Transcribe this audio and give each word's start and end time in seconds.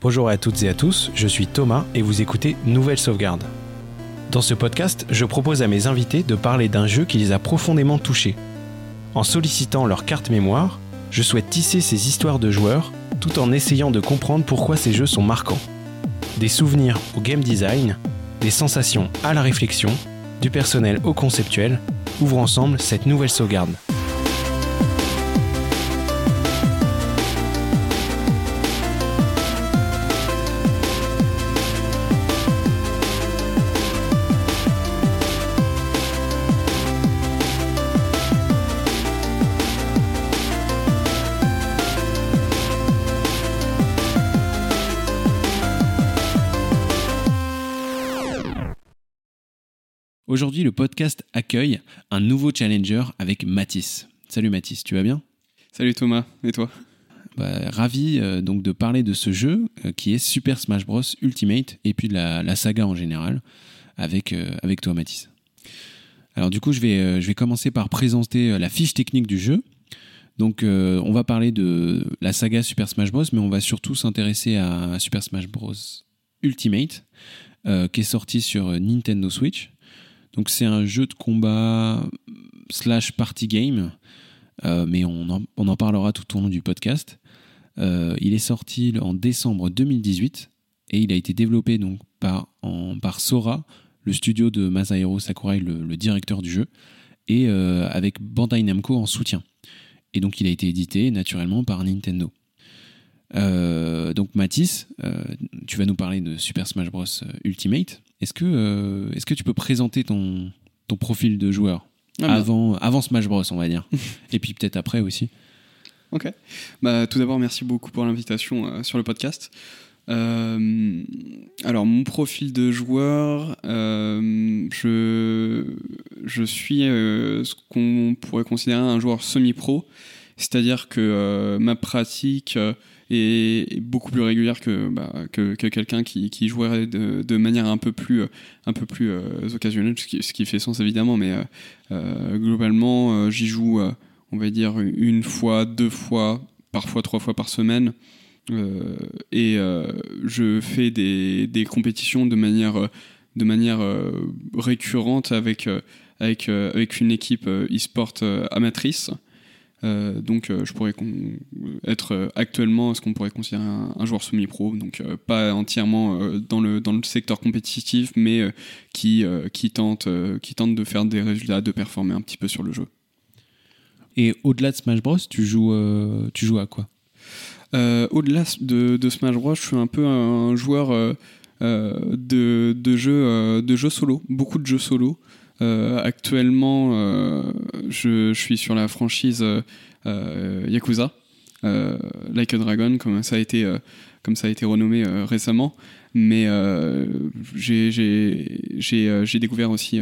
Bonjour 0.00 0.28
à 0.28 0.36
toutes 0.36 0.62
et 0.62 0.68
à 0.68 0.74
tous, 0.74 1.10
je 1.16 1.26
suis 1.26 1.48
Thomas 1.48 1.84
et 1.92 2.02
vous 2.02 2.22
écoutez 2.22 2.56
Nouvelle 2.64 3.00
Sauvegarde. 3.00 3.42
Dans 4.30 4.42
ce 4.42 4.54
podcast, 4.54 5.04
je 5.10 5.24
propose 5.24 5.60
à 5.60 5.66
mes 5.66 5.88
invités 5.88 6.22
de 6.22 6.36
parler 6.36 6.68
d'un 6.68 6.86
jeu 6.86 7.04
qui 7.04 7.18
les 7.18 7.32
a 7.32 7.40
profondément 7.40 7.98
touchés. 7.98 8.36
En 9.16 9.24
sollicitant 9.24 9.86
leur 9.86 10.04
carte 10.04 10.30
mémoire, 10.30 10.78
je 11.10 11.24
souhaite 11.24 11.50
tisser 11.50 11.80
ces 11.80 12.06
histoires 12.06 12.38
de 12.38 12.52
joueurs 12.52 12.92
tout 13.18 13.40
en 13.40 13.50
essayant 13.50 13.90
de 13.90 13.98
comprendre 13.98 14.44
pourquoi 14.44 14.76
ces 14.76 14.92
jeux 14.92 15.04
sont 15.04 15.22
marquants. 15.22 15.58
Des 16.36 16.46
souvenirs 16.46 17.00
au 17.16 17.20
game 17.20 17.42
design, 17.42 17.96
des 18.40 18.52
sensations 18.52 19.10
à 19.24 19.34
la 19.34 19.42
réflexion, 19.42 19.90
du 20.40 20.50
personnel 20.50 21.00
au 21.02 21.12
conceptuel, 21.12 21.80
ouvrent 22.20 22.38
ensemble 22.38 22.80
cette 22.80 23.06
nouvelle 23.06 23.30
sauvegarde. 23.30 23.74
Aujourd'hui, 50.28 50.62
le 50.62 50.72
podcast 50.72 51.24
accueille 51.32 51.80
un 52.10 52.20
nouveau 52.20 52.50
challenger 52.54 53.02
avec 53.18 53.46
Mathis. 53.46 54.08
Salut 54.28 54.50
Mathis, 54.50 54.84
tu 54.84 54.94
vas 54.94 55.02
bien? 55.02 55.22
Salut 55.72 55.94
Thomas, 55.94 56.26
et 56.44 56.52
toi? 56.52 56.70
Bah, 57.38 57.70
Ravi 57.70 58.18
euh, 58.18 58.42
donc 58.42 58.62
de 58.62 58.72
parler 58.72 59.02
de 59.02 59.14
ce 59.14 59.32
jeu 59.32 59.70
euh, 59.86 59.92
qui 59.92 60.12
est 60.12 60.18
Super 60.18 60.58
Smash 60.58 60.84
Bros 60.84 61.00
Ultimate 61.22 61.78
et 61.84 61.94
puis 61.94 62.08
de 62.08 62.12
la, 62.12 62.56
saga 62.56 62.86
en 62.86 62.94
général 62.94 63.40
avec, 63.96 64.34
euh, 64.34 64.50
avec 64.62 64.82
toi 64.82 64.92
Mathis. 64.92 65.30
Alors 66.34 66.50
du 66.50 66.60
coup, 66.60 66.72
je 66.72 66.80
vais, 66.80 67.22
je 67.22 67.26
vais 67.26 67.34
commencer 67.34 67.70
par 67.70 67.88
présenter 67.88 68.58
la 68.58 68.68
fiche 68.68 68.92
technique 68.92 69.26
du 69.26 69.38
jeu. 69.38 69.62
Donc 70.36 70.60
on 70.62 71.10
va 71.10 71.24
parler 71.24 71.52
de 71.52 72.04
la 72.20 72.34
saga 72.34 72.62
Super 72.62 72.86
Smash 72.86 73.12
Bros, 73.12 73.24
mais 73.32 73.40
on 73.40 73.48
va 73.48 73.62
surtout 73.62 73.94
s'intéresser 73.94 74.56
à 74.56 74.98
Super 74.98 75.22
Smash 75.22 75.48
Bros 75.48 75.72
Ultimate, 76.42 77.06
qui 77.64 78.00
est 78.00 78.04
sorti 78.04 78.42
sur 78.42 78.78
Nintendo 78.78 79.30
Switch. 79.30 79.70
Donc 80.38 80.50
c'est 80.50 80.66
un 80.66 80.86
jeu 80.86 81.04
de 81.04 81.14
combat 81.14 82.08
slash 82.70 83.10
party 83.10 83.48
game, 83.48 83.90
euh, 84.64 84.86
mais 84.86 85.04
on 85.04 85.28
en, 85.28 85.76
parlera 85.76 86.12
tout 86.12 86.36
au 86.36 86.40
long 86.40 86.48
du 86.48 86.62
podcast. 86.62 87.18
Euh, 87.78 88.14
il 88.20 88.34
est 88.34 88.38
sorti 88.38 88.94
en 89.00 89.14
décembre 89.14 89.68
2018 89.68 90.48
et 90.92 91.00
il 91.00 91.10
a 91.12 91.16
été 91.16 91.34
développé 91.34 91.78
donc 91.78 91.98
par, 92.20 92.46
par 93.02 93.18
Sora, 93.18 93.66
le 94.04 94.12
studio 94.12 94.48
de 94.50 94.68
Masahiro 94.68 95.18
Sakurai, 95.18 95.58
le, 95.58 95.96
directeur 95.96 96.40
du 96.40 96.52
jeu, 96.52 96.66
et 97.26 97.48
euh, 97.48 97.88
avec 97.90 98.22
Bandai 98.22 98.62
Namco 98.62 98.96
en 98.96 99.06
soutien. 99.06 99.42
Et 100.14 100.20
donc 100.20 100.40
il 100.40 100.46
a 100.46 100.50
été 100.50 100.68
édité 100.68 101.10
naturellement 101.10 101.64
par 101.64 101.82
Nintendo. 101.82 102.30
donc 103.34 104.32
Mathis, 104.36 104.86
tu 105.66 105.78
vas 105.78 105.84
nous 105.84 105.96
parler 105.96 106.20
de 106.20 106.36
Super 106.36 106.68
Smash 106.68 106.92
Bros 106.92 107.06
Ultimate. 107.42 108.00
Est-ce 108.20 108.32
que, 108.32 108.44
euh, 108.44 109.10
est-ce 109.12 109.26
que 109.26 109.34
tu 109.34 109.44
peux 109.44 109.54
présenter 109.54 110.04
ton, 110.04 110.50
ton 110.88 110.96
profil 110.96 111.38
de 111.38 111.52
joueur 111.52 111.86
ah, 112.20 112.34
avant, 112.34 112.74
avant 112.76 113.00
Smash 113.00 113.28
Bros, 113.28 113.42
on 113.50 113.56
va 113.56 113.68
dire 113.68 113.88
Et 114.32 114.38
puis 114.38 114.54
peut-être 114.54 114.76
après 114.76 115.00
aussi. 115.00 115.28
Ok. 116.10 116.32
Bah, 116.82 117.06
tout 117.06 117.18
d'abord, 117.18 117.38
merci 117.38 117.64
beaucoup 117.64 117.90
pour 117.90 118.04
l'invitation 118.04 118.66
euh, 118.66 118.82
sur 118.82 118.98
le 118.98 119.04
podcast. 119.04 119.50
Euh, 120.08 121.02
alors, 121.64 121.84
mon 121.84 122.02
profil 122.02 122.52
de 122.52 122.72
joueur, 122.72 123.56
je, 123.62 125.64
je 126.24 126.42
suis 126.44 126.80
ce 126.80 127.54
qu'on 127.68 128.16
pourrait 128.18 128.44
considérer 128.44 128.80
un 128.80 128.98
joueur 129.00 129.22
semi-pro, 129.22 129.86
c'est-à-dire 130.38 130.88
que 130.88 131.58
ma 131.60 131.76
pratique 131.76 132.58
est, 133.10 133.80
beaucoup 133.80 134.10
plus 134.10 134.22
régulière 134.22 134.60
que, 134.60 134.88
bah, 134.88 135.12
que, 135.32 135.54
quelqu'un 135.54 136.02
qui, 136.02 136.48
jouerait 136.48 136.86
de, 136.86 137.36
manière 137.36 137.66
un 137.66 137.78
peu 137.78 137.92
plus, 137.92 138.24
un 138.66 138.72
peu 138.72 138.86
plus 138.86 139.10
euh, 139.10 139.48
occasionnelle, 139.54 139.94
ce 139.98 140.06
qui, 140.06 140.22
ce 140.22 140.32
qui, 140.32 140.44
fait 140.46 140.58
sens 140.58 140.80
évidemment, 140.80 141.16
mais 141.16 141.32
euh, 141.32 141.42
euh, 141.92 142.38
globalement, 142.38 143.30
j'y 143.30 143.46
joue, 143.46 143.80
on 144.32 144.36
va 144.36 144.50
dire, 144.50 144.78
une 144.80 145.22
fois, 145.22 145.64
deux 145.64 145.90
fois, 145.90 146.46
parfois 146.72 147.02
trois 147.02 147.20
fois 147.20 147.34
par 147.34 147.48
semaine. 147.48 147.92
et 149.32 149.56
je 150.24 150.60
fais 150.60 150.90
des, 150.90 151.46
des, 151.46 151.64
compétitions 151.64 152.26
de 152.26 152.36
manière, 152.36 152.90
de 153.36 153.44
manière 153.44 153.80
récurrente 154.56 155.32
avec, 155.32 155.68
avec, 156.20 156.48
avec 156.48 157.00
une 157.00 157.10
équipe 157.10 157.46
e-sport 157.46 158.14
amatrice. 158.50 159.10
Euh, 159.84 160.20
donc 160.20 160.50
euh, 160.50 160.64
je 160.64 160.72
pourrais 160.72 160.92
être 161.86 162.12
euh, 162.12 162.28
actuellement 162.34 162.94
ce 162.94 163.00
qu'on 163.00 163.12
pourrait 163.12 163.30
considérer 163.30 163.62
un, 163.62 164.06
joueur 164.06 164.22
semi-pro, 164.22 164.74
donc 164.74 165.02
pas 165.26 165.54
entièrement 165.54 166.18
dans, 166.48 166.60
le, 166.60 166.80
dans 166.80 166.92
le 166.92 167.02
secteur 167.04 167.38
compétitif, 167.40 168.12
mais 168.16 168.52
qui, 168.92 169.24
qui, 169.52 169.70
tente, 169.70 170.08
qui 170.40 170.54
tente 170.54 170.74
de 170.74 170.84
faire 170.84 171.04
des 171.04 171.22
résultats, 171.22 171.60
de 171.60 171.72
performer 171.72 172.14
un 172.14 172.20
petit 172.20 172.36
peu 172.36 172.48
sur 172.48 172.62
le 172.62 172.72
jeu. 172.72 172.86
Et 174.16 174.34
au-delà 174.42 174.72
de 174.72 174.76
Smash 174.76 175.02
Bros, 175.02 175.18
tu 175.18 175.44
joues, 175.44 175.74
tu 176.32 176.46
joues 176.46 176.58
à 176.58 176.66
quoi? 176.66 176.88
Au-delà 177.72 178.44
de, 178.60 178.96
de, 178.96 179.10
Smash 179.10 179.34
Bros, 179.34 179.54
je 179.54 179.62
suis 179.62 179.76
un 179.76 179.86
peu 179.86 180.06
un 180.06 180.56
joueur 180.56 180.88
de, 181.60 182.72
de, 182.76 182.96
jeux, 182.96 183.62
de 183.62 183.76
jeux 183.76 183.90
solo, 183.90 184.22
beaucoup 184.28 184.58
de 184.58 184.66
jeux 184.66 184.78
solo. 184.78 185.18
Euh, 185.60 186.00
actuellement, 186.02 186.90
euh, 186.92 187.42
je, 187.88 188.32
suis 188.32 188.56
sur 188.56 188.74
la 188.74 188.88
franchise 188.88 189.44
euh, 190.06 190.64
Yakuza, 190.68 191.12
Like 191.62 192.54
a 192.54 192.58
Dragon, 192.58 192.98
comme 192.98 193.22
ça 193.22 193.36
a 193.36 193.38
été, 193.38 193.70
comme 194.22 194.36
ça 194.36 194.46
a 194.46 194.50
été 194.50 194.64
renommé 194.64 195.04
récemment. 195.04 195.74
Mais 196.14 196.46
j'ai 197.54 197.90
découvert 199.40 199.70
aussi 199.70 200.00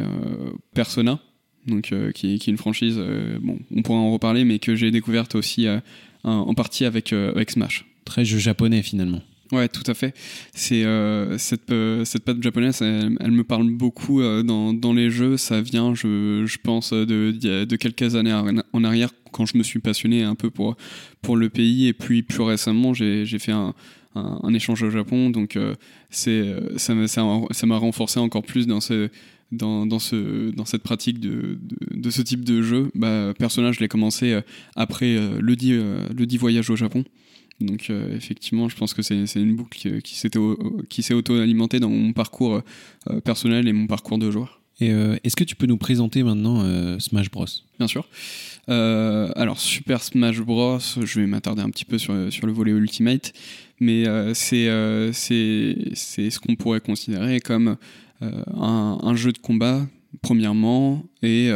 Persona, 0.74 1.18
donc, 1.66 1.94
qui, 2.14 2.34
est 2.34 2.46
une 2.46 2.58
franchise, 2.58 3.00
bon, 3.40 3.58
on 3.74 3.82
pourra 3.82 3.98
en 3.98 4.12
reparler, 4.12 4.44
mais 4.44 4.58
que 4.58 4.74
j'ai 4.74 4.90
découverte 4.90 5.34
aussi 5.34 5.66
en 6.24 6.54
partie 6.54 6.84
avec, 6.84 7.12
avec 7.12 7.50
Smash. 7.50 7.86
Très 8.04 8.24
jeu 8.24 8.38
japonais 8.38 8.82
finalement. 8.82 9.22
Ouais, 9.52 9.68
tout 9.68 9.82
à 9.86 9.94
fait. 9.94 10.12
C'est 10.54 10.84
euh, 10.84 11.38
cette 11.38 11.70
euh, 11.70 12.04
cette 12.04 12.24
patte 12.24 12.42
japonaise, 12.42 12.82
elle, 12.82 13.30
me 13.30 13.44
parle 13.44 13.70
beaucoup 13.70 14.20
euh, 14.20 14.42
dans, 14.42 14.72
dans 14.72 14.92
les 14.92 15.08
jeux. 15.08 15.36
Ça 15.36 15.60
vient, 15.60 15.94
je, 15.94 16.44
je 16.46 16.58
pense, 16.58 16.92
de, 16.92 17.30
de 17.64 17.76
quelques 17.76 18.16
années 18.16 18.34
en 18.72 18.84
arrière 18.84 19.10
quand 19.32 19.46
je 19.46 19.56
me 19.56 19.62
suis 19.62 19.78
passionné 19.78 20.24
un 20.24 20.34
peu 20.34 20.50
pour 20.50 20.76
pour 21.22 21.36
le 21.36 21.48
pays 21.48 21.86
et 21.86 21.92
puis 21.92 22.22
plus 22.22 22.42
récemment, 22.42 22.92
j'ai 22.92 23.38
fait 23.38 23.52
un, 23.52 23.74
un, 24.14 24.54
échange 24.54 24.82
au 24.82 24.90
Japon, 24.90 25.30
donc 25.30 25.58
c'est 26.10 26.44
ça 26.76 26.94
m'a 26.94 27.06
ça 27.06 27.22
renforcé 27.22 28.18
encore 28.18 28.42
plus 28.42 28.66
dans 28.66 28.80
ce 28.80 29.10
dans, 29.52 29.86
dans, 29.86 30.00
ce, 30.00 30.50
dans 30.50 30.64
cette 30.64 30.82
pratique 30.82 31.20
de, 31.20 31.56
de, 31.62 32.00
de 32.00 32.10
ce 32.10 32.20
type 32.20 32.44
de 32.44 32.62
jeu. 32.62 32.90
Bah, 32.96 33.32
personnage, 33.38 33.76
je 33.76 33.80
l'ai 33.80 33.88
commencé 33.88 34.40
après 34.74 35.16
le, 35.40 35.54
dit, 35.54 35.72
le 35.72 36.26
dit 36.26 36.36
voyage 36.36 36.68
au 36.68 36.74
Japon. 36.76 37.04
Donc 37.60 37.88
euh, 37.88 38.14
effectivement, 38.14 38.68
je 38.68 38.76
pense 38.76 38.92
que 38.92 39.02
c'est 39.02 39.16
une 39.34 39.56
boucle 39.56 40.00
qui 40.02 40.14
s'est 41.02 41.14
auto-alimentée 41.14 41.80
dans 41.80 41.88
mon 41.88 42.12
parcours 42.12 42.62
euh, 43.10 43.20
personnel 43.20 43.66
et 43.68 43.72
mon 43.72 43.86
parcours 43.86 44.18
de 44.18 44.30
joueur. 44.30 44.60
Et 44.78 44.92
euh, 44.92 45.16
est-ce 45.24 45.36
que 45.36 45.44
tu 45.44 45.56
peux 45.56 45.66
nous 45.66 45.78
présenter 45.78 46.22
maintenant 46.22 46.62
Smash 46.98 47.30
Bros? 47.30 47.46
Bien 47.78 47.88
sûr. 47.88 48.06
alors 48.68 49.58
Super 49.58 50.02
Smash 50.02 50.40
Bros, 50.40 50.78
je 50.78 51.20
vais 51.20 51.26
m'attarder 51.26 51.62
un 51.62 51.70
petit 51.70 51.86
peu 51.86 51.96
sur, 51.96 52.30
sur 52.30 52.46
le 52.46 52.52
volet 52.52 52.72
Ultimate, 52.72 53.32
mais 53.80 54.04
c'est 54.34 54.68
c'est 55.14 56.30
ce 56.30 56.38
qu'on 56.38 56.56
pourrait 56.56 56.80
considérer 56.80 57.40
comme 57.40 57.76
un, 58.20 58.98
un, 59.02 59.16
jeu 59.16 59.32
de 59.32 59.38
combat 59.38 59.86
premièrement 60.20 61.04
et 61.22 61.50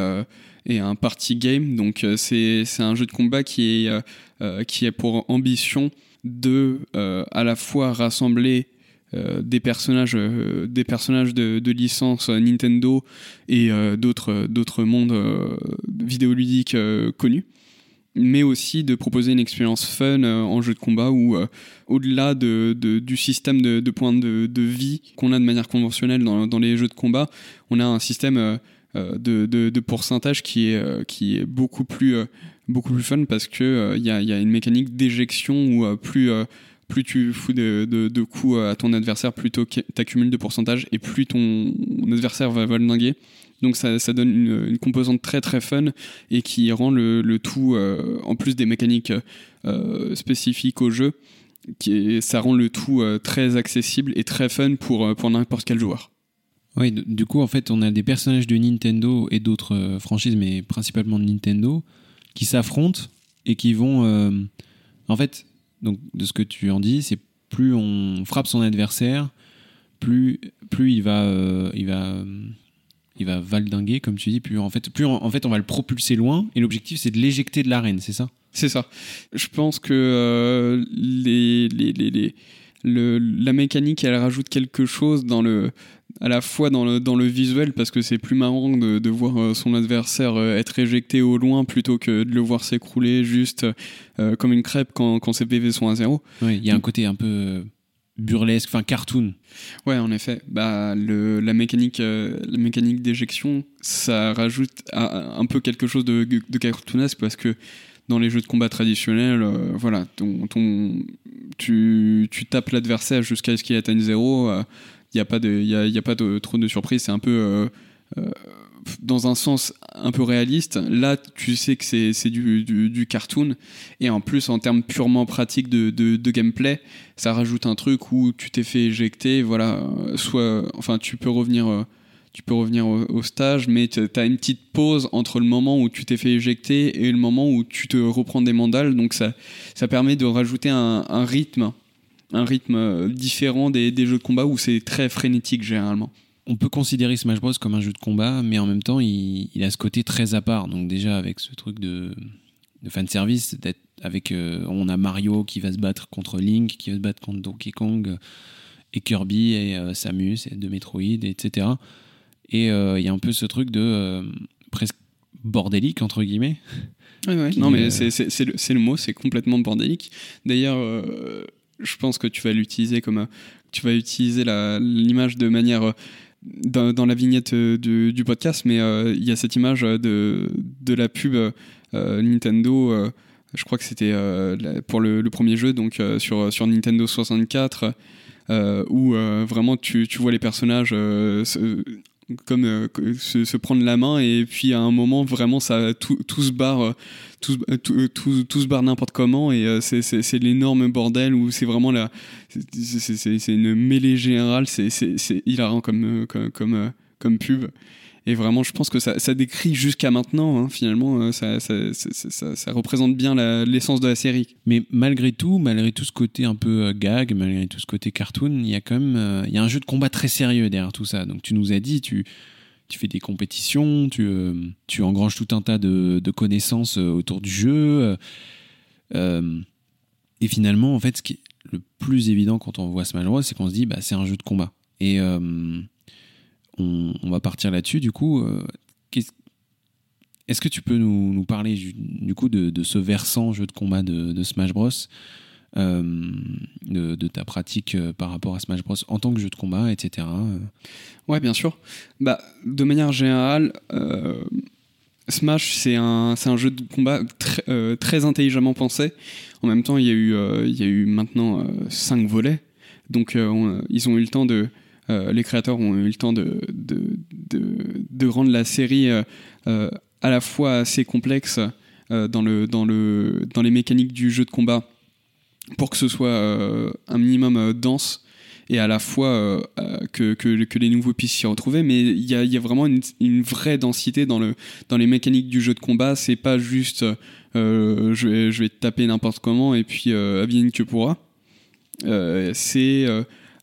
et 0.70 0.78
un 0.78 0.94
party 0.94 1.37
game. 1.37 1.76
Donc 1.76 2.05
euh, 2.05 2.17
c'est 2.17 2.64
un 2.81 2.94
jeu 2.94 3.06
de 3.06 3.12
combat 3.12 3.43
qui 3.43 3.87
est, 3.87 3.88
euh, 3.88 4.00
euh, 4.43 4.64
qui 4.64 4.87
est 4.87 4.93
pour 4.93 5.25
ambition 5.28 5.90
de 6.25 6.81
à 6.93 7.44
la 7.44 7.56
fois 7.56 7.94
rassembler 7.94 8.67
des 9.14 9.58
personnages, 9.58 10.14
des 10.14 10.84
personnages 10.84 11.32
de, 11.32 11.70
licence 11.70 12.28
Nintendo 12.28 13.02
et 13.49 13.70
d'autres 13.96 14.46
d'autres 14.46 14.84
mondes 14.84 15.14
vidéoludiques 15.88 16.76
connus, 17.17 17.46
mais 18.14 18.43
aussi 18.43 18.84
de 18.84 18.94
proposer 18.96 19.32
une 19.32 19.40
expérience 19.40 19.87
fun 19.87 20.25
en 20.25 20.61
jeu 20.61 20.75
de 20.75 20.78
combat 20.78 21.11
où, 21.11 21.38
au-delà 21.87 22.34
de, 22.34 22.75
du 22.75 23.17
système 23.17 23.62
de, 23.62 23.90
points 23.90 24.12
de, 24.12 24.62
vie 24.62 25.00
qu'on 25.17 25.32
a 25.32 25.38
de 25.38 25.44
manière 25.44 25.69
conventionnelle 25.69 26.22
dans, 26.22 26.46
dans, 26.46 26.58
les 26.58 26.76
jeux 26.76 26.88
de 26.88 26.93
combat, 26.93 27.31
on 27.70 27.81
a 27.81 27.87
un 27.87 27.99
système 27.99 28.61
euh, 28.96 29.19
de, 29.19 29.81
pourcentage 29.81 30.42
qui 30.42 30.70
est, 30.70 30.76
euh, 30.76 31.04
qui 31.04 31.37
est 31.37 31.44
beaucoup 31.44 31.84
plus, 31.84 32.16
euh, 32.16 32.25
beaucoup 32.66 32.92
plus 32.92 33.04
fun 33.04 33.25
parce 33.25 33.46
qu'il 33.46 33.94
il 33.96 34.02
y, 34.02 34.10
a, 34.10 34.38
une 34.38 34.50
mécanique 34.50 34.96
d'éjection 34.96 35.54
où 35.54 35.96
plus 35.96 36.31
plus 36.88 37.04
tu 37.04 37.32
fous 37.32 37.52
de, 37.52 38.22
coups 38.25 38.58
à 38.58 38.75
ton 38.75 38.92
adversaire, 38.92 39.32
plus 39.32 39.52
tu 39.52 39.60
accumules 39.96 40.31
de 40.31 40.37
pourcentage 40.37 40.88
et 40.90 40.98
plus 40.98 41.26
ton 41.26 41.72
adversaire 42.12 42.50
va, 42.50 42.66
va 42.66 42.78
le. 42.78 43.14
Donc 43.62 43.76
ça, 43.76 44.12
donne 44.12 44.28
une, 44.69 44.78
composante 44.78 45.22
très 45.22 45.40
très 45.40 45.60
fun 45.60 45.86
et 46.32 46.43
qui 46.43 46.72
rend 46.72 46.90
le, 46.90 47.38
tout, 47.38 47.76
en 48.25 48.34
plus 48.34 48.56
des 48.56 48.66
mécaniques 48.66 49.12
spécifiques 50.14 50.82
au 50.82 50.90
jeu, 50.90 51.12
qui 51.78 52.20
ça 52.22 52.40
rend 52.40 52.54
le 52.54 52.70
tout 52.70 53.04
très 53.22 53.56
accessible 53.56 54.12
et 54.16 54.25
très 54.25 54.48
fun 54.48 54.75
pour, 54.75 55.14
pour 55.14 55.31
n'importe 55.31 55.64
quel 55.64 55.78
joueur. 55.78 56.10
Oui, 56.81 56.93
du 56.93 57.27
coup, 57.27 57.43
en 57.43 57.47
fait, 57.47 57.71
on 57.71 57.82
a 57.82 57.91
des 57.91 58.03
personnages 58.03 58.47
de 58.47 58.56
Nintendo 58.56 59.29
et 59.31 59.38
d'autres 59.38 59.75
euh, 59.75 59.99
franchises, 59.99 60.35
mais 60.35 60.62
principalement 60.62 61.19
de 61.19 61.25
Nintendo, 61.25 61.85
qui 62.35 62.47
s'affrontent 62.47 63.03
et 63.44 63.55
qui 63.55 63.75
vont. 63.75 64.05
euh, 64.06 64.31
en 65.09 65.17
fait, 65.17 65.44
donc, 65.82 65.99
de 66.15 66.25
ce 66.25 66.32
que 66.32 66.43
tu 66.43 66.71
en 66.71 66.81
dis, 66.81 67.03
c'est 67.03 67.19
plus 67.50 67.75
on 67.75 68.25
frappe 68.25 68.47
son 68.47 68.62
adversaire, 68.62 69.29
plus, 69.99 70.41
plus 70.71 70.93
il 70.94 71.03
va. 71.03 71.23
euh, 71.25 71.71
il 71.75 73.27
va 73.27 73.38
valdinguer, 73.41 74.00
comme 74.00 74.17
tu 74.17 74.31
dis, 74.31 74.41
plus 74.41 74.59
en 74.59 74.71
fait, 74.71 74.88
plus 74.88 75.05
en, 75.05 75.31
fait 75.31 75.44
on 75.44 75.50
va 75.50 75.59
le 75.59 75.65
propulser 75.65 76.17
loin, 76.17 76.47
et 76.55 76.61
l'objectif 76.61 76.99
c'est 76.99 77.11
de 77.11 77.19
l'éjecter 77.19 77.62
de 77.62 77.69
l'arène, 77.69 77.99
c'est 77.99 78.15
ça? 78.15 78.31
C'est 78.50 78.71
ça. 78.71 78.88
Je 79.35 79.47
pense 79.49 79.79
que 79.79 80.82
la 82.82 83.53
mécanique, 83.53 84.05
elle 84.05 84.15
rajoute 84.15 84.49
quelque 84.49 84.87
chose 84.87 85.27
dans 85.27 85.43
le, 85.43 85.71
à 86.20 86.28
la 86.28 86.40
fois 86.43 86.69
dans 86.70 86.84
le, 86.84 87.00
dans 87.00 87.17
le 87.17 87.25
visuel, 87.25 87.72
parce 87.72 87.90
que 87.90 88.02
c'est 88.02 88.19
plus 88.19 88.37
marrant 88.37 88.69
de, 88.76 88.99
de 88.99 89.11
voir 89.11 89.40
euh, 89.40 89.55
son 89.55 89.75
adversaire 89.75 90.34
euh, 90.37 90.56
être 90.58 90.78
éjecté 90.78 91.22
au 91.22 91.38
loin 91.38 91.64
plutôt 91.64 91.96
que 91.99 92.25
de 92.25 92.31
le 92.34 92.40
voir 92.40 92.62
s'écrouler 92.62 93.25
juste 93.25 93.67
euh, 94.19 94.37
comme 94.37 94.52
une 94.52 94.62
crêpe 94.62 94.90
quand, 94.94 95.19
quand 95.19 95.32
ses 95.32 95.46
PV 95.46 95.72
sont 95.72 95.88
à 95.88 95.94
zéro. 95.94 96.22
Oui, 96.43 96.56
il 96.58 96.64
y 96.64 96.70
a 96.70 96.75
un 96.75 96.81
côté 96.81 97.06
un 97.06 97.14
peu 97.14 97.64
burlesque, 98.19 98.69
enfin 98.69 98.82
cartoon. 98.82 99.32
Ouais, 99.87 99.96
en 99.96 100.11
effet. 100.12 100.43
Bah, 100.46 100.94
le, 100.94 101.40
la 101.40 101.55
mécanique, 101.55 102.00
euh, 102.00 102.38
la 102.46 102.58
mécanique 102.58 103.00
d'éjection, 103.00 103.64
ça 103.81 104.34
rajoute 104.34 104.70
à- 104.93 105.38
un 105.38 105.46
peu 105.46 105.61
quelque 105.61 105.87
chose 105.87 106.05
de, 106.05 106.25
de 106.25 106.58
cartoonesque 106.58 107.19
parce 107.19 107.37
que 107.37 107.55
dans 108.08 108.19
les 108.19 108.28
jeux 108.28 108.40
de 108.43 108.46
combat 108.46 108.69
traditionnels, 108.69 109.40
euh, 109.43 109.70
voilà, 109.75 110.05
ton, 110.17 110.46
ton- 110.49 110.99
tu, 111.56 112.28
tu 112.31 112.44
tapes 112.44 112.70
l'adversaire 112.70 113.22
jusqu'à 113.22 113.56
ce 113.56 113.62
qu'il 113.64 113.76
atteigne 113.76 114.00
zéro. 114.00 114.50
Il 115.12 115.16
n'y 115.16 115.20
a 115.20 115.24
pas 115.24 115.38
de, 115.38 115.60
y 115.60 115.74
a, 115.74 115.86
y 115.86 115.98
a 115.98 116.02
pas 116.02 116.14
trop 116.14 116.58
de 116.58 116.68
surprises. 116.68 117.02
C'est 117.02 117.12
un 117.12 117.18
peu 117.18 117.30
euh, 117.30 117.68
euh, 118.18 118.30
dans 119.02 119.26
un 119.26 119.34
sens 119.34 119.72
un 119.94 120.12
peu 120.12 120.22
réaliste. 120.22 120.76
Là, 120.76 121.16
tu 121.16 121.56
sais 121.56 121.76
que 121.76 121.84
c'est 121.84 122.30
du, 122.30 122.64
du, 122.64 122.90
du 122.90 123.06
cartoon. 123.06 123.56
Et 124.00 124.10
en 124.10 124.20
plus, 124.20 124.48
en 124.48 124.58
termes 124.58 124.82
purement 124.82 125.26
pratiques 125.26 125.68
de, 125.68 125.90
de, 125.90 126.30
gameplay, 126.30 126.80
ça 127.16 127.32
rajoute 127.32 127.66
un 127.66 127.74
truc 127.74 128.12
où 128.12 128.32
tu 128.32 128.50
t'es 128.50 128.62
fait 128.62 128.84
éjecter, 128.84 129.42
voilà, 129.42 129.82
soit, 130.16 130.64
enfin, 130.76 130.98
tu 130.98 131.16
peux 131.16 131.30
revenir, 131.30 131.66
euh, 131.68 131.84
tu 132.32 132.42
peux 132.42 132.54
revenir 132.54 132.86
au, 132.86 133.22
stage, 133.22 133.68
mais 133.68 133.88
tu 133.88 134.08
as 134.14 134.24
une 134.24 134.36
petite 134.36 134.60
pause 134.72 135.08
entre 135.12 135.40
le 135.40 135.46
moment 135.46 135.80
où 135.80 135.88
tu 135.88 136.04
t'es 136.04 136.16
fait 136.16 136.30
éjecter 136.30 137.04
et 137.04 137.10
le 137.10 137.18
moment 137.18 137.50
où 137.50 137.64
tu 137.64 137.88
te 137.88 137.96
reprends 137.96 138.42
des 138.42 138.52
mandales, 138.52 138.94
donc 138.94 139.12
ça, 139.12 139.34
ça 139.74 139.88
permet 139.88 140.14
de 140.14 140.24
rajouter 140.24 140.68
un 140.68 141.24
rythme, 141.24 141.72
un 142.32 142.44
rythme 142.44 142.75
euh, 142.77 143.09
différent 143.09 143.71
des, 143.71 143.91
des 143.91 144.06
jeux 144.06 144.19
de 144.19 144.23
combat 144.23 144.47
où 144.47 144.56
c'est 144.59 144.81
très 144.81 145.09
frénétique 145.09 145.62
généralement. 145.62 146.12
On 146.47 146.56
peut 146.56 146.69
considérer 146.69 147.17
Smash 147.17 147.41
Bros 147.41 147.53
comme 147.61 147.75
un 147.75 147.81
jeu 147.81 147.93
de 147.93 147.99
combat, 147.99 148.43
mais 148.43 148.59
en 148.59 148.67
même 148.67 148.82
temps, 148.82 148.99
il, 149.00 149.50
il 149.55 149.62
a 149.62 149.71
ce 149.71 149.77
côté 149.77 150.03
très 150.05 150.35
à 150.35 150.41
part. 150.43 150.69
Donc 150.69 150.88
déjà 150.88 151.17
avec 151.19 151.38
ce 151.41 151.55
truc 151.55 151.79
de, 151.79 152.15
de 152.82 152.91
fan 152.91 153.06
service, 153.06 153.55
d'être 153.61 153.79
avec, 154.03 154.32
euh, 154.32 154.65
on 154.69 154.88
a 154.88 154.97
Mario 154.97 155.44
qui 155.44 155.61
va 155.61 155.73
se 155.73 155.79
battre 155.79 156.09
contre 156.09 156.38
Link, 156.41 156.77
qui 156.79 156.91
va 156.91 156.97
se 156.97 157.00
battre 157.00 157.21
contre 157.21 157.41
Donkey 157.41 157.71
Kong, 157.71 158.09
euh, 158.09 158.17
et 158.93 159.00
Kirby 159.00 159.53
et 159.53 159.77
euh, 159.77 159.94
Samus 159.94 160.38
et 160.50 160.56
de 160.56 160.69
Metroid, 160.69 161.03
etc. 161.23 161.67
Et 162.49 162.71
euh, 162.71 162.99
il 162.99 163.05
y 163.05 163.09
a 163.09 163.12
un 163.12 163.19
peu 163.19 163.31
ce 163.32 163.47
truc 163.47 163.71
de 163.71 164.25
presque 164.73 164.97
bordélique 165.44 166.03
entre 166.03 166.25
guillemets. 166.25 166.56
Non, 167.29 167.71
mais 167.71 167.91
c'est- 167.91 168.44
le, 168.44 168.81
mot, 168.81 168.97
c'est 168.97 169.12
complètement 169.12 169.59
bordélique. 169.59 170.11
D'ailleurs, 170.47 170.79
je 171.81 171.97
pense 171.97 172.19
que 172.19 172.27
tu 172.27 172.43
vas 172.43 172.53
l'utiliser 172.53 173.00
comme. 173.00 173.27
Tu 173.73 173.82
vas 173.82 173.94
utiliser 173.94 174.44
l'image 174.44 175.37
de 175.37 175.49
manière. 175.49 175.82
euh, 176.77 176.93
dans, 176.93 177.06
la 177.06 177.15
vignette 177.15 177.53
euh, 177.53 177.77
du, 177.77 178.25
podcast, 178.25 178.65
mais 178.65 178.81
euh, 178.81 179.15
il 179.15 179.25
y 179.25 179.31
a 179.31 179.37
cette 179.37 179.56
image 179.56 179.82
de, 179.82 180.49
de 180.81 180.94
la 180.94 181.09
pub 181.09 181.37
Nintendo. 181.93 183.11
je 183.55 183.65
crois 183.65 183.79
que 183.79 183.85
c'était 183.85 184.15
pour 184.87 185.00
le, 185.00 185.21
le 185.21 185.31
premier 185.31 185.56
jeu, 185.56 185.73
donc 185.73 186.00
sur, 186.19 186.53
sur 186.53 186.67
Nintendo 186.67 187.06
64, 187.06 187.94
euh, 188.49 188.85
où 188.88 189.12
vraiment 189.47 189.77
tu, 189.77 190.06
tu 190.09 190.19
vois 190.19 190.32
les 190.32 190.38
personnages 190.38 190.94
comme 192.47 192.65
euh, 192.65 192.88
se, 193.19 193.44
prendre 193.56 193.85
la 193.85 193.97
main 193.97 194.19
et 194.19 194.44
puis 194.49 194.73
à 194.73 194.81
un 194.81 194.91
moment 194.91 195.25
vraiment 195.25 195.61
ça 195.61 195.93
tout, 195.94 196.19
tout 196.27 196.43
se 196.43 196.53
barre 196.53 196.81
euh, 196.82 196.93
tout, 197.41 197.53
se- 197.55 197.77
tout, 198.09 198.09
tout, 198.44 198.61
se 198.61 198.67
barre 198.67 198.82
n'importe 198.82 199.11
comment 199.12 199.50
et 199.53 199.65
euh, 199.67 199.81
c'est- 199.81 200.03
l'énorme 200.38 200.91
bordel 200.93 201.35
où 201.35 201.50
c'est 201.50 201.67
vraiment 201.67 201.93
la 201.93 202.11
c'est- 202.49 203.53
une 203.55 203.75
mêlée 203.75 204.17
générale 204.17 204.67
c'est 204.67 204.88
hilarant 205.47 205.81
comme 205.81 206.05
euh, 206.23 206.27
comme 206.27 206.50
comme, 206.50 206.75
euh, 206.75 206.88
comme 207.19 207.38
pub 207.38 207.67
et 208.26 208.34
vraiment 208.34 208.62
je 208.62 208.72
pense 208.72 208.90
que 208.90 208.99
ça, 208.99 209.34
décrit 209.34 209.75
jusqu'à 209.75 210.11
maintenant 210.11 210.58
hein, 210.58 210.69
finalement 210.69 211.20
euh, 211.20 211.32
ça, 211.32 212.72
représente 212.72 213.17
bien 213.17 213.34
l'essence 213.64 214.00
de 214.00 214.08
la 214.08 214.14
série 214.14 214.56
Mais 214.67 214.82
malgré 214.90 215.32
tout, 215.32 215.58
malgré 215.58 215.93
tout 215.93 216.05
ce 216.05 216.12
côté 216.12 216.44
un 216.44 216.55
peu 216.55 216.87
euh, 216.87 216.93
gag, 216.93 217.34
malgré 217.34 217.67
tout 217.67 217.81
ce 217.81 217.87
côté 217.87 218.12
cartoon, 218.12 218.61
il 218.62 218.69
y 218.69 218.75
a 218.75 218.81
quand 218.81 218.99
même 218.99 219.17
euh, 219.17 219.44
y 219.49 219.58
a 219.58 219.62
un 219.62 219.69
jeu 219.69 219.81
de 219.81 219.84
combat 219.84 220.11
très 220.11 220.28
sérieux 220.28 220.69
derrière 220.69 220.93
tout 220.93 221.05
ça. 221.05 221.25
Donc 221.25 221.43
tu 221.43 221.55
nous 221.55 221.72
as 221.72 221.81
dit, 221.81 222.00
tu, 222.00 222.25
fais 222.93 223.08
des 223.08 223.20
compétitions, 223.20 224.08
tu, 224.08 225.02
engranges 225.02 225.34
tout 225.34 225.55
un 225.55 225.62
tas 225.62 225.78
de, 225.78 226.31
connaissances 226.31 226.99
autour 226.99 227.40
du 227.40 227.50
jeu. 227.50 228.17
et 229.14 230.49
finalement, 230.49 230.94
en 230.94 231.00
fait, 231.00 231.17
ce 231.17 231.22
qui 231.22 231.34
est 231.34 231.40
le 231.72 231.81
plus 231.99 232.31
évident 232.31 232.58
quand 232.58 232.78
on 232.78 232.88
voit 232.88 233.05
Smash 233.05 233.25
Bros, 233.25 233.43
c'est 233.43 233.56
qu'on 233.56 233.69
se 233.69 233.75
dit, 233.75 233.87
bah, 233.87 234.00
c'est 234.00 234.14
un 234.14 234.26
jeu 234.26 234.37
de 234.37 234.43
combat. 234.43 234.72
Et 234.99 235.19
on, 236.81 237.31
va 237.31 237.41
partir 237.41 237.71
là-dessus. 237.71 238.00
Du 238.00 238.12
coup, 238.12 238.41
euh, 238.41 238.65
est-ce 240.49 240.61
que 240.61 240.69
tu 240.69 240.82
peux 240.82 240.97
nous, 240.97 241.44
parler 241.44 241.75
du, 241.75 242.35
coup 242.35 242.49
de, 242.49 242.82
ce 242.82 242.99
versant 242.99 243.53
jeu 243.53 243.67
de 243.67 243.73
combat 243.73 244.03
de, 244.03 244.43
Smash 244.43 244.73
Bros 244.73 244.88
euh, 245.77 246.03
de, 246.82 247.29
ta 247.29 247.44
pratique 247.44 247.94
euh, 247.94 248.13
par 248.13 248.31
rapport 248.31 248.56
à 248.56 248.60
Smash 248.60 248.82
Bros 248.82 248.96
en 249.06 249.19
tant 249.20 249.32
que 249.32 249.41
jeu 249.41 249.49
de 249.49 249.55
combat, 249.55 249.93
etc. 249.93 250.27
Ouais, 251.29 251.39
bien 251.39 251.55
sûr. 251.55 251.79
Bah, 252.19 252.41
de 252.65 252.84
manière 252.84 253.13
générale, 253.13 253.72
Smash, 255.29 255.75
c'est 255.75 255.94
un, 255.94 256.34
un 256.44 256.56
jeu 256.56 256.70
de 256.70 256.82
combat 256.93 257.20
très, 258.01 258.25
intelligemment 258.25 258.75
pensé. 258.75 259.13
En 259.63 259.69
même 259.69 259.82
temps, 259.82 259.99
il 259.99 260.06
y 260.06 260.10
a 260.10 260.15
eu, 260.15 260.34
il 260.67 260.75
y 260.75 260.82
a 260.82 260.87
eu 260.87 261.06
maintenant 261.06 261.65
5 261.89 262.27
volets. 262.27 262.60
Donc, 263.08 263.37
on- 263.37 263.82
ils 263.89 264.08
ont 264.08 264.17
eu 264.17 264.20
le 264.20 264.29
temps 264.29 264.46
de. 264.46 264.69
Euh, 265.10 265.32
les 265.32 265.43
créateurs 265.43 265.79
ont 265.79 265.94
eu 265.94 266.06
le 266.06 266.14
temps 266.14 266.32
de, 266.32 266.60
de, 266.72 267.19
de, 268.10 268.26
rendre 268.29 268.50
la 268.50 268.64
série 268.64 269.10
euh, 269.10 269.22
euh, 269.67 269.90
à 270.22 270.31
la 270.31 270.40
fois 270.40 270.79
assez 270.79 271.05
complexe 271.05 271.58
dans, 272.10 272.43
le, 272.43 272.67
dans, 272.67 272.84
le, 272.84 273.46
dans 273.55 273.62
les 273.62 273.70
mécaniques 273.70 274.12
du 274.12 274.32
jeu 274.32 274.44
de 274.44 274.50
combat 274.50 274.88
pour 275.79 275.90
que 275.90 275.96
ce 275.96 276.08
soit 276.08 276.93
un 277.06 277.19
minimum 277.19 277.72
dense 277.72 278.24
et 278.69 278.81
à 278.81 278.88
la 278.88 278.98
fois 278.98 279.62
que, 280.12 280.34
que, 280.34 280.79
les 280.81 280.90
nouveaux 280.90 281.12
puissent 281.12 281.34
s'y 281.34 281.46
retrouver, 281.46 281.84
mais 281.84 282.00
il 282.00 282.29
y 282.29 282.34
a, 282.34 282.43
y 282.43 282.56
a 282.56 282.60
vraiment 282.60 282.86
une, 282.86 283.00
une 283.20 283.43
vraie 283.43 283.79
densité 283.79 284.26
dans, 284.26 284.40
le, 284.40 284.56
dans 284.88 284.96
les 284.96 285.06
mécaniques 285.06 285.48
du 285.48 285.60
jeu 285.60 285.72
de 285.72 285.79
combat. 285.79 286.17
C'est 286.17 286.34
pas 286.34 286.58
juste 286.58 287.05
je, 287.55 288.29
vais, 288.29 288.50
je 288.50 288.62
vais 288.64 288.69
taper 288.69 289.06
n'importe 289.06 289.38
comment 289.38 289.76
et 289.76 289.84
puis 289.84 290.06
euh, 290.08 290.44
que 290.74 290.82
pourra. 290.82 291.17
C'est 292.02 293.06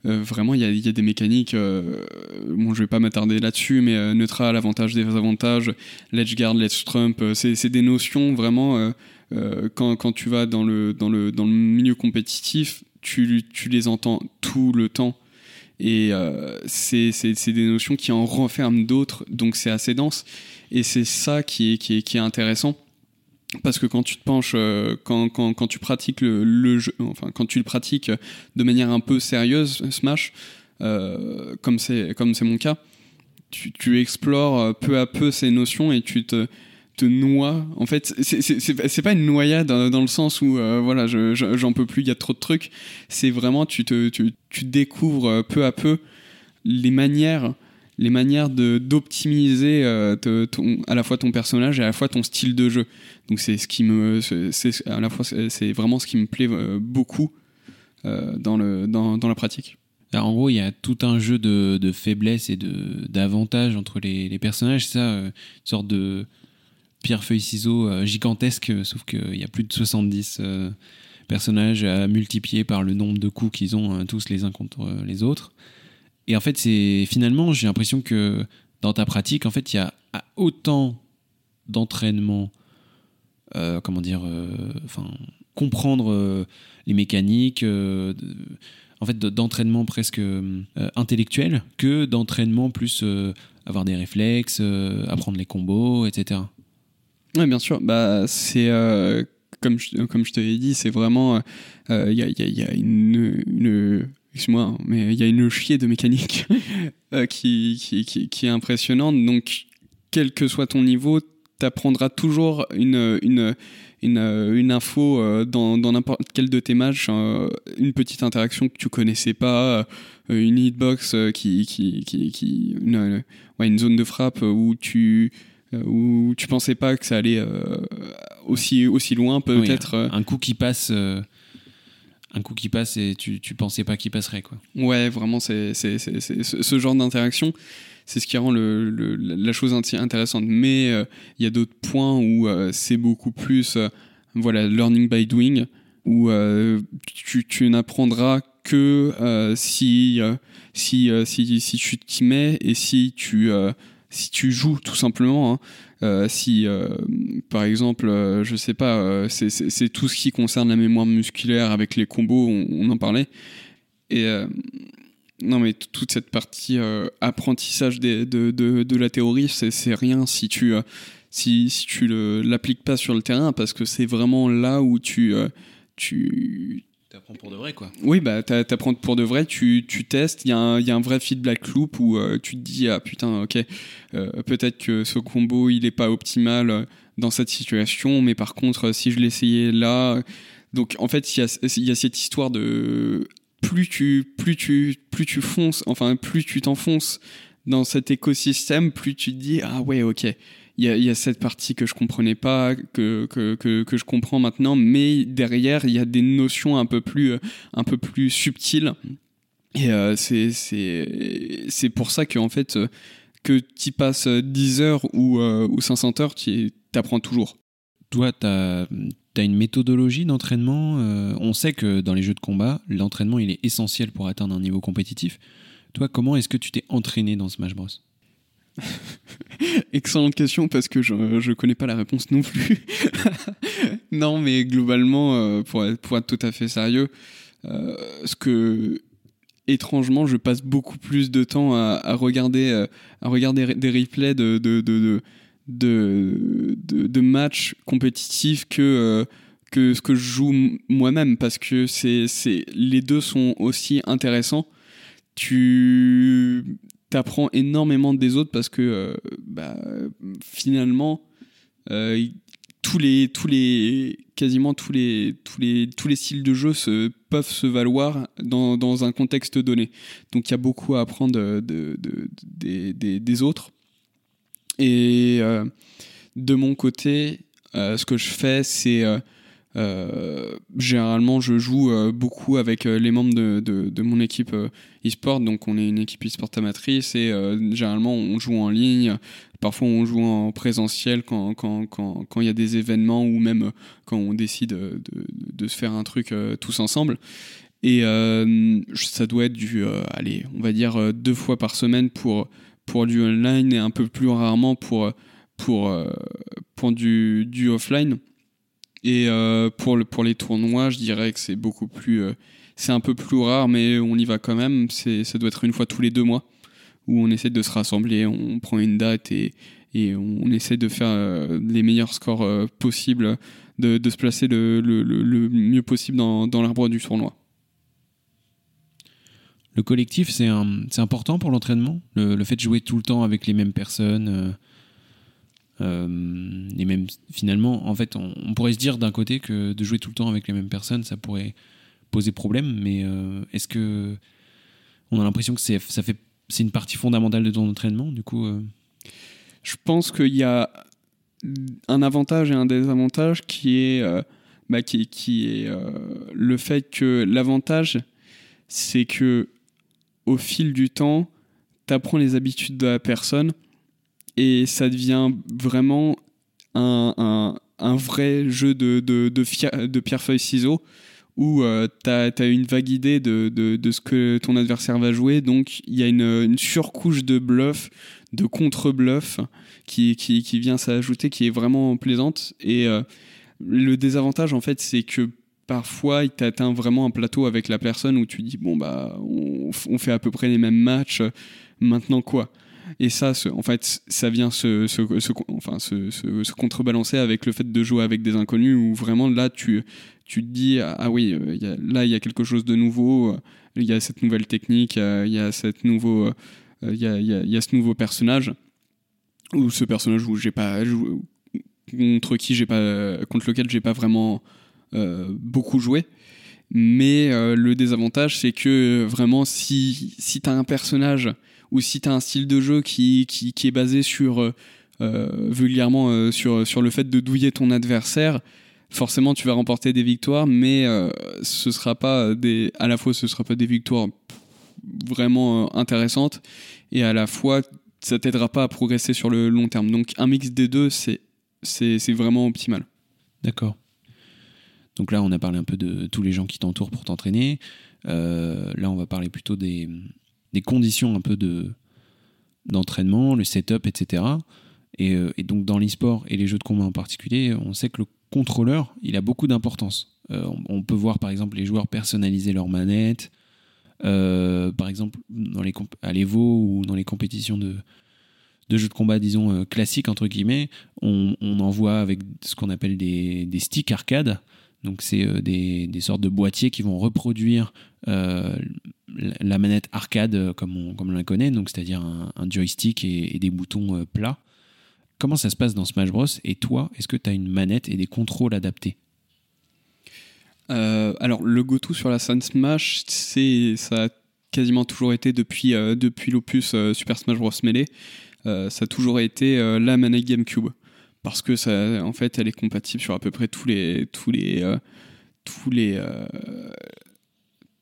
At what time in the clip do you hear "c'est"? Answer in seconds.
7.34-7.70, 16.66-17.12, 19.56-19.70, 20.84-21.06, 31.80-32.14, 38.22-39.02, 43.08-43.30, 53.40-53.58, 54.22-54.88, 55.26-55.72, 76.58-77.06, 98.28-98.70, 100.74-100.90, 135.40-135.74, 138.06-138.20, 142.72-142.98, 159.30-159.90, 169.50-169.94, 173.84-174.06, 210.16-211.90, 251.86-252.28, 278.64-279.04, 311.40-311.56, 312.76-312.92, 330.30-330.48, 345.62-345.80, 358.68-359.06, 384.80-385.04, 418.38-418.52, 440.90-441.20, 441.64-442.14, 475.02-475.26, 493.08-493.76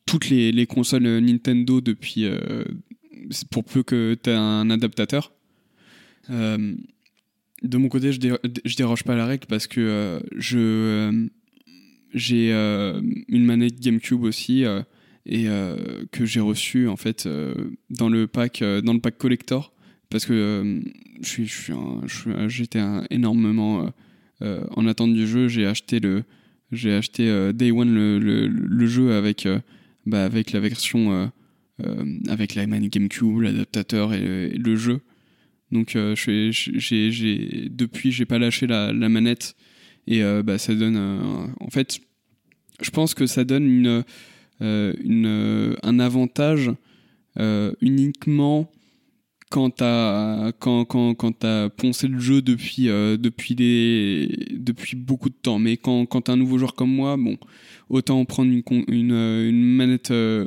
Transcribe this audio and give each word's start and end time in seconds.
toutes 0.06 0.30
les, 0.30 0.52
les 0.52 0.66
consoles 0.66 1.04
Nintendo 1.04 1.82
depuis 1.82 2.26
euh, 2.26 2.64
pour 3.52 3.64
peu 3.64 3.84
que 3.84 4.16
tu 4.22 4.30
aies 4.30 4.34
un 4.34 4.70
adaptateur. 4.70 5.32
De 6.30 7.78
mon 7.78 7.88
côté, 7.88 8.12
je, 8.12 8.20
dé- 8.20 8.36
je 8.66 8.76
déroge 8.76 9.04
pas 9.04 9.14
à 9.14 9.16
la 9.16 9.26
règle 9.26 9.48
parce 9.48 9.66
que 9.68 10.20
je 10.36 11.28
j'ai 12.14 12.52
une 12.52 13.46
manette 13.46 13.80
GameCube 13.80 14.24
aussi 14.24 14.64
et 15.26 15.46
que 16.12 16.26
j'ai 16.26 16.40
reçue 16.40 16.88
en 16.88 16.98
fait 16.98 17.28
dans 17.90 18.10
le 18.10 18.28
pack 18.28 18.64
dans 18.84 18.94
le 18.94 19.00
pack 19.00 19.18
collector 19.18 19.74
parce 20.10 20.26
que 20.26 20.82
j'étais 22.48 22.82
énormément 23.10 23.90
en 24.42 24.88
attente 24.88 25.14
du 25.14 25.28
jeu. 25.28 25.48
J'ai 25.48 25.66
acheté 25.66 26.00
le 26.00 26.24
j'ai 26.72 26.94
acheté 26.94 27.30
euh, 27.30 27.54
Day 27.54 27.72
One 27.72 27.94
le, 27.94 28.88
jeu 28.88 29.14
avec 29.14 29.46
euh, 29.46 29.60
bah, 30.06 30.26
avec 30.26 30.52
la 30.52 30.60
version 30.60 31.32
euh, 31.84 32.06
avec 32.28 32.56
la 32.56 32.66
GameCube 32.66 33.42
l'adaptateur 33.42 34.14
et, 34.14 34.50
le- 34.50 34.76
jeu. 34.76 35.02
Donc 35.72 35.96
euh, 35.96 36.16
je 36.16 36.50
j'ai 36.52 37.70
depuis 37.70 38.12
j'ai 38.12 38.26
pas 38.26 38.40
lâché 38.40 38.68
la, 38.68 38.92
manette. 38.94 39.56
Et 40.08 40.22
bah, 40.44 40.60
ça 40.60 40.76
donne 40.76 40.98
en 40.98 41.70
fait 41.72 42.00
je 42.82 42.92
pense 42.92 43.16
que 43.16 43.26
ça 43.26 43.44
donne 43.44 44.04
une, 44.60 45.76
un 45.82 46.00
avantage 46.00 46.72
uniquement 47.82 48.72
quand 49.56 49.70
t'as 49.70 50.52
quand, 50.60 50.84
quand, 50.84 51.16
quand 51.16 51.32
t'as 51.32 51.70
poncé 51.70 52.10
le 52.10 52.20
jeu 52.20 52.42
depuis 52.42 52.90
euh, 52.90 53.16
depuis 53.16 53.56
des 53.56 54.50
depuis 54.52 54.98
beaucoup 54.98 55.30
de 55.30 55.36
temps. 55.42 55.60
Mais 55.60 55.78
quand 55.78 56.06
quand 56.06 56.24
t'es 56.24 56.34
un 56.34 56.36
nouveau 56.36 56.58
joueur 56.58 56.74
comme 56.76 56.94
moi 56.94 57.16
bon 57.16 57.38
autant 57.88 58.26
prendre 58.26 58.52
une 58.52 59.12
euh, 59.14 59.50
une 59.50 59.64
manette 59.64 60.12
euh, 60.12 60.46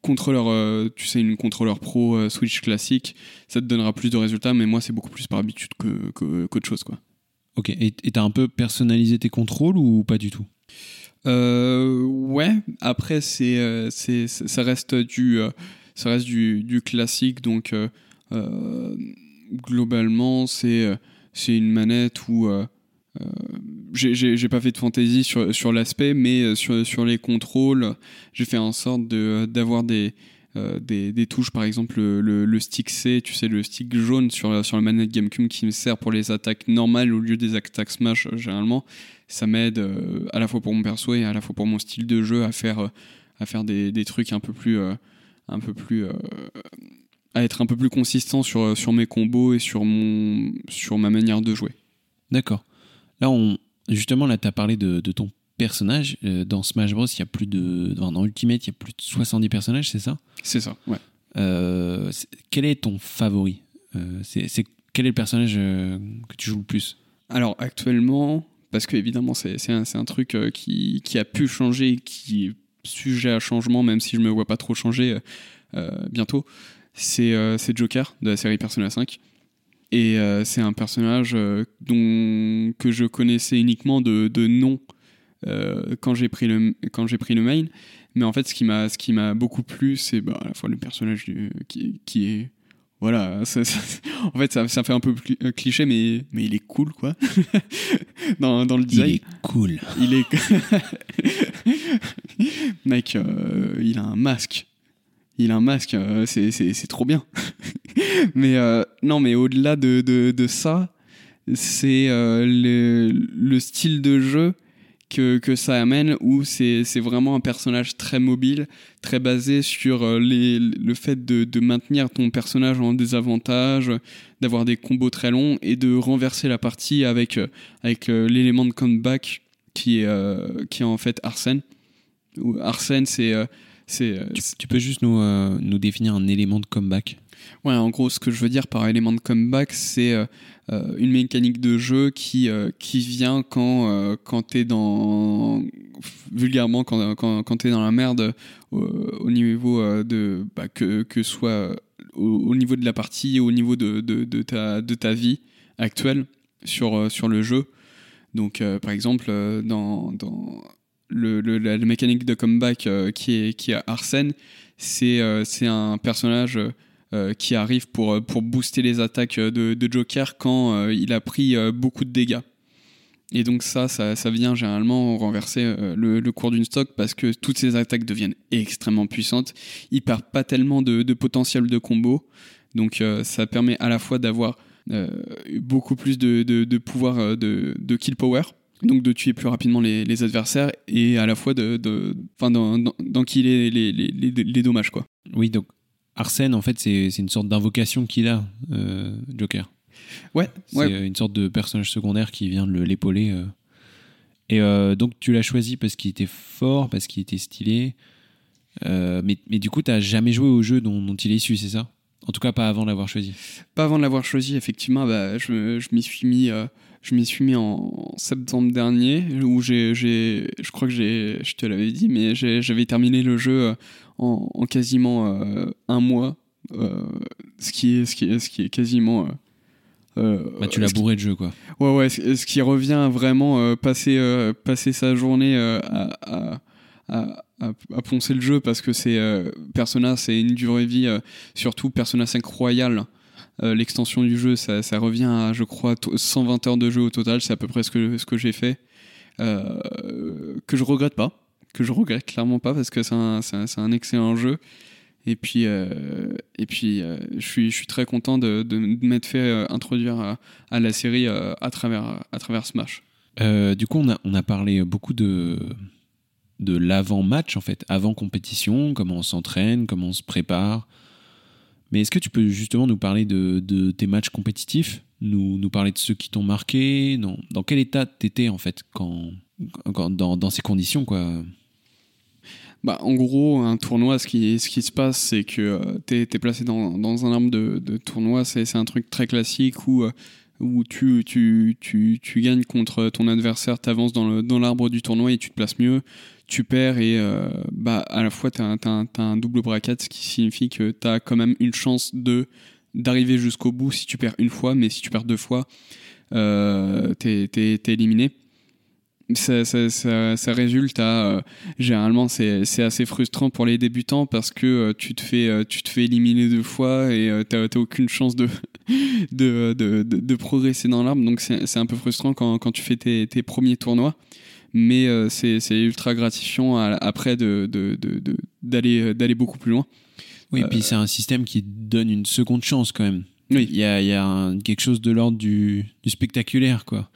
contrôleur 0.00 0.46
euh, 0.48 0.88
tu 0.96 1.06
sais 1.06 1.20
une 1.20 1.36
contrôleur 1.36 1.80
pro 1.80 2.30
Switch 2.30 2.62
classique 2.62 3.14
ça 3.46 3.60
te 3.60 3.66
donnera 3.66 3.92
plus 3.92 4.08
de 4.08 4.16
résultats 4.16 4.54
mais 4.54 4.64
moi 4.64 4.80
c'est 4.80 4.94
beaucoup 4.94 5.10
plus 5.10 5.26
par 5.26 5.40
habitude 5.40 5.72
que 5.78 6.10
que- 6.12 6.46
qu'autre 6.46 6.66
chose 6.66 6.84
quoi. 6.84 6.98
Ok, 7.56 7.68
et 7.68 7.90
t'as 8.10 8.22
un 8.22 8.30
peu 8.30 8.48
personnalisé 8.48 9.18
tes 9.18 9.28
contrôles 9.28 9.76
ou 9.76 10.02
pas 10.02 10.16
du 10.16 10.30
tout? 10.30 10.46
Ouais. 11.26 12.54
Après, 12.80 13.20
c'est, 13.20 13.88
c'est, 13.90 14.26
ça 14.26 14.62
reste 14.62 14.94
du, 14.94 15.38
ça 15.94 16.10
reste 16.10 16.26
du, 16.26 16.62
du 16.62 16.80
classique. 16.82 17.42
Donc, 17.42 17.72
euh, 17.72 17.88
euh, 18.32 18.96
globalement, 19.52 20.46
c'est, 20.46 20.86
euh, 20.86 20.96
c'est 21.32 21.56
une 21.56 21.70
manette 21.70 22.28
où 22.28 22.46
euh, 22.46 22.64
j'ai, 23.92 24.48
pas 24.48 24.60
fait 24.60 24.72
de 24.72 24.78
fantaisie 24.78 25.24
sur, 25.24 25.54
sur 25.54 25.72
l'aspect, 25.72 26.14
mais 26.14 26.54
sur, 26.54 26.86
sur 26.86 27.04
les 27.04 27.18
contrôles, 27.18 27.94
j'ai 28.32 28.44
fait 28.44 28.56
en 28.58 28.72
sorte 28.72 29.06
d'avoir 29.06 29.84
des, 29.84 30.14
des, 30.80 31.12
des 31.12 31.26
touches, 31.26 31.50
par 31.50 31.64
exemple 31.64 32.00
le, 32.00 32.46
le, 32.46 32.60
stick 32.60 32.88
C, 32.88 33.20
tu 33.22 33.34
sais, 33.34 33.48
le 33.48 33.62
stick 33.62 33.94
jaune 33.94 34.30
sur, 34.30 34.50
la- 34.50 34.62
sur 34.62 34.78
la 34.78 34.82
manette 34.82 35.10
GameCube 35.12 35.48
qui 35.48 35.66
me 35.66 35.70
sert 35.70 35.98
pour 35.98 36.10
les 36.10 36.30
attaques 36.30 36.68
normales 36.68 37.12
au 37.12 37.20
lieu 37.20 37.36
des 37.36 37.54
attaques 37.54 37.90
Smash 37.90 38.28
généralement 38.34 38.84
ça 39.28 39.46
m'aide 39.46 39.82
à 40.32 40.38
la 40.38 40.48
fois 40.48 40.60
pour 40.60 40.74
mon 40.74 40.82
perso 40.82 41.14
et 41.14 41.24
à 41.24 41.32
la 41.34 41.40
fois 41.42 41.54
pour 41.54 41.66
mon 41.66 41.78
style 41.78 42.06
de 42.06 42.22
jeu 42.22 42.44
à 42.44 42.52
faire 42.52 42.90
à 43.40 43.46
faire 43.46 43.64
des, 43.64 43.92
des 43.92 44.04
trucs 44.04 44.32
un 44.32 44.40
peu 44.40 44.52
plus 44.52 44.78
un 45.52 45.60
peu 45.60 45.74
plus 45.74 46.04
euh, 46.06 46.12
à 47.34 47.42
être 47.44 47.62
un 47.62 47.66
peu 47.66 47.76
plus 47.76 47.90
consistant 47.90 48.42
sur 48.42 48.76
sur 48.76 48.92
mes 48.92 49.06
combos 49.06 49.54
et 49.54 49.58
sur 49.58 49.84
mon 49.84 50.52
sur 50.68 50.98
ma 50.98 51.10
manière 51.10 51.40
de 51.40 51.54
jouer 51.54 51.72
D'accord. 52.30 52.64
Là, 53.20 53.30
on, 53.30 53.58
justement, 53.88 54.26
là, 54.26 54.38
tu 54.38 54.48
as 54.48 54.52
parlé 54.52 54.76
de, 54.76 55.00
de 55.00 55.12
ton 55.12 55.30
personnage. 55.58 56.16
Euh, 56.24 56.44
dans 56.46 56.62
Smash 56.62 56.92
Bros, 56.94 57.06
il 57.06 57.18
y 57.18 57.22
a 57.22 57.26
plus 57.26 57.46
de. 57.46 57.94
enfin, 57.96 58.10
dans 58.10 58.24
Ultimate, 58.24 58.64
il 58.64 58.68
y 58.68 58.70
a 58.70 58.72
plus 58.72 58.92
de 58.92 59.02
70 59.02 59.48
personnages, 59.50 59.90
c'est 59.90 59.98
ça? 59.98 60.18
C'est 60.42 60.60
ça 60.60 60.76
ouais 60.86 60.96
Euh, 61.36 62.10
Quel 62.50 62.64
est 62.64 62.82
ton 62.82 62.98
favori? 62.98 63.62
Euh, 63.94 64.20
c'est, 64.24 64.64
quel 64.94 65.04
est 65.06 65.10
le 65.10 65.14
personnage 65.14 65.54
euh, 65.56 65.98
que 66.28 66.36
tu 66.36 66.48
joues 66.50 66.58
le 66.58 66.64
plus? 66.64 66.96
Alors 67.28 67.54
actuellement, 67.58 68.46
parce 68.70 68.86
que 68.86 68.96
évidemment 68.96 69.34
c'est 69.34 69.70
un, 69.70 69.84
un 69.94 70.04
truc 70.04 70.34
euh, 70.34 70.50
qui, 70.50 71.02
qui 71.04 71.18
a 71.18 71.24
pu 71.24 71.46
changer, 71.46 71.96
qui 71.96 72.46
est 72.46 72.52
sujet 72.84 73.30
à 73.30 73.40
changement, 73.40 73.82
même 73.82 74.00
si 74.00 74.16
je 74.16 74.20
me 74.20 74.28
vois 74.28 74.44
pas 74.44 74.56
trop 74.56 74.74
changer 74.74 75.18
euh, 75.74 75.90
bientôt, 76.10 76.44
c'est 76.94 77.34
euh, 77.34 77.58
c'est 77.58 77.76
Joker 77.76 78.14
de 78.22 78.30
la 78.30 78.36
série 78.36 78.58
Persona 78.58 78.90
5. 78.90 79.18
Et 79.92 80.18
euh, 80.18 80.42
c'est 80.44 80.62
un 80.62 80.72
personnage 80.72 81.32
euh, 81.34 81.64
dont, 81.82 82.72
que 82.78 82.90
je 82.90 83.04
connaissais 83.04 83.60
uniquement 83.60 84.00
de, 84.00 84.26
de 84.26 84.46
nom 84.46 84.80
euh, 85.46 85.96
quand 86.00 86.14
j'ai 86.14 86.30
pris, 86.30 86.46
le, 86.46 86.74
pris 87.18 87.34
le 87.34 87.42
main. 87.42 87.64
Mais 88.14 88.24
en 88.24 88.32
fait, 88.32 88.48
ce 88.48 88.54
qui 88.54 88.64
m'a, 89.12 89.34
beaucoup 89.34 89.62
plu, 89.62 89.98
c'est 89.98 90.22
bah, 90.22 90.38
à 90.40 90.48
la 90.48 90.54
fois 90.54 90.70
le 90.70 90.76
personnage 90.76 91.26
qui, 91.68 92.00
qui 92.06 92.26
est. 92.26 92.50
Voilà, 93.02 93.40
ça- 93.44 93.64
ça- 93.64 93.80
en 94.32 94.38
fait, 94.38 94.52
ça, 94.52 94.68
ça 94.68 94.84
fait 94.84 94.92
un 94.92 95.00
peu 95.00 95.12
euh, 95.42 95.50
cliché, 95.50 95.84
mais, 95.86 96.24
mais 96.32 96.44
il 96.44 96.54
est 96.54 96.60
cool, 96.66 96.92
quoi. 96.92 97.14
dans, 98.40 98.64
dans 98.64 98.76
le 98.76 98.84
Il 98.84 98.86
design. 98.86 99.10
est 99.16 99.22
cool. 99.42 99.80
Il 100.00 100.14
est. 100.14 100.24
Mec, 102.86 103.16
euh, 103.16 103.74
il 103.80 103.98
a 103.98 104.02
un 104.04 104.16
masque. 104.16 104.66
Il 105.38 105.50
a 105.50 105.56
un 105.56 105.60
masque, 105.60 105.94
euh, 105.94 106.26
c'est- 106.26 106.86
trop 106.88 107.04
bien. 107.04 107.24
mais 108.34 108.56
euh, 108.56 108.84
non, 109.02 109.18
mais 109.18 109.34
au-delà 109.34 109.76
de, 109.76 110.00
de, 110.00 110.30
de 110.30 110.46
ça, 110.46 110.92
c'est 111.54 112.06
le, 112.08 113.10
le 113.10 113.60
style 113.60 114.00
de 114.02 114.20
jeu 114.20 114.54
que, 115.12 115.56
ça 115.56 115.80
amène 115.80 116.16
où 116.20 116.44
c'est 116.44 117.00
vraiment 117.00 117.34
un 117.34 117.40
personnage 117.40 117.96
très 117.96 118.18
mobile, 118.18 118.66
très 119.02 119.18
basé 119.18 119.62
sur 119.62 120.02
euh, 120.02 120.18
le 120.18 120.94
fait 120.94 121.24
de, 121.24 121.60
maintenir 121.60 122.10
ton 122.10 122.30
personnage 122.30 122.80
en 122.80 122.94
désavantage, 122.94 123.92
d'avoir 124.40 124.64
des 124.64 124.76
combos 124.76 125.10
très 125.10 125.30
longs 125.30 125.58
et 125.62 125.76
de 125.76 125.94
renverser 125.94 126.48
la 126.48 126.58
partie 126.58 127.04
avec, 127.04 127.38
euh, 127.38 127.46
avec 127.82 128.08
euh, 128.08 128.26
l'élément 128.28 128.64
de 128.64 128.72
comeback 128.72 129.42
qui 129.74 130.00
est, 130.00 130.68
qui 130.68 130.84
en 130.84 130.98
fait 130.98 131.18
Arsène. 131.22 131.62
Arsène, 132.60 133.06
c'est. 133.06 133.34
Tu, 133.86 134.42
tu 134.58 134.68
peux 134.68 134.78
juste 134.78 135.00
nous, 135.00 135.18
nous 135.60 135.78
définir 135.78 136.14
un 136.14 136.26
élément 136.26 136.60
de 136.60 136.66
comeback? 136.66 137.21
Ouais, 137.64 137.74
en 137.74 137.90
gros, 137.90 138.10
ce 138.10 138.18
que 138.18 138.30
je 138.30 138.40
veux 138.40 138.48
dire 138.48 138.66
par 138.66 138.88
élément 138.88 139.12
de 139.12 139.20
comeback, 139.20 139.72
c'est 139.72 140.12
euh, 140.12 140.26
euh, 140.72 140.96
une 140.98 141.12
mécanique 141.12 141.60
de 141.60 141.78
jeu 141.78 142.10
qui, 142.10 142.48
euh, 142.48 142.70
qui 142.78 142.98
vient 142.98 143.42
quand, 143.42 144.16
quand 144.24 144.42
t'es 144.42 144.64
dans. 144.64 145.62
vulgairement, 146.32 146.82
quand, 146.82 147.14
quand, 147.14 147.42
quand 147.44 147.56
t'es 147.56 147.70
dans 147.70 147.84
la 147.84 147.92
merde 147.92 148.34
au 148.72 149.30
niveau 149.30 149.80
de. 150.02 150.44
Bah, 150.56 150.68
que, 150.68 151.02
que 151.02 151.22
soit 151.22 151.76
au, 152.14 152.24
au 152.24 152.54
niveau 152.56 152.74
de 152.74 152.84
la 152.84 152.92
partie, 152.92 153.38
au 153.38 153.52
niveau 153.52 153.76
de, 153.76 154.00
de, 154.00 154.42
ta, 154.42 154.80
de 154.82 154.94
ta 154.94 155.12
vie 155.12 155.40
actuelle 155.78 156.26
sur, 156.64 157.10
sur 157.10 157.28
le 157.28 157.42
jeu. 157.42 157.66
Donc, 158.34 158.62
par 158.80 158.90
exemple, 158.90 159.30
dans. 159.64 160.12
dans 160.12 160.62
le, 161.14 161.40
la, 161.40 161.78
mécanique 161.78 162.24
de 162.24 162.34
comeback 162.34 162.88
qui, 163.14 163.34
est, 163.34 163.54
qui 163.54 163.72
est 163.72 163.82
Arsène, 163.86 164.32
c'est 164.78 165.20
c'est 165.44 165.66
un 165.66 165.98
personnage 165.98 166.58
euh, 167.14 167.34
qui 167.34 167.54
arrive 167.54 167.88
pour, 167.88 168.14
euh, 168.14 168.20
pour 168.20 168.42
booster 168.42 168.82
les 168.82 169.00
attaques 169.00 169.38
de, 169.38 169.74
de 169.74 169.92
Joker 169.92 170.36
quand 170.38 170.74
euh, 170.74 170.94
il 170.94 171.12
a 171.12 171.20
pris 171.20 171.56
euh, 171.56 171.72
beaucoup 171.72 172.04
de 172.04 172.10
dégâts. 172.10 172.40
Et 173.34 173.44
donc 173.44 173.62
ça, 173.62 173.88
ça, 173.88 174.14
ça 174.14 174.30
vient 174.30 174.54
généralement 174.54 175.16
renverser 175.16 175.62
euh, 175.64 175.94
le, 175.96 176.20
le 176.20 176.32
cours 176.32 176.50
d'une 176.50 176.64
stock 176.64 176.90
parce 176.96 177.14
que 177.14 177.32
toutes 177.32 177.56
ces 177.56 177.76
attaques 177.76 178.04
deviennent 178.04 178.34
extrêmement 178.50 179.06
puissantes. 179.06 179.54
Il 179.90 180.02
perd 180.02 180.22
pas 180.32 180.44
tellement 180.44 180.82
de, 180.82 181.02
de 181.02 181.14
potentiel 181.14 181.66
de 181.66 181.78
combo. 181.78 182.28
Donc 182.74 183.00
euh, 183.00 183.24
ça 183.24 183.46
permet 183.46 183.76
à 183.80 183.88
la 183.88 183.98
fois 183.98 184.18
d'avoir 184.18 184.58
euh, 184.90 185.08
beaucoup 185.60 185.96
plus 185.96 186.18
de, 186.18 186.42
de, 186.42 186.78
pouvoir 186.78 187.18
euh, 187.18 187.36
de, 187.36 187.96
kill 187.96 188.16
power, 188.16 188.42
donc 188.82 189.02
de 189.02 189.12
tuer 189.12 189.32
plus 189.32 189.48
rapidement 189.48 189.80
les, 189.80 190.04
les 190.04 190.22
adversaires 190.22 190.70
et 190.88 191.16
à 191.18 191.26
la 191.26 191.34
fois 191.34 191.54
de, 191.54 191.76
de, 191.76 192.14
d'enquiller 193.00 193.70
les, 193.70 193.92
les, 193.92 194.30
les 194.30 194.62
dommages. 194.62 194.90
Quoi. 194.90 195.06
Oui, 195.34 195.48
donc 195.48 195.66
Arsène, 196.16 196.54
en 196.54 196.62
fait, 196.62 196.78
c'est 196.78 197.08
une 197.18 197.28
sorte 197.28 197.48
d'invocation 197.48 198.06
qu'il 198.06 198.28
a, 198.28 198.44
euh, 198.70 199.16
Joker. 199.36 199.70
Ouais, 200.34 200.48
C'est 200.66 200.76
ouais. 200.78 200.92
euh, 200.92 201.06
une 201.06 201.16
sorte 201.16 201.32
de 201.32 201.48
personnage 201.48 201.90
secondaire 201.90 202.30
qui 202.30 202.48
vient 202.48 202.66
de 202.66 202.72
le- 202.72 202.84
l'épauler. 202.84 203.30
euh. 203.30 203.44
Et 204.48 204.60
euh, 204.60 204.94
donc, 204.94 205.12
tu 205.20 205.32
l'as 205.32 205.42
choisi 205.42 205.76
parce 205.76 205.96
qu'il 205.96 206.10
était 206.10 206.26
fort, 206.26 206.90
parce 206.90 207.06
qu'il 207.06 207.22
était 207.22 207.38
stylé. 207.38 207.94
Mais, 208.84 209.36
mais 209.48 209.58
du 209.58 209.70
coup, 209.70 209.82
t'as 209.82 210.00
jamais 210.00 210.32
joué 210.32 210.48
au 210.48 210.62
jeu 210.62 210.80
dont, 210.80 211.00
dont 211.00 211.14
il 211.14 211.30
est 211.32 211.36
issu, 211.36 211.56
c'est 211.56 211.68
ça? 211.70 211.88
En 212.26 212.32
tout 212.32 212.40
cas, 212.40 212.52
pas 212.52 212.68
avant 212.68 212.84
l'avoir 212.84 213.08
choisi. 213.08 213.32
Pas 213.74 213.84
avant 213.84 213.96
de 213.96 214.02
l'avoir 214.02 214.24
choisi, 214.24 214.56
effectivement, 214.56 215.06
bah, 215.06 215.38
je, 215.38 215.78
je 215.80 215.88
m'y 215.92 216.02
suis 216.02 216.26
mis, 216.26 216.50
je 217.02 217.14
m'y 217.14 217.26
suis 217.26 217.44
mis 217.44 217.54
en 217.56 218.14
septembre 218.16 218.72
dernier, 218.72 219.24
où 219.42 219.60
j'ai, 219.60 219.94
j'ai, 219.94 220.48
je 220.60 220.70
crois 220.70 220.88
que 220.88 220.94
j'ai, 220.94 221.38
je 221.42 221.54
te 221.54 221.66
l'avais 221.66 221.90
dit, 221.92 222.08
mais 222.08 222.34
j'ai- 222.34 222.62
j'avais 222.62 222.86
terminé 222.86 223.22
le 223.22 223.36
jeu 223.38 223.74
en, 224.18 224.48
en 224.54 224.66
quasiment 224.66 225.26
euh, 225.40 225.66
un 225.88 226.00
mois, 226.00 226.36
euh, 226.72 227.02
ce 227.58 227.72
qui 227.72 227.96
est, 228.00 228.04
ce 228.06 228.14
qui 228.16 228.24
est, 228.30 228.38
ce 228.38 228.48
qui 228.50 228.62
est 228.62 228.68
quasiment. 228.68 229.26
euh, 230.18 230.38
Bah, 230.60 230.66
tu 230.68 230.80
l'as 230.80 230.88
qui- 230.88 230.94
bourré 230.94 231.14
de 231.16 231.20
jeu, 231.20 231.34
quoi. 231.34 231.52
Ouais, 231.80 231.94
ouais, 231.94 232.08
ce 232.08 232.44
qui 232.46 232.60
revient 232.60 232.92
à 232.94 233.08
vraiment 233.08 233.58
euh, 233.60 233.76
passer, 233.76 234.16
euh, 234.18 234.52
passer 234.52 234.92
sa 234.92 235.14
journée 235.14 235.56
à, 235.56 235.76
à, 236.22 236.60
à, 237.08 237.44
à- 237.60 237.72
à 237.94 238.02
poncer 238.02 238.34
le 238.34 238.40
jeu 238.40 238.60
parce 238.60 238.80
que 238.80 238.92
c'est 238.92 239.18
Persona, 239.74 240.16
c'est 240.16 240.40
une 240.40 240.54
durée 240.54 240.84
de 240.86 240.90
vie, 240.90 241.18
surtout 241.54 241.90
Persona 241.90 242.26
5 242.26 242.44
Royal. 242.44 243.04
L'extension 243.60 244.22
du 244.22 244.36
jeu, 244.38 244.56
ça, 244.56 244.82
ça 244.82 244.98
revient 244.98 245.24
à, 245.30 245.52
je 245.52 245.62
crois, 245.62 245.94
to- 245.94 246.16
120 246.16 246.66
heures 246.66 246.76
de 246.76 246.90
jeu 246.90 247.02
au 247.02 247.10
total. 247.10 247.40
C'est 247.40 247.52
à 247.52 247.56
peu 247.56 247.68
près 247.68 247.82
ce 247.84 247.90
que, 247.90 248.18
ce 248.18 248.26
que 248.26 248.36
j'ai 248.36 248.50
fait. 248.52 248.78
Que 249.38 250.76
je 250.76 250.82
regrette 250.84 251.14
pas. 251.14 251.41
Que 251.72 251.84
je 251.84 251.92
regrette 251.92 252.26
clairement 252.26 252.58
pas 252.58 252.74
parce 252.74 252.90
que 252.90 253.02
c'est 253.02 253.14
un, 253.14 253.40
un, 253.52 253.64
un 253.76 253.92
excellent 253.92 254.36
jeu. 254.36 254.58
Et 255.24 255.36
puis, 255.36 255.66
euh, 255.66 256.34
et 256.58 256.66
puis 256.66 257.00
euh, 257.00 257.16
je, 257.36 257.46
suis, 257.46 257.70
je 257.70 257.76
suis 257.76 257.86
très 257.86 258.04
content 258.04 258.38
de, 258.38 258.62
de 258.62 258.76
m'être 259.06 259.24
fait 259.26 259.38
euh, 259.38 259.66
introduire 259.70 260.36
à, 260.70 260.80
la 260.80 260.92
série 260.92 261.28
à, 261.28 261.70
travers, 261.70 262.24
à 262.32 262.38
travers 262.38 262.66
Smash. 262.66 263.02
Du 263.38 263.86
coup, 263.86 263.98
on 263.98 264.08
a, 264.10 264.18
on 264.24 264.34
a 264.34 264.42
parlé 264.42 264.84
beaucoup 264.84 265.14
de, 265.14 265.58
de 266.60 266.76
l'avant-match, 266.76 267.56
en 267.56 267.60
fait, 267.60 267.84
avant 267.88 268.14
compétition, 268.14 268.94
comment 268.94 269.16
on 269.18 269.22
s'entraîne, 269.22 269.86
comment 269.86 270.08
on 270.08 270.12
se 270.12 270.22
prépare. 270.24 270.86
Mais 271.92 272.00
est-ce 272.00 272.10
que 272.10 272.18
tu 272.18 272.28
peux 272.30 272.48
justement 272.48 272.86
nous 272.86 272.96
parler 272.96 273.24
de, 273.24 273.60
de 273.60 273.92
tes 273.92 274.06
matchs 274.06 274.30
compétitifs, 274.30 275.02
nous, 275.20 275.56
nous 275.56 275.70
parler 275.70 275.92
de 275.92 275.98
ceux 275.98 276.14
qui 276.14 276.30
t'ont 276.30 276.42
marqué? 276.42 277.16
Dans, 277.16 277.38
dans 277.50 277.62
quel 277.62 277.78
état 277.78 278.06
t'étais, 278.06 278.48
en 278.48 278.58
fait, 278.58 278.82
quand, 278.92 279.30
quand- 279.94 280.10
dans, 280.10 280.36
dans 280.36 280.50
ces 280.50 280.62
conditions, 280.62 281.04
quoi? 281.04 281.44
Bah, 282.84 282.98
en 283.00 283.14
gros, 283.14 283.60
un 283.60 283.76
tournoi, 283.76 284.18
ce 284.18 284.26
qui, 284.26 284.58
ce 284.58 284.68
qui 284.68 284.82
se 284.82 284.90
passe, 284.90 285.16
c'est 285.18 285.44
que 285.44 285.62
euh, 285.62 285.98
t'es 286.04 286.22
es 286.22 286.26
placé 286.38 286.64
dans, 286.64 286.98
dans 286.98 287.24
un 287.26 287.32
arbre 287.32 287.48
de, 287.50 287.78
de 287.78 287.96
tournoi. 287.96 288.44
C'est 288.44 288.74
un 288.76 288.84
truc 288.84 289.08
très 289.08 289.28
classique 289.28 289.86
où, 289.86 290.02
euh, 290.02 290.10
où 290.58 290.82
tu, 290.82 291.22
tu, 291.24 291.76
tu, 291.80 292.18
tu 292.20 292.40
gagnes 292.40 292.64
contre 292.64 293.08
ton 293.10 293.28
adversaire, 293.28 293.78
t'avances 293.78 294.12
dans 294.12 294.28
le- 294.28 294.42
dans 294.42 294.58
l'arbre 294.58 294.88
du 294.90 295.00
tournoi 295.00 295.30
et 295.32 295.38
tu 295.38 295.50
te 295.50 295.54
places 295.54 295.78
mieux. 295.78 296.02
Tu 296.48 296.64
perds 296.64 296.98
et 296.98 297.18
euh, 297.20 297.48
bah, 297.70 298.00
à 298.08 298.22
la 298.24 298.30
fois, 298.30 298.50
t'as 298.50 298.64
un, 298.64 298.76
t'as 298.78 299.22
un- 299.22 299.36
double 299.36 299.62
bracket, 299.62 300.02
ce 300.02 300.08
qui 300.08 300.26
signifie 300.26 300.68
que 300.68 300.90
t'as 300.90 301.20
quand 301.20 301.36
même 301.36 301.54
une 301.60 301.74
chance 301.74 302.10
de 302.14 302.48
d'arriver 302.94 303.38
jusqu'au 303.38 303.72
bout 303.72 303.90
si 303.92 304.04
tu 304.06 304.18
perds 304.18 304.34
une 304.38 304.50
fois, 304.50 304.74
mais 304.74 304.90
si 304.90 305.00
tu 305.00 305.08
perds 305.08 305.24
deux 305.24 305.38
fois, 305.38 305.66
euh, 306.34 307.14
t'es 307.14 307.48
éliminé. 307.86 308.32
Ça, 309.36 309.64
ça, 309.64 309.88
ça, 309.90 310.36
ça 310.36 310.52
résulte 310.52 310.98
à 310.98 311.26
euh, 311.36 311.40
généralement 311.78 312.28
c'est 312.28 312.62
assez 312.82 313.06
frustrant 313.06 313.50
pour 313.50 313.66
les 313.66 313.78
débutants 313.78 314.26
parce 314.26 314.50
que 314.50 314.66
euh, 314.66 314.92
tu 314.96 315.14
te 315.14 315.22
fais 315.22 315.48
euh, 315.48 315.64
tu 315.68 315.82
te 315.82 315.88
fais 315.88 316.04
éliminer 316.04 316.48
deux 316.48 316.62
fois 316.62 317.12
et 317.12 317.28
euh, 317.30 317.44
t'as 317.44 317.66
aucune 317.78 318.08
chance 318.08 318.34
de 318.36 318.48
de, 319.32 319.74
de, 319.78 320.02
de, 320.02 320.18
de 320.20 320.34
progresser 320.36 320.88
dans 320.88 321.02
l'arbre 321.02 321.24
donc 321.24 321.40
c'est 321.40 321.76
un 321.78 321.86
peu 321.86 321.96
frustrant 321.96 322.34
quand, 322.34 322.58
quand 322.58 322.72
tu 322.72 322.82
fais 322.82 322.96
tes, 322.96 323.26
tes 323.26 323.42
premiers 323.42 323.76
tournois 323.76 324.14
mais 324.74 325.06
c'est 325.28 325.58
ultra 325.70 326.14
gratifiant 326.14 326.76
à- 326.78 326.96
après 327.00 327.36
de 327.36 327.68
de- 327.70 327.96
de- 328.00 328.18
de- 328.18 328.36
d'aller 328.62 329.14
d'aller 329.14 329.34
beaucoup 329.34 329.58
plus 329.58 329.72
loin 329.72 329.86
Oui, 330.50 330.60
et 330.60 330.64
puis 330.64 330.82
c'est 330.82 330.94
un 330.94 331.06
système 331.06 331.44
qui 331.44 331.62
donne 331.62 332.10
une 332.10 332.26
seconde 332.26 332.64
chance, 332.64 332.90
quand 332.92 333.04
même. 333.04 333.24
Oui. 333.50 333.68
Il 333.70 333.76
y 333.76 333.84
a, 333.84 334.00
il 334.00 334.06
y 334.06 334.12
a 334.12 334.24
un- 334.24 334.58
quelque 334.58 334.80
chose 334.80 335.00
de 335.02 335.10
l'ordre 335.10 335.36
du, 335.36 335.84
du 336.02 336.10
spectaculaire, 336.10 336.84
quoi. 336.86 337.10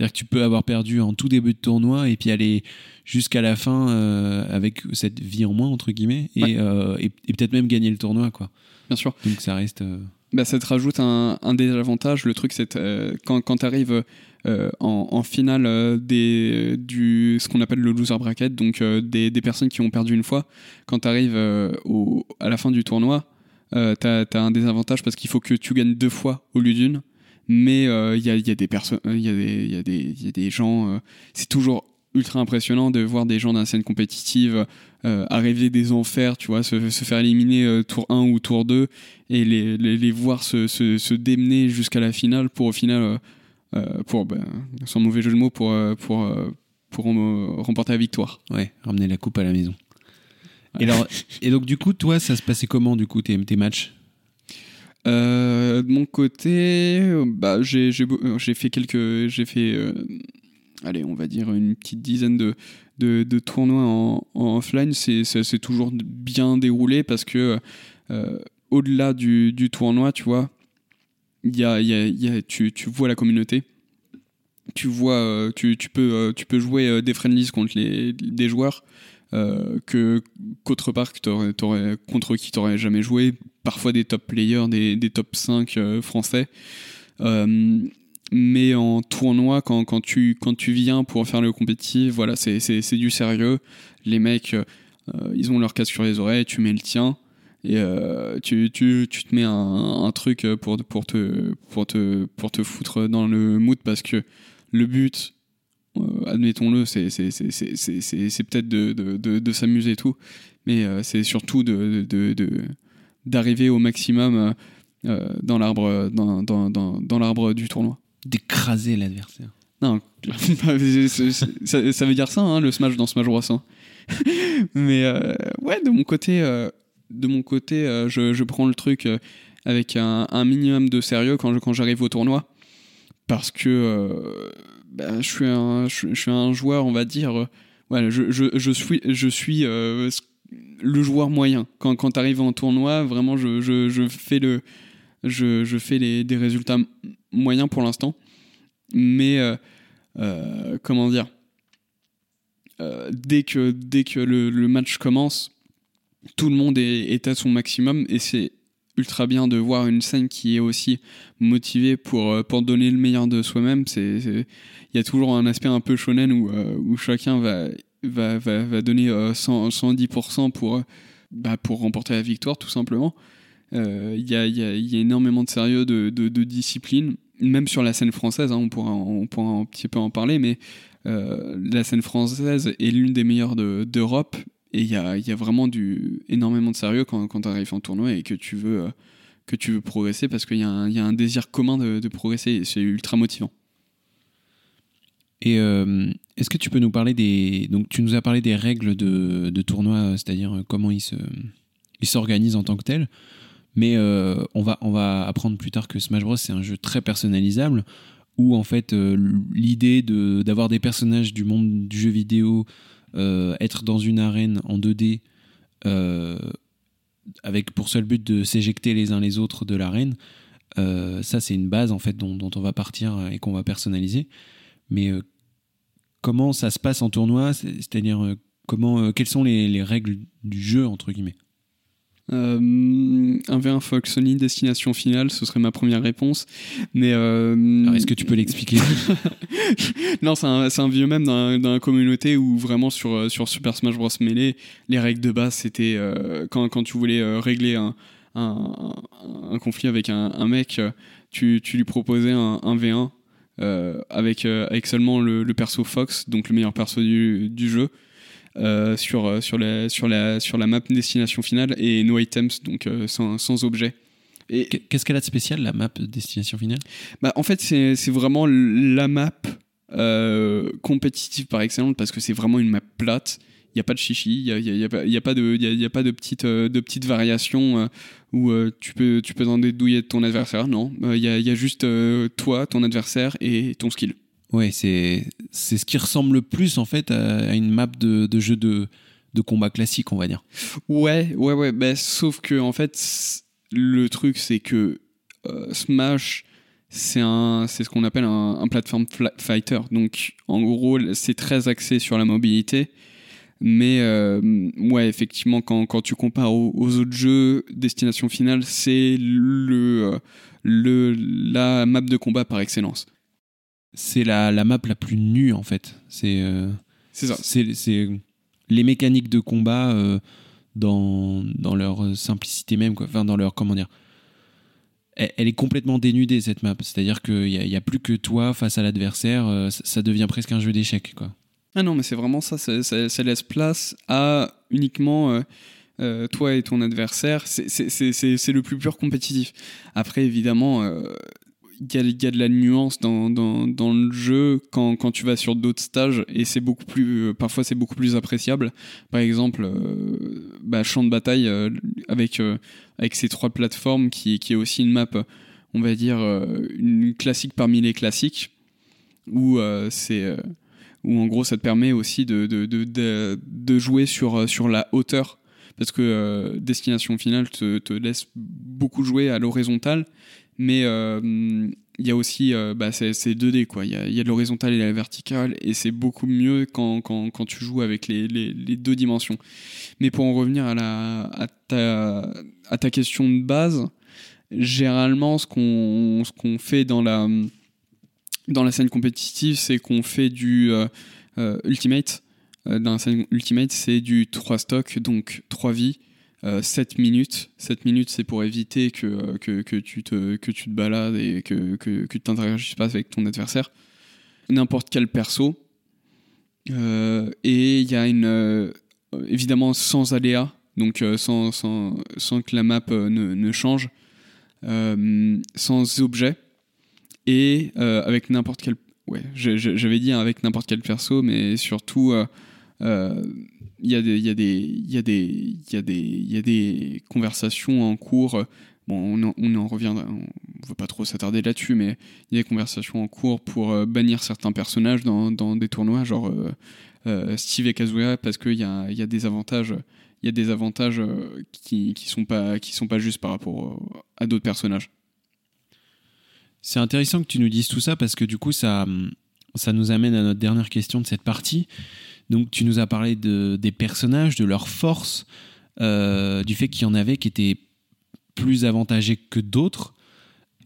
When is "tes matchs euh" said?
53.44-53.99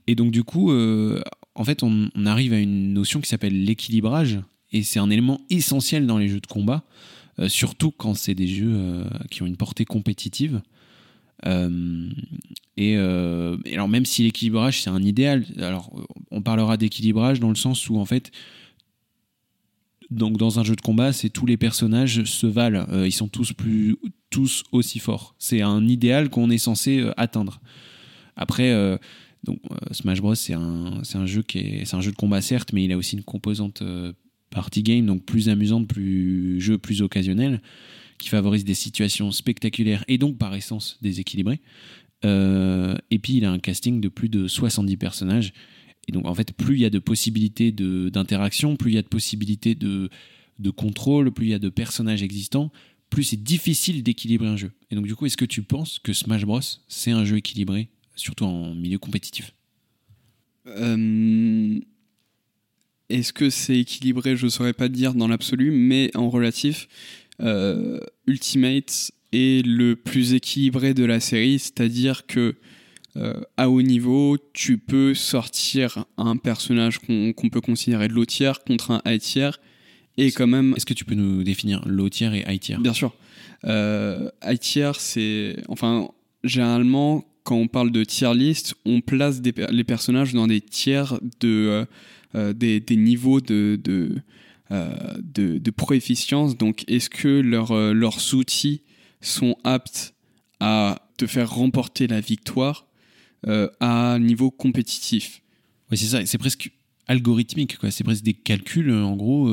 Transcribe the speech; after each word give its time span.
Et 0.07 0.14
donc, 0.14 0.31
du 0.31 0.44
coup, 0.44 0.70
euh, 0.70 1.22
en 1.55 1.64
fait, 1.64 1.83
on, 1.83 2.11
arrive 2.27 2.53
à 2.53 2.59
une 2.59 2.92
notion 2.92 3.20
qui 3.20 3.29
s'appelle 3.29 3.64
l'équilibrage. 3.64 4.40
Et 4.72 4.83
c'est 4.83 4.98
un 4.98 5.09
élément 5.09 5.40
essentiel 5.50 6.07
dans 6.07 6.18
les 6.18 6.29
jeux 6.29 6.40
de 6.40 6.46
combat, 6.46 6.85
euh, 7.38 7.48
surtout 7.48 7.90
quand 7.90 8.14
c'est 8.14 8.35
des 8.35 8.48
jeux 8.48 9.05
qui 9.31 9.42
ont 9.42 9.46
une 9.46 9.57
portée 9.57 9.85
compétitive. 9.85 10.61
Euh, 11.46 12.11
et, 12.77 12.96
alors 12.96 13.88
même 13.88 14.05
si 14.05 14.22
l'équilibrage 14.22 14.83
c'est 14.83 14.90
un 14.90 15.03
idéal, 15.03 15.44
alors 15.59 15.90
on 16.31 16.42
parlera 16.42 16.77
d'équilibrage 16.77 17.38
dans 17.38 17.50
le 17.50 17.55
sens 17.55 17.88
où 17.88 17.98
en 17.98 18.05
fait 18.05 18.33
donc 20.14 20.37
dans 20.37 20.59
un 20.59 20.64
jeu 20.64 20.77
de 20.77 20.81
combat, 20.81 21.12
c'est 21.12 21.29
tous 21.29 21.46
les 21.46 21.57
personnages 21.57 22.24
se 22.24 22.46
valent, 22.46 22.87
euh, 22.90 23.07
ils 23.07 23.12
sont 23.12 23.29
tous 23.29 23.53
plus 23.53 23.96
tous 24.31 24.64
aussi 24.72 24.98
forts. 24.98 25.35
C'est 25.38 25.62
un 25.62 25.87
idéal 25.87 26.29
qu'on 26.29 26.50
est 26.50 26.59
censé 26.59 27.09
atteindre. 27.16 27.61
Après, 28.37 28.98
donc 29.44 29.61
Smash 29.92 30.20
Bros 30.20 30.35
c'est 30.35 30.55
un, 30.55 31.03
un 31.14 31.27
jeu 31.27 31.42
qui 31.42 31.59
est 31.59 31.85
c'est 31.85 31.94
un 31.94 32.00
jeu 32.00 32.11
de 32.11 32.16
combat 32.16 32.42
certes, 32.42 32.72
mais 32.72 32.85
il 32.85 32.90
a 32.90 32.96
aussi 32.96 33.14
une 33.14 33.22
composante 33.22 33.85
party 34.50 34.83
game 34.83 35.07
donc 35.07 35.24
plus 35.24 35.48
amusante, 35.48 35.87
plus 35.87 36.61
jeu 36.61 36.79
plus 36.79 37.00
occasionnel 37.00 37.61
qui 38.18 38.29
favorise 38.29 38.64
des 38.64 38.74
situations 38.74 39.31
spectaculaires 39.31 40.05
et 40.09 40.18
donc 40.18 40.38
par 40.38 40.55
essence 40.55 40.98
déséquilibrées. 41.03 41.61
Euh, 42.24 42.96
et 43.11 43.18
puis 43.18 43.35
il 43.35 43.44
a 43.44 43.50
un 43.50 43.59
casting 43.59 44.00
de 44.00 44.09
plus 44.09 44.29
de 44.29 44.48
70 44.48 44.96
personnages. 44.96 45.53
Et 46.09 46.12
donc 46.12 46.27
en 46.27 46.35
fait, 46.35 46.53
plus 46.53 46.77
il 46.77 46.81
y 46.81 46.85
a 46.85 46.90
de 46.90 46.99
possibilités 46.99 47.73
d'interaction, 47.73 48.77
plus 48.77 48.93
il 48.93 48.95
y 48.95 48.99
a 48.99 49.03
de 49.03 49.09
possibilités 49.09 49.75
de, 49.75 50.11
de 50.59 50.71
contrôle, 50.71 51.31
plus 51.33 51.47
il 51.47 51.51
y 51.51 51.55
a 51.55 51.59
de 51.59 51.69
personnages 51.69 52.23
existants, 52.23 52.71
plus 53.11 53.25
c'est 53.25 53.43
difficile 53.43 54.03
d'équilibrer 54.03 54.49
un 54.49 54.57
jeu. 54.57 54.73
Et 54.90 54.95
donc 54.97 55.07
du 55.07 55.14
coup, 55.14 55.27
est-ce 55.27 55.37
que 55.37 55.45
tu 55.45 55.62
penses 55.62 55.99
que 55.99 56.12
Smash 56.12 56.45
Bros, 56.45 56.61
c'est 56.88 57.11
un 57.11 57.25
jeu 57.25 57.37
équilibré, 57.37 57.88
surtout 58.17 58.45
en 58.45 58.75
milieu 58.75 58.99
compétitif? 58.99 59.55
Euh, 60.67 61.79
Est-ce 63.09 63.33
que 63.33 63.51
c'est 63.51 63.79
équilibré? 63.79 64.37
Je 64.37 64.47
ne 64.47 64.51
saurais 64.51 64.73
pas 64.73 64.88
dire 64.88 65.14
dans 65.14 65.29
l'absolu, 65.29 65.71
mais 65.71 66.11
en 66.14 66.31
relatif, 66.31 66.88
euh, 67.40 68.01
Ultimate 68.27 69.12
est 69.33 69.67
le 69.67 69.95
plus 69.97 70.33
équilibré 70.35 70.95
de 70.95 71.05
la 71.05 71.21
série, 71.21 71.59
c'est-à-dire 71.59 72.27
que 72.27 72.57
euh, 73.16 73.40
à 73.57 73.70
haut 73.70 73.83
niveau, 73.83 74.37
tu 74.53 74.79
peux 74.79 75.14
sortir 75.14 76.05
un 76.16 76.37
personnage 76.37 76.98
qu'on 76.98 77.48
peut 77.50 77.61
considérer 77.61 78.09
de 78.09 78.12
low 78.12 78.24
tier 78.24 78.53
contre 78.66 78.90
un 78.90 79.03
high 79.07 79.20
tier 79.20 79.50
et 80.16 80.33
quand 80.33 80.46
même. 80.46 80.74
Est-ce 80.77 80.87
que 80.87 80.94
tu 80.94 81.05
peux 81.05 81.14
nous 81.14 81.42
définir 81.42 81.87
low 81.87 82.09
tier 82.09 82.31
et 82.35 82.44
high 82.53 82.61
tier 82.61 82.77
Bien 82.79 82.92
sûr. 82.92 83.14
Euh, 83.64 84.31
high 84.44 84.59
tier, 84.59 84.92
c'est 84.98 85.57
enfin 85.68 86.09
généralement 86.42 87.24
quand 87.44 87.57
on 87.57 87.68
parle 87.68 87.90
de 87.90 88.05
tier 88.05 88.35
list, 88.35 88.74
on 88.87 89.00
place 89.00 89.40
les 89.42 89.85
personnages 89.85 90.33
dans 90.33 90.46
des 90.46 90.61
tiers 90.61 91.18
de 91.40 91.87
des, 92.35 92.81
des, 92.81 92.96
niveaux 92.96 93.40
de, 93.40 93.79
de 93.83 94.16
euh, 94.70 94.90
de, 95.22 95.59
de 95.59 95.70
proefficience. 95.70 96.57
Donc, 96.57 96.85
est-ce 96.88 97.11
que 97.11 97.29
euh, 97.29 97.92
leurs 97.92 98.35
outils 98.35 98.81
sont 99.20 99.57
aptes 99.62 100.14
à 100.59 101.03
te 101.18 101.27
faire 101.27 101.55
remporter 101.55 102.07
la 102.07 102.20
victoire? 102.20 102.87
Euh, 103.46 103.68
à 103.80 104.18
niveau 104.18 104.50
compétitif 104.50 105.42
Oui, 105.90 105.96
c'est 105.96 106.07
ça. 106.07 106.24
C'est 106.26 106.38
presque 106.38 106.70
algorithmique. 107.07 107.76
C'est 107.90 108.04
presque 108.04 108.24
des 108.24 108.35
calculs, 108.35 108.92
en 108.92 109.16
gros. 109.16 109.48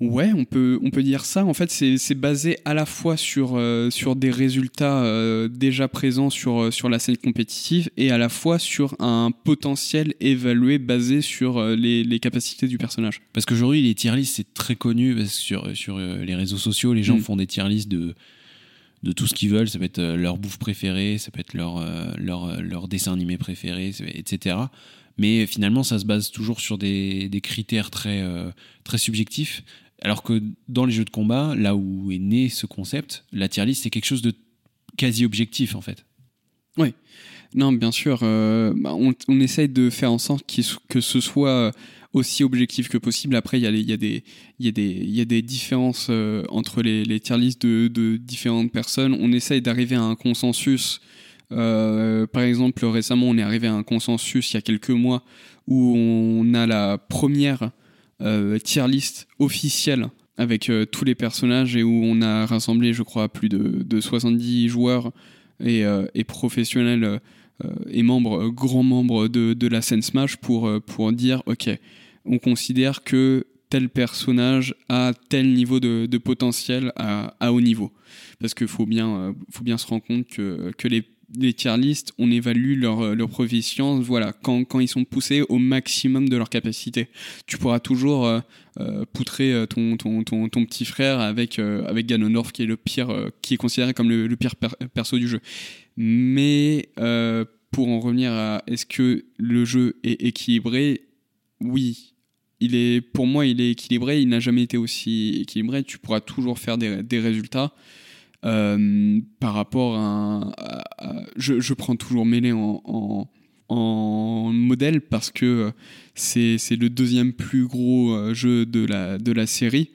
Ouais, 0.00 0.30
on 0.32 0.44
peut, 0.44 0.78
on 0.82 0.90
peut 0.90 1.02
dire 1.02 1.24
ça. 1.24 1.44
En 1.44 1.54
fait, 1.54 1.70
c'est 1.70 2.14
basé 2.14 2.58
à 2.64 2.72
la 2.72 2.86
fois 2.86 3.16
sur, 3.16 3.56
euh, 3.56 3.90
sur 3.90 4.14
des 4.14 4.30
résultats 4.30 5.02
euh, 5.02 5.48
déjà 5.48 5.88
présents 5.88 6.30
sur, 6.30 6.62
euh, 6.62 6.70
sur 6.70 6.88
la 6.88 7.00
scène 7.00 7.16
compétitive 7.16 7.90
et 7.96 8.12
à 8.12 8.18
la 8.18 8.28
fois 8.28 8.60
sur 8.60 8.94
un 9.00 9.32
potentiel 9.32 10.14
évalué 10.20 10.78
basé 10.78 11.20
sur 11.20 11.60
les, 11.60 12.04
les 12.04 12.20
capacités 12.20 12.68
du 12.68 12.78
personnage. 12.78 13.22
Parce 13.32 13.44
qu'aujourd'hui, 13.44 13.82
les 13.82 13.94
tier 13.94 14.14
lists, 14.14 14.36
c'est 14.36 14.54
très 14.54 14.76
connu 14.76 15.16
parce 15.16 15.30
que 15.30 15.42
sur, 15.42 15.76
sur 15.76 15.98
les 15.98 16.34
réseaux 16.36 16.58
sociaux, 16.58 16.94
les 16.94 17.02
gens 17.02 17.16
mm. 17.16 17.22
font 17.22 17.36
des 17.36 17.46
tier 17.48 17.68
lists 17.68 17.88
de, 17.88 18.14
de 19.02 19.12
tout 19.12 19.26
ce 19.26 19.34
qu'ils 19.34 19.50
veulent. 19.50 19.68
Ça 19.68 19.78
peut 19.78 19.84
être 19.84 20.02
leur 20.02 20.38
bouffe 20.38 20.58
préférée, 20.58 21.18
ça 21.18 21.30
peut 21.30 21.40
être 21.40 21.54
leur, 21.54 21.84
leur, 22.18 22.60
leur 22.62 22.88
dessin 22.88 23.12
animé 23.12 23.38
préféré, 23.38 23.92
etc. 24.14 24.56
Mais 25.16 25.46
finalement, 25.46 25.82
ça 25.82 25.98
se 25.98 26.04
base 26.04 26.30
toujours 26.30 26.60
sur 26.60 26.78
des, 26.78 27.28
des 27.28 27.40
critères 27.40 27.90
très, 27.90 28.24
très 28.84 28.98
subjectifs 28.98 29.62
alors 30.02 30.22
que 30.22 30.42
dans 30.68 30.84
les 30.84 30.92
jeux 30.92 31.04
de 31.04 31.10
combat, 31.10 31.54
là 31.56 31.74
où 31.74 32.12
est 32.12 32.18
né 32.18 32.48
ce 32.48 32.66
concept, 32.66 33.24
la 33.32 33.48
tier 33.48 33.64
list, 33.64 33.82
c'est 33.82 33.90
quelque 33.90 34.04
chose 34.04 34.22
de 34.22 34.32
quasi 34.96 35.24
objectif 35.24 35.74
en 35.74 35.80
fait. 35.80 36.04
Oui. 36.76 36.94
Non, 37.54 37.72
bien 37.72 37.90
sûr, 37.90 38.20
euh, 38.22 38.72
bah, 38.76 38.92
on, 38.94 39.14
on, 39.26 39.40
essaye 39.40 39.68
de 39.68 39.90
faire 39.90 40.12
en 40.12 40.18
sorte 40.18 40.44
que 40.88 41.00
ce 41.00 41.20
soit 41.20 41.72
aussi 42.18 42.44
objectif 42.44 42.88
que 42.88 42.98
possible. 42.98 43.34
Après, 43.36 43.58
il 43.58 43.62
y, 43.62 43.66
a 43.92 43.96
des, 43.96 44.24
y, 44.60 44.68
y 44.68 45.20
a 45.20 45.24
des 45.24 45.42
différences 45.42 46.08
euh, 46.10 46.44
entre 46.48 46.82
les, 46.82 47.04
les 47.04 47.20
tier 47.20 47.38
lists 47.38 47.64
de, 47.64 48.16
différentes 48.16 48.72
personnes. 48.72 49.16
On 49.20 49.32
essaye 49.32 49.62
d'arriver 49.62 49.96
à 49.96 50.02
un 50.02 50.14
consensus 50.14 51.00
Euh, 51.50 52.26
par 52.26 52.42
exemple, 52.42 52.84
récemment, 52.86 53.26
on 53.26 53.38
est 53.38 53.42
arrivé 53.42 53.68
à 53.68 53.74
un 53.74 53.82
consensus 53.82 54.52
il 54.52 54.54
y 54.54 54.58
a 54.58 54.62
quelques 54.62 54.90
mois 54.90 55.22
où 55.66 55.94
on 55.96 56.54
a 56.54 56.66
la 56.66 56.98
première 56.98 57.70
euh, 58.20 58.58
tier 58.58 58.86
list 58.88 59.28
officielle 59.38 60.08
avec 60.36 60.70
euh, 60.70 60.84
tous 60.84 61.04
les 61.04 61.14
personnages 61.14 61.76
et 61.76 61.82
où 61.82 62.02
on 62.04 62.22
a 62.22 62.46
rassemblé, 62.46 62.92
je 62.92 63.02
crois, 63.02 63.28
plus 63.28 63.48
de, 63.48 63.82
de 63.82 64.00
70 64.00 64.68
joueurs 64.68 65.12
et, 65.64 65.84
professionnels 66.24 67.20
et 67.90 68.04
membres, 68.04 68.48
grands 68.50 68.84
membres 68.84 69.26
de, 69.26 69.68
la 69.68 69.82
scène 69.82 70.02
Smash 70.02 70.36
pour, 70.36 70.70
pour 70.82 71.12
dire, 71.12 71.42
ok, 71.46 71.68
on 72.28 72.38
considère 72.38 73.02
que 73.02 73.46
tel 73.70 73.88
personnage 73.88 74.74
a 74.88 75.12
tel 75.28 75.52
niveau 75.52 75.80
de, 75.80 76.18
potentiel 76.18 76.92
à, 76.96 77.52
haut 77.52 77.60
niveau. 77.60 77.92
Parce 78.40 78.54
qu'il 78.54 78.68
faut 78.68 78.86
bien, 78.86 79.08
euh, 79.08 79.32
faut 79.50 79.64
bien 79.64 79.78
se 79.78 79.86
rendre 79.86 80.04
compte 80.04 80.26
que, 80.26 80.88
les, 80.88 81.04
les 81.38 81.52
tier 81.52 81.74
on 82.18 82.30
évalue 82.30 82.80
leur, 82.80 83.00
euh, 83.00 83.14
leur 83.14 83.28
proficience 83.28 84.02
voilà, 84.04 84.32
quand, 84.32 84.64
quand 84.64 84.80
ils 84.80 84.88
sont 84.88 85.04
poussés 85.04 85.42
au 85.48 85.58
maximum 85.58 86.28
de 86.28 86.36
leur 86.36 86.48
capacité. 86.48 87.08
Tu 87.46 87.58
pourras 87.58 87.80
toujours 87.80 88.26
euh, 88.26 89.04
poutrer 89.12 89.66
ton, 89.68 89.96
ton, 89.96 90.22
ton, 90.22 90.64
petit 90.64 90.84
frère 90.84 91.20
avec, 91.20 91.58
avec 91.58 92.06
Ganondorf, 92.06 92.52
qui 92.52 92.62
est 92.62 92.66
le 92.66 92.76
pire, 92.76 93.30
qui 93.42 93.54
est 93.54 93.58
considéré 93.58 93.92
comme 93.92 94.08
le, 94.08 94.34
pire 94.36 94.56
per- 94.56 94.86
perso 94.94 95.18
du 95.18 95.28
jeu. 95.28 95.40
Mais 95.96 96.88
pour 97.70 97.88
en 97.88 98.00
revenir 98.00 98.32
à 98.32 98.62
est-ce 98.66 98.86
que 98.86 99.24
le 99.36 99.64
jeu 99.64 99.96
est 100.04 100.22
équilibré? 100.22 101.02
Oui, 101.60 102.14
il 102.60 102.74
est, 102.74 103.00
pour 103.00 103.26
moi, 103.26 103.46
il 103.46 103.60
est 103.60 103.70
équilibré. 103.70 104.20
Il 104.20 104.28
n'a 104.28 104.40
jamais 104.40 104.62
été 104.62 104.76
aussi 104.76 105.38
équilibré. 105.40 105.82
Tu 105.84 105.98
pourras 105.98 106.20
toujours 106.20 106.58
faire 106.58 106.78
des, 106.78 107.02
des 107.02 107.20
résultats. 107.20 107.72
Euh, 108.44 109.20
par 109.40 109.54
rapport 109.54 109.96
à, 109.96 110.54
je, 111.36 111.58
je 111.58 111.74
prends 111.74 111.96
toujours 111.96 112.24
Melee 112.24 112.52
en, 112.52 113.28
en, 113.68 114.52
modèle 114.52 115.00
parce 115.00 115.32
que 115.32 115.44
euh, 115.44 115.70
c'est 116.14 116.76
le 116.76 116.88
deuxième 116.88 117.32
plus 117.32 117.66
gros 117.66 118.12
euh, 118.12 118.34
jeu 118.34 118.64
de 118.64 118.84
la, 118.84 119.18
de 119.18 119.32
la 119.32 119.46
série. 119.46 119.90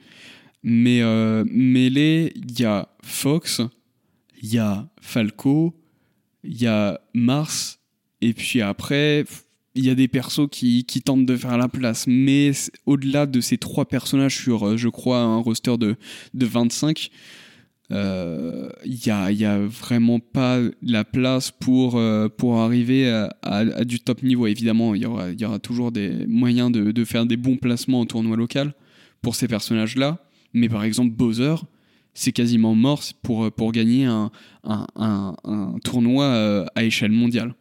Mais 0.62 1.02
euh, 1.02 1.44
Melee, 1.46 2.32
il 2.36 2.60
y 2.60 2.64
a 2.64 2.88
Fox, 3.02 3.60
il 4.42 4.52
y 4.52 4.58
a 4.58 4.88
Falco, 5.00 5.74
il 6.42 6.60
y 6.60 6.66
a 6.66 7.00
Mars, 7.14 7.80
et 8.20 8.32
puis 8.32 8.62
après, 8.62 9.24
il 9.74 9.84
y 9.84 9.90
a 9.90 9.94
des 9.94 10.08
persos 10.08 10.48
qui, 10.50 10.84
tentent 11.04 11.26
de 11.26 11.36
faire 11.36 11.58
la 11.58 11.68
place. 11.68 12.06
Mais 12.06 12.52
au-delà 12.86 13.26
de 13.26 13.40
ces 13.40 13.58
trois 13.58 13.86
personnages 13.86 14.36
sur, 14.36 14.66
euh, 14.66 14.76
je 14.76 14.88
crois, 14.88 15.20
un 15.20 15.38
roster 15.38 15.76
de, 15.76 15.96
de 16.32 16.46
25, 16.46 17.10
euh, 17.90 18.70
il 18.84 18.98
n'y 19.04 19.12
a, 19.12 19.32
y 19.32 19.44
a 19.44 19.58
vraiment 19.58 20.20
pas 20.20 20.60
la 20.80 21.04
place 21.04 21.50
pour, 21.50 21.96
euh, 21.96 22.28
pour 22.28 22.58
arriver 22.58 23.08
à, 23.42 23.84
du 23.84 24.00
top 24.00 24.22
niveau. 24.22 24.46
Évidemment, 24.46 24.94
il 24.94 25.02
y 25.02 25.44
aura, 25.44 25.58
toujours 25.58 25.92
des 25.92 26.26
moyens 26.26 26.70
de, 26.70 27.04
faire 27.04 27.26
des 27.26 27.36
bons 27.36 27.56
placements 27.56 28.00
en 28.00 28.06
tournoi 28.06 28.36
local 28.36 28.74
pour 29.22 29.34
ces 29.34 29.48
personnages-là. 29.48 30.18
Mais 30.52 30.68
par 30.68 30.84
exemple, 30.84 31.10
Bowser, 31.10 31.56
c'est 32.14 32.30
quasiment 32.32 32.76
mort 32.76 33.02
pour, 33.22 33.72
gagner 33.72 34.04
un, 34.04 34.30
tournoi 35.82 36.66
à 36.76 36.84
échelle 36.84 37.10
mondiale. 37.10 37.54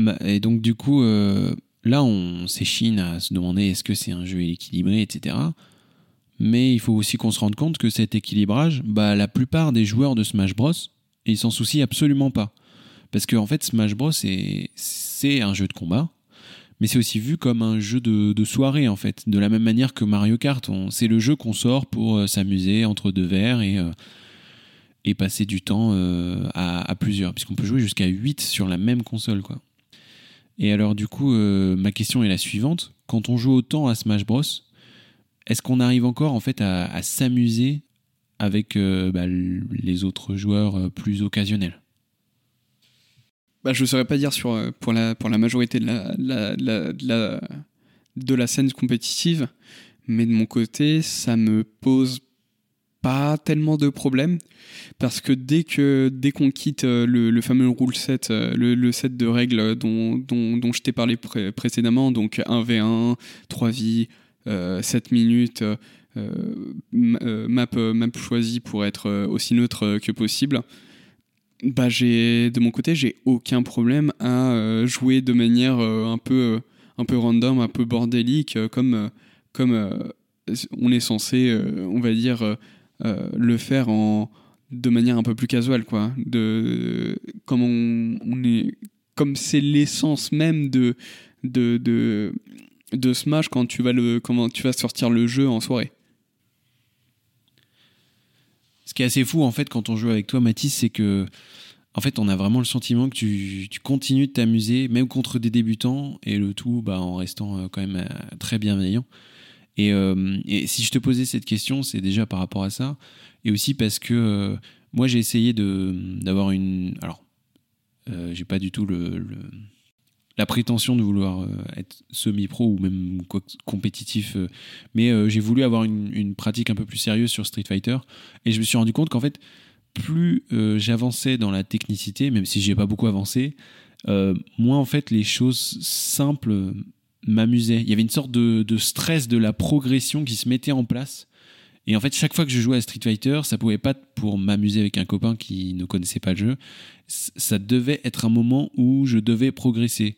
Bah, 0.00 0.16
Et 0.24 0.40
donc, 0.40 0.60
du 0.60 0.74
coup, 0.74 1.02
euh, 1.02 1.54
là, 1.84 2.02
on 2.02 2.46
s'échine 2.46 2.98
à 2.98 3.20
se 3.20 3.34
demander 3.34 3.66
est-ce 3.66 3.84
que 3.84 3.94
c'est 3.94 4.12
un 4.12 4.24
jeu 4.24 4.42
équilibré, 4.42 5.02
etc. 5.02 5.36
Mais 6.38 6.72
il 6.72 6.80
faut 6.80 6.94
aussi 6.94 7.16
qu'on 7.16 7.30
se 7.30 7.40
rende 7.40 7.54
compte 7.54 7.78
que 7.78 7.90
cet 7.90 8.14
équilibrage, 8.14 8.82
bah, 8.84 9.14
la 9.14 9.28
plupart 9.28 9.72
des 9.72 9.84
joueurs 9.84 10.14
de 10.14 10.22
Smash 10.22 10.54
Bros, 10.54 10.72
ils 11.26 11.36
s'en 11.36 11.50
soucient 11.50 11.84
absolument 11.84 12.30
pas. 12.30 12.52
Parce 13.10 13.26
qu'en 13.26 13.42
en 13.42 13.46
fait, 13.46 13.62
Smash 13.62 13.94
Bros, 13.94 14.12
c'est 14.12 14.70
un 15.42 15.52
jeu 15.52 15.66
de 15.66 15.72
combat, 15.72 16.10
mais 16.80 16.86
c'est 16.86 16.98
aussi 16.98 17.18
vu 17.18 17.36
comme 17.36 17.60
un 17.60 17.78
jeu 17.78 18.00
de, 18.00 18.44
soirée, 18.44 18.88
en 18.88 18.96
fait. 18.96 19.28
De 19.28 19.38
la 19.38 19.48
même 19.48 19.62
manière 19.62 19.92
que 19.92 20.04
Mario 20.04 20.38
Kart, 20.38 20.70
c'est 20.90 21.08
le 21.08 21.18
jeu 21.18 21.36
qu'on 21.36 21.52
sort 21.52 21.86
pour 21.86 22.16
euh, 22.16 22.26
s'amuser 22.26 22.84
entre 22.86 23.10
deux 23.10 23.26
verres 23.26 23.60
et, 23.60 23.78
euh, 23.78 23.90
passer 25.18 25.44
du 25.44 25.60
temps 25.60 25.92
à, 26.54 26.88
à 26.88 26.94
plusieurs. 26.94 27.34
Puisqu'on 27.34 27.56
peut 27.56 27.66
jouer 27.66 27.80
jusqu'à 27.80 28.06
8 28.06 28.40
sur 28.40 28.68
la 28.68 28.78
même 28.78 29.02
console, 29.02 29.42
quoi. 29.42 29.60
Et 30.60 30.72
alors, 30.72 30.94
du 30.94 31.08
coup, 31.08 31.32
euh, 31.32 31.74
ma 31.74 31.90
question 31.90 32.22
est 32.22 32.28
la 32.28 32.36
suivante. 32.36 32.94
Quand 33.06 33.30
on 33.30 33.38
joue 33.38 33.52
autant 33.52 33.88
à 33.88 33.94
Smash 33.94 34.26
Bros, 34.26 34.42
est-ce 35.46 35.62
qu'on 35.62 35.80
arrive 35.80 36.04
encore 36.04 36.34
en 36.34 36.40
fait 36.40 36.60
à, 36.60 37.02
s'amuser 37.02 37.80
avec 38.38 38.76
euh, 38.76 39.10
bah, 39.10 39.26
les 39.26 40.04
autres 40.04 40.36
joueurs 40.36 40.76
euh, 40.76 40.90
plus 40.90 41.22
occasionnels? 41.22 41.80
Bah, 43.64 43.72
je 43.72 43.82
ne 43.82 43.86
saurais 43.86 44.04
pas 44.04 44.18
dire 44.18 44.34
sur, 44.34 44.72
pour, 44.80 44.92
la, 44.92 45.14
pour 45.14 45.30
la 45.30 45.38
majorité 45.38 45.80
de 45.80 45.86
la- 45.86 46.14
de 46.16 47.02
la, 47.06 47.40
de 48.16 48.34
la 48.34 48.46
scène 48.46 48.70
compétitive, 48.70 49.48
mais 50.06 50.26
de 50.26 50.32
mon 50.32 50.46
côté, 50.46 51.00
ça 51.00 51.36
me 51.36 51.64
pose 51.64 52.20
pas 53.02 53.38
tellement 53.38 53.76
de 53.76 53.88
problèmes 53.88 54.38
parce 54.98 55.20
que 55.20 55.32
dès 55.32 55.64
que 55.64 56.10
dès 56.12 56.32
qu'on 56.32 56.50
quitte 56.50 56.84
euh, 56.84 57.06
le, 57.06 57.40
fameux 57.40 57.68
rule 57.68 57.94
set, 57.94 58.30
euh, 58.30 58.52
le, 58.54 58.92
set 58.92 59.16
de 59.16 59.26
règles 59.26 59.74
dont, 59.76 60.18
dont, 60.18 60.56
dont 60.56 60.72
je 60.72 60.82
t'ai 60.82 60.92
parlé 60.92 61.16
pré- 61.16 61.52
précédemment, 61.52 62.12
donc 62.12 62.42
1v1, 62.46 63.16
3 63.48 63.70
vies, 63.70 64.08
euh, 64.46 64.82
7 64.82 65.12
minutes, 65.12 65.64
euh, 66.16 66.74
map, 66.92 67.66
map 67.74 68.06
choisie 68.16 68.60
pour 68.60 68.84
être 68.84 69.26
aussi 69.26 69.54
neutre 69.54 69.98
que 69.98 70.12
possible, 70.12 70.62
bah 71.62 71.88
j'ai 71.88 72.50
de 72.50 72.58
mon 72.58 72.70
côté 72.70 72.94
j'ai 72.94 73.16
aucun 73.26 73.62
problème 73.62 74.12
à 74.18 74.82
jouer 74.86 75.20
de 75.20 75.32
manière 75.32 75.78
un 75.78 76.18
peu 76.18 76.60
un 76.98 77.04
peu 77.04 77.16
random, 77.16 77.60
un 77.60 77.68
peu 77.68 77.84
bordélique, 77.84 78.58
comme 78.72 79.10
comme 79.52 80.12
on 80.76 80.90
est 80.90 81.00
censé, 81.00 81.56
on 81.78 82.00
va 82.00 82.12
dire, 82.12 82.56
le 83.02 83.56
faire 83.56 83.88
en 83.88 84.30
de 84.70 84.90
manière 84.90 85.18
un 85.18 85.22
peu 85.22 85.34
plus 85.34 85.46
casual, 85.46 85.84
quoi. 85.84 86.12
De 86.16 87.18
comme 87.44 87.62
on 87.62 88.44
est 88.44 88.74
comme 89.14 89.36
c'est 89.36 89.60
l'essence 89.60 90.32
même 90.32 90.70
de 90.70 90.96
de, 91.44 91.78
de 91.78 92.32
de 92.92 93.12
Smash 93.12 93.48
quand 93.48 93.66
tu 93.66 93.82
vas 93.82 93.92
le 93.92 94.20
comment 94.20 94.48
tu 94.48 94.62
vas 94.62 94.72
sortir 94.72 95.10
le 95.10 95.26
jeu 95.26 95.48
en 95.48 95.60
soirée. 95.60 95.92
Ce 98.84 98.94
qui 98.94 99.02
est 99.02 99.06
assez 99.06 99.24
fou 99.24 99.42
en 99.42 99.52
fait 99.52 99.68
quand 99.68 99.88
on 99.88 99.96
joue 99.96 100.10
avec 100.10 100.26
toi, 100.26 100.40
Mathis, 100.40 100.74
c'est 100.74 100.90
que 100.90 101.26
en 101.94 102.00
fait 102.00 102.18
on 102.18 102.28
a 102.28 102.36
vraiment 102.36 102.58
le 102.58 102.64
sentiment 102.64 103.08
que 103.08 103.14
tu, 103.14 103.68
tu 103.70 103.80
continues 103.80 104.28
de 104.28 104.32
t'amuser, 104.32 104.88
même 104.88 105.08
contre 105.08 105.38
des 105.38 105.50
débutants, 105.50 106.18
et 106.24 106.38
le 106.38 106.54
tout 106.54 106.82
bah, 106.82 107.00
en 107.00 107.16
restant 107.16 107.58
euh, 107.58 107.68
quand 107.68 107.80
même 107.80 107.96
euh, 107.96 108.36
très 108.38 108.58
bienveillant. 108.58 109.04
Et, 109.76 109.92
euh, 109.92 110.36
et 110.44 110.66
si 110.66 110.82
je 110.82 110.90
te 110.90 110.98
posais 110.98 111.24
cette 111.24 111.44
question, 111.44 111.82
c'est 111.82 112.00
déjà 112.00 112.26
par 112.26 112.38
rapport 112.38 112.64
à 112.64 112.70
ça, 112.70 112.96
et 113.44 113.50
aussi 113.50 113.74
parce 113.74 113.98
que 113.98 114.14
euh, 114.14 114.56
moi 114.92 115.06
j'ai 115.06 115.18
essayé 115.18 115.52
d'avoir 115.52 116.50
une. 116.50 116.94
Alors, 117.02 117.24
euh, 118.08 118.34
j'ai 118.34 118.44
pas 118.44 118.58
du 118.58 118.70
tout 118.70 118.86
le, 118.86 119.26
la 120.36 120.46
prétention 120.46 120.96
de 120.96 121.02
vouloir 121.02 121.42
euh, 121.42 121.48
être 121.76 122.02
semi-pro 122.10 122.66
ou 122.66 122.78
même 122.78 123.22
compétitif, 123.64 124.36
mais 124.94 125.30
j'ai 125.30 125.40
voulu 125.40 125.62
avoir 125.62 125.84
une, 125.84 126.12
une 126.12 126.34
pratique 126.34 126.70
un 126.70 126.74
peu 126.74 126.84
plus 126.84 126.98
sérieuse 126.98 127.30
sur 127.30 127.46
Street 127.46 127.64
Fighter, 127.66 127.98
et 128.44 128.52
je 128.52 128.58
me 128.58 128.64
suis 128.64 128.76
rendu 128.76 128.92
compte 128.92 129.08
qu'en 129.08 129.20
fait, 129.20 129.38
plus 129.94 130.44
j'avançais 130.76 131.36
dans 131.38 131.50
la 131.50 131.64
technicité, 131.64 132.30
même 132.30 132.46
si 132.46 132.60
j'ai 132.60 132.74
pas 132.74 132.86
beaucoup 132.86 133.06
avancé, 133.06 133.56
moins 134.06 134.78
en 134.78 134.84
fait 134.84 135.10
les 135.10 135.24
choses 135.24 135.78
simples 135.82 136.72
m'amusaient. 137.26 137.80
Il 137.80 137.88
y 137.88 137.92
avait 137.92 138.02
une 138.02 138.10
sorte 138.10 138.30
de, 138.30 138.62
de 138.62 138.76
stress 138.76 139.28
de 139.28 139.36
la 139.36 139.52
progression 139.52 140.24
qui 140.24 140.36
se 140.36 140.48
mettait 140.48 140.72
en 140.72 140.84
place. 140.84 141.26
Et 141.86 141.96
en 141.96 142.00
fait, 142.00 142.14
chaque 142.14 142.34
fois 142.34 142.44
que 142.44 142.50
je 142.50 142.60
jouais 142.60 142.76
à 142.76 142.80
Street 142.80 143.00
Fighter, 143.02 143.40
ça 143.44 143.58
pouvait 143.58 143.78
pas 143.78 143.94
pour 143.94 144.38
m'amuser 144.38 144.80
avec 144.80 144.98
un 144.98 145.04
copain 145.04 145.34
qui 145.36 145.74
ne 145.74 145.84
connaissait 145.86 146.20
pas 146.20 146.32
le 146.32 146.36
jeu. 146.36 146.56
Ça 147.08 147.58
devait 147.58 148.00
être 148.04 148.24
un 148.24 148.28
moment 148.28 148.70
où 148.76 149.06
je 149.06 149.18
devais 149.18 149.50
progresser. 149.50 150.16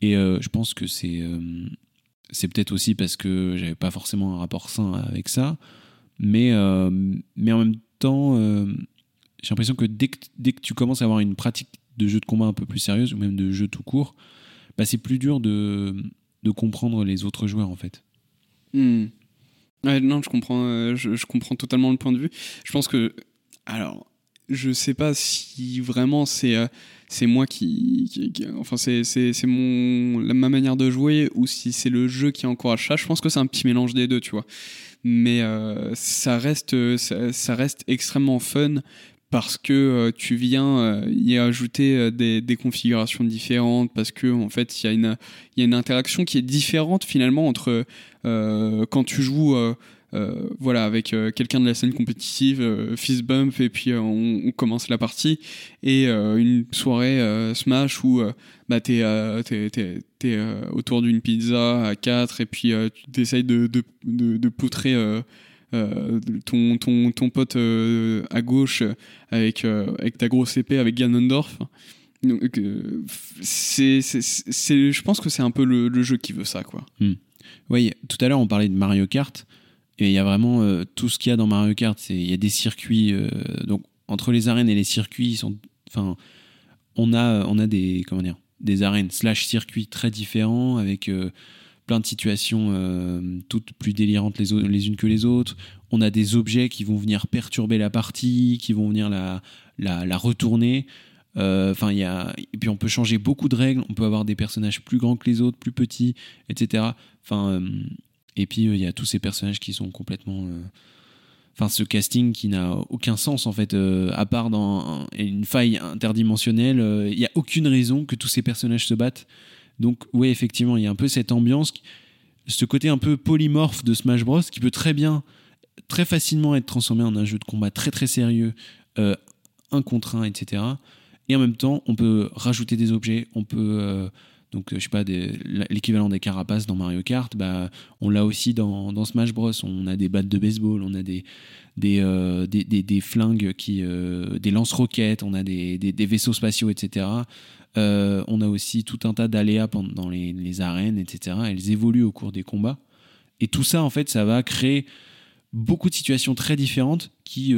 Et 0.00 0.16
euh, 0.16 0.40
je 0.40 0.48
pense 0.48 0.74
que 0.74 0.86
c'est 0.86 1.20
euh, 1.20 1.66
c'est 2.30 2.48
peut-être 2.48 2.72
aussi 2.72 2.94
parce 2.94 3.16
que 3.16 3.56
j'avais 3.56 3.74
pas 3.74 3.90
forcément 3.90 4.36
un 4.36 4.38
rapport 4.38 4.70
sain 4.70 4.94
avec 4.94 5.28
ça. 5.28 5.58
Mais, 6.18 6.52
euh, 6.52 6.90
mais 7.36 7.52
en 7.52 7.58
même 7.58 7.76
temps, 7.98 8.36
j'ai 9.42 9.50
l'impression 9.50 9.74
que 9.74 9.84
dès, 9.84 10.08
que 10.08 10.18
dès 10.38 10.52
que 10.52 10.60
tu 10.60 10.72
commences 10.72 11.02
à 11.02 11.04
avoir 11.04 11.20
une 11.20 11.34
pratique 11.34 11.68
de 11.98 12.08
jeu 12.08 12.20
de 12.20 12.24
combat 12.24 12.46
un 12.46 12.52
peu 12.52 12.64
plus 12.64 12.78
sérieuse, 12.78 13.12
ou 13.12 13.18
même 13.18 13.36
de 13.36 13.50
jeu 13.50 13.68
tout 13.68 13.82
court, 13.82 14.14
bah, 14.78 14.86
c'est 14.86 14.98
plus 14.98 15.18
dur 15.18 15.40
de, 15.40 15.94
de 16.42 16.50
comprendre 16.50 17.04
les 17.04 17.24
autres 17.24 17.46
joueurs 17.46 17.68
en 17.68 17.76
fait. 17.76 18.02
Hmm. 18.72 19.06
Non, 19.84 20.22
je 20.22 20.28
comprends, 20.28 20.62
euh, 20.64 20.94
je, 20.94 21.24
comprends 21.26 21.56
totalement 21.56 21.90
le 21.90 21.96
point 21.96 22.12
de 22.12 22.18
vue. 22.18 22.30
Je 22.64 22.72
pense 22.72 22.86
que, 22.86 23.14
alors, 23.66 24.06
je 24.48 24.72
sais 24.72 24.94
pas 24.94 25.12
si 25.14 25.80
vraiment 25.80 26.24
c'est 26.26 26.54
euh, 26.56 26.66
c'est 27.08 27.26
moi 27.26 27.46
qui, 27.46 28.08
qui- 28.12 28.32
qui- 28.32 28.46
enfin 28.58 28.76
c'est 28.76 29.46
mon 29.46 30.18
la- 30.20 30.34
ma 30.34 30.48
manière 30.48 30.76
de 30.76 30.90
jouer 30.90 31.30
ou 31.34 31.46
si 31.46 31.72
c'est 31.72 31.90
le 31.90 32.06
jeu 32.08 32.30
qui 32.30 32.46
encourage 32.46 32.86
ça. 32.88 32.96
Je 32.96 33.06
pense 33.06 33.20
que 33.20 33.28
c'est 33.28 33.38
un 33.40 33.46
petit 33.46 33.66
mélange 33.66 33.94
des 33.94 34.06
deux, 34.08 34.20
tu 34.20 34.30
vois. 34.30 34.46
Mais 35.04 35.42
euh, 35.42 35.94
ça 35.94 36.38
reste 36.38 36.76
ça 36.96 37.54
reste 37.54 37.82
extrêmement 37.88 38.38
fun 38.38 38.76
parce 39.32 39.58
que 39.58 40.12
tu 40.16 40.36
viens 40.36 41.02
y 41.08 41.36
ajouter 41.38 42.12
des, 42.12 42.40
des, 42.40 42.56
configurations 42.56 43.24
différentes, 43.24 43.90
parce 43.92 44.12
que 44.12 44.30
en 44.32 44.48
fait 44.48 44.84
il 44.84 44.86
y, 44.86 45.06
a 45.06 45.16
une, 45.56 45.74
interaction 45.74 46.24
qui 46.24 46.38
est 46.38 46.42
différente 46.42 47.04
finalement 47.04 47.48
entre 47.48 47.84
quand 48.22 49.04
tu 49.04 49.22
joues 49.22 49.56
euh, 50.14 50.48
voilà, 50.58 50.84
avec 50.84 51.14
euh, 51.14 51.30
quelqu'un 51.30 51.58
de 51.60 51.66
la 51.66 51.72
scène 51.74 51.94
compétitive, 51.94 52.60
euh, 52.60 52.96
fist 52.96 53.22
bump, 53.22 53.58
et 53.60 53.70
puis 53.70 53.94
on, 53.94 54.52
commence 54.52 54.88
la 54.88 54.98
partie. 54.98 55.40
Et 55.82 56.06
une 56.06 56.66
soirée 56.72 57.20
Smash 57.54 58.04
où 58.04 58.22
bah, 58.68 58.80
t'es 58.80 58.98
es, 58.98 60.38
autour 60.70 61.02
d'une 61.02 61.20
pizza 61.20 61.86
à 61.86 61.96
4 61.96 62.40
et 62.40 62.46
puis 62.46 62.72
tu 63.12 63.20
essayes 63.20 63.44
de, 63.44 63.66
de, 63.66 63.82
de, 64.36 64.48
poutrer. 64.48 64.94
Ton, 66.44 66.76
ton, 66.78 67.10
ton 67.12 67.30
pote 67.30 67.56
à 67.56 68.42
gauche 68.42 68.82
avec, 69.30 69.64
avec 69.64 70.18
ta 70.18 70.28
grosse 70.28 70.56
épée 70.56 70.78
avec 70.78 70.94
Ganondorf. 70.94 71.58
je 72.22 73.02
pense 75.02 75.20
que 75.20 75.28
c'est 75.28 75.42
un 75.42 75.50
peu 75.50 75.64
le, 75.64 76.02
jeu 76.02 76.16
qui 76.16 76.32
veut 76.32 76.44
ça. 76.44 76.62
Quoi. 76.62 76.84
Hmm. 77.00 77.14
Oui, 77.70 77.90
tout 78.08 78.18
à 78.20 78.28
l'heure 78.28 78.40
on 78.40 78.46
parlait 78.46 78.68
de 78.68 78.74
Mario 78.74 79.06
Kart. 79.06 79.46
Et 79.98 80.06
il 80.06 80.12
y 80.12 80.18
a 80.18 80.24
vraiment 80.24 80.62
euh, 80.62 80.84
tout 80.94 81.08
ce 81.08 81.18
qu'il 81.18 81.30
y 81.30 81.32
a 81.32 81.36
dans 81.36 81.46
Mario 81.46 81.74
Kart. 81.74 81.98
Il 82.10 82.28
y 82.28 82.32
a 82.32 82.36
des 82.36 82.48
circuits. 82.48 83.12
Euh, 83.12 83.28
donc, 83.66 83.82
entre 84.08 84.32
les 84.32 84.48
arènes 84.48 84.68
et 84.68 84.74
les 84.74 84.84
circuits, 84.84 85.36
sont, 85.36 85.56
enfin, 85.88 86.16
on, 86.96 87.12
a, 87.12 87.46
on 87.46 87.58
a 87.58 87.66
des, 87.66 88.04
comment 88.08 88.22
dire, 88.22 88.36
des 88.60 88.82
arènes 88.82 89.10
slash 89.10 89.46
circuits 89.46 89.86
très 89.86 90.10
différents 90.10 90.76
avec 90.76 91.08
euh, 91.08 91.30
plein 91.86 92.00
de 92.00 92.06
situations 92.06 92.72
toutes 93.48 93.72
plus 93.72 93.92
délirantes 93.92 94.38
les, 94.38 94.52
unes 94.86 94.96
que 94.96 95.06
les 95.06 95.24
autres. 95.24 95.56
On 95.90 96.00
a 96.00 96.10
des 96.10 96.36
objets 96.36 96.68
qui 96.68 96.84
vont 96.84 96.96
venir 96.96 97.26
perturber 97.26 97.76
la 97.78 97.90
partie, 97.90 98.58
qui 98.60 98.72
vont 98.72 98.88
venir 98.88 99.10
la, 99.10 99.42
la, 99.78 100.16
retourner. 100.16 100.86
Enfin, 101.36 101.90
il 101.90 101.98
y 101.98 102.04
a 102.04 102.34
et 102.52 102.56
puis 102.58 102.68
on 102.68 102.76
peut 102.76 102.88
changer 102.88 103.18
beaucoup 103.18 103.48
de 103.48 103.56
règles. 103.56 103.84
On 103.88 103.94
peut 103.94 104.04
avoir 104.04 104.24
des 104.24 104.36
personnages 104.36 104.80
plus 104.82 104.98
grands 104.98 105.16
que 105.16 105.28
les 105.28 105.40
autres, 105.40 105.58
plus 105.58 105.72
petits, 105.72 106.14
etc. 106.48 106.90
Enfin, 107.24 107.60
et 108.36 108.46
puis 108.46 108.68
euh, 108.68 108.74
il 108.74 108.80
y 108.80 108.86
a 108.86 108.92
tous 108.92 109.04
ces 109.04 109.18
personnages 109.18 109.60
qui 109.60 109.72
sont 109.72 109.90
complètement 109.90 110.46
euh, 110.46 110.62
enfin 111.54 111.68
ce 111.68 111.82
casting 111.82 112.32
qui 112.32 112.48
n'a 112.48 112.76
aucun 112.88 113.16
sens 113.16 113.46
en 113.46 113.52
fait 113.52 113.74
euh, 113.74 114.10
à 114.14 114.26
part 114.26 114.50
dans 114.50 115.06
une 115.16 115.44
faille 115.44 115.78
interdimensionnelle 115.78 116.78
il 117.10 117.18
n'y 117.18 117.26
a 117.26 117.30
aucune 117.34 117.66
raison 117.66 118.04
que 118.04 118.16
tous 118.16 118.28
ces 118.28 118.42
personnages 118.42 118.86
se 118.86 118.94
battent 118.94 119.26
donc 119.78 120.04
oui 120.12 120.28
effectivement 120.28 120.76
il 120.76 120.84
y 120.84 120.86
a 120.86 120.90
un 120.90 120.96
peu 120.96 121.08
cette 121.08 121.32
ambiance 121.32 121.72
ce 122.46 122.64
côté 122.64 122.88
un 122.88 122.98
peu 122.98 123.16
polymorphe 123.16 123.84
de 123.84 123.94
Smash 123.94 124.24
Bros 124.24 124.42
qui 124.42 124.60
peut 124.60 124.70
très 124.70 124.94
bien 124.94 125.22
très 125.88 126.04
facilement 126.04 126.54
être 126.54 126.66
transformé 126.66 127.04
en 127.04 127.16
un 127.16 127.24
jeu 127.24 127.38
de 127.38 127.44
combat 127.44 127.70
très 127.70 127.90
très 127.90 128.06
sérieux 128.06 128.54
un 128.96 129.82
contre 129.82 130.16
un 130.16 130.24
etc 130.24 130.62
et 131.28 131.36
en 131.36 131.38
même 131.38 131.56
temps 131.56 131.82
on 131.86 131.94
peut 131.94 132.30
rajouter 132.34 132.76
des 132.76 132.92
objets 132.92 133.28
on 133.34 133.44
peut 133.44 134.10
donc, 134.52 134.72
euh, 134.72 134.76
je 134.78 134.82
sais 134.82 134.88
pas, 134.90 135.02
l'équivalent 135.02 136.08
des 136.08 136.20
carapaces 136.20 136.66
dans 136.66 136.76
Mario 136.76 137.02
Kart, 137.02 137.34
bah, 137.36 137.70
on 138.00 138.10
l'a 138.10 138.24
aussi 138.24 138.54
dans, 138.54 139.04
Smash 139.04 139.32
Bros. 139.32 139.52
On 139.64 139.86
a 139.86 139.96
des 139.96 140.08
battes 140.08 140.28
de 140.28 140.38
baseball, 140.38 140.82
on 140.82 140.94
a 140.94 141.02
des, 141.02 141.24
des, 141.76 142.00
euh, 142.00 142.46
des, 142.46 143.00
flingues, 143.00 143.54
euh, 143.68 144.38
des 144.38 144.50
lance-roquettes, 144.50 145.22
on 145.22 145.34
a 145.34 145.42
des, 145.42 146.06
vaisseaux 146.06 146.34
spatiaux, 146.34 146.70
etc. 146.70 147.06
on 147.76 148.40
a 148.40 148.48
aussi 148.48 148.84
tout 148.84 149.00
un 149.04 149.14
tas 149.14 149.28
d'aléas 149.28 149.68
dans 149.68 150.08
les, 150.08 150.60
arènes, 150.60 150.98
etc. 150.98 151.36
Elles 151.46 151.70
évoluent 151.70 152.04
au 152.04 152.12
cours 152.12 152.32
des 152.32 152.42
combats. 152.42 152.78
Et 153.40 153.48
tout 153.48 153.64
ça, 153.64 153.82
en 153.82 153.90
fait, 153.90 154.08
ça 154.08 154.24
va 154.24 154.42
créer 154.42 154.86
beaucoup 155.52 155.90
de 155.90 155.94
situations 155.94 156.34
très 156.34 156.56
différentes 156.56 157.10
qui, 157.24 157.54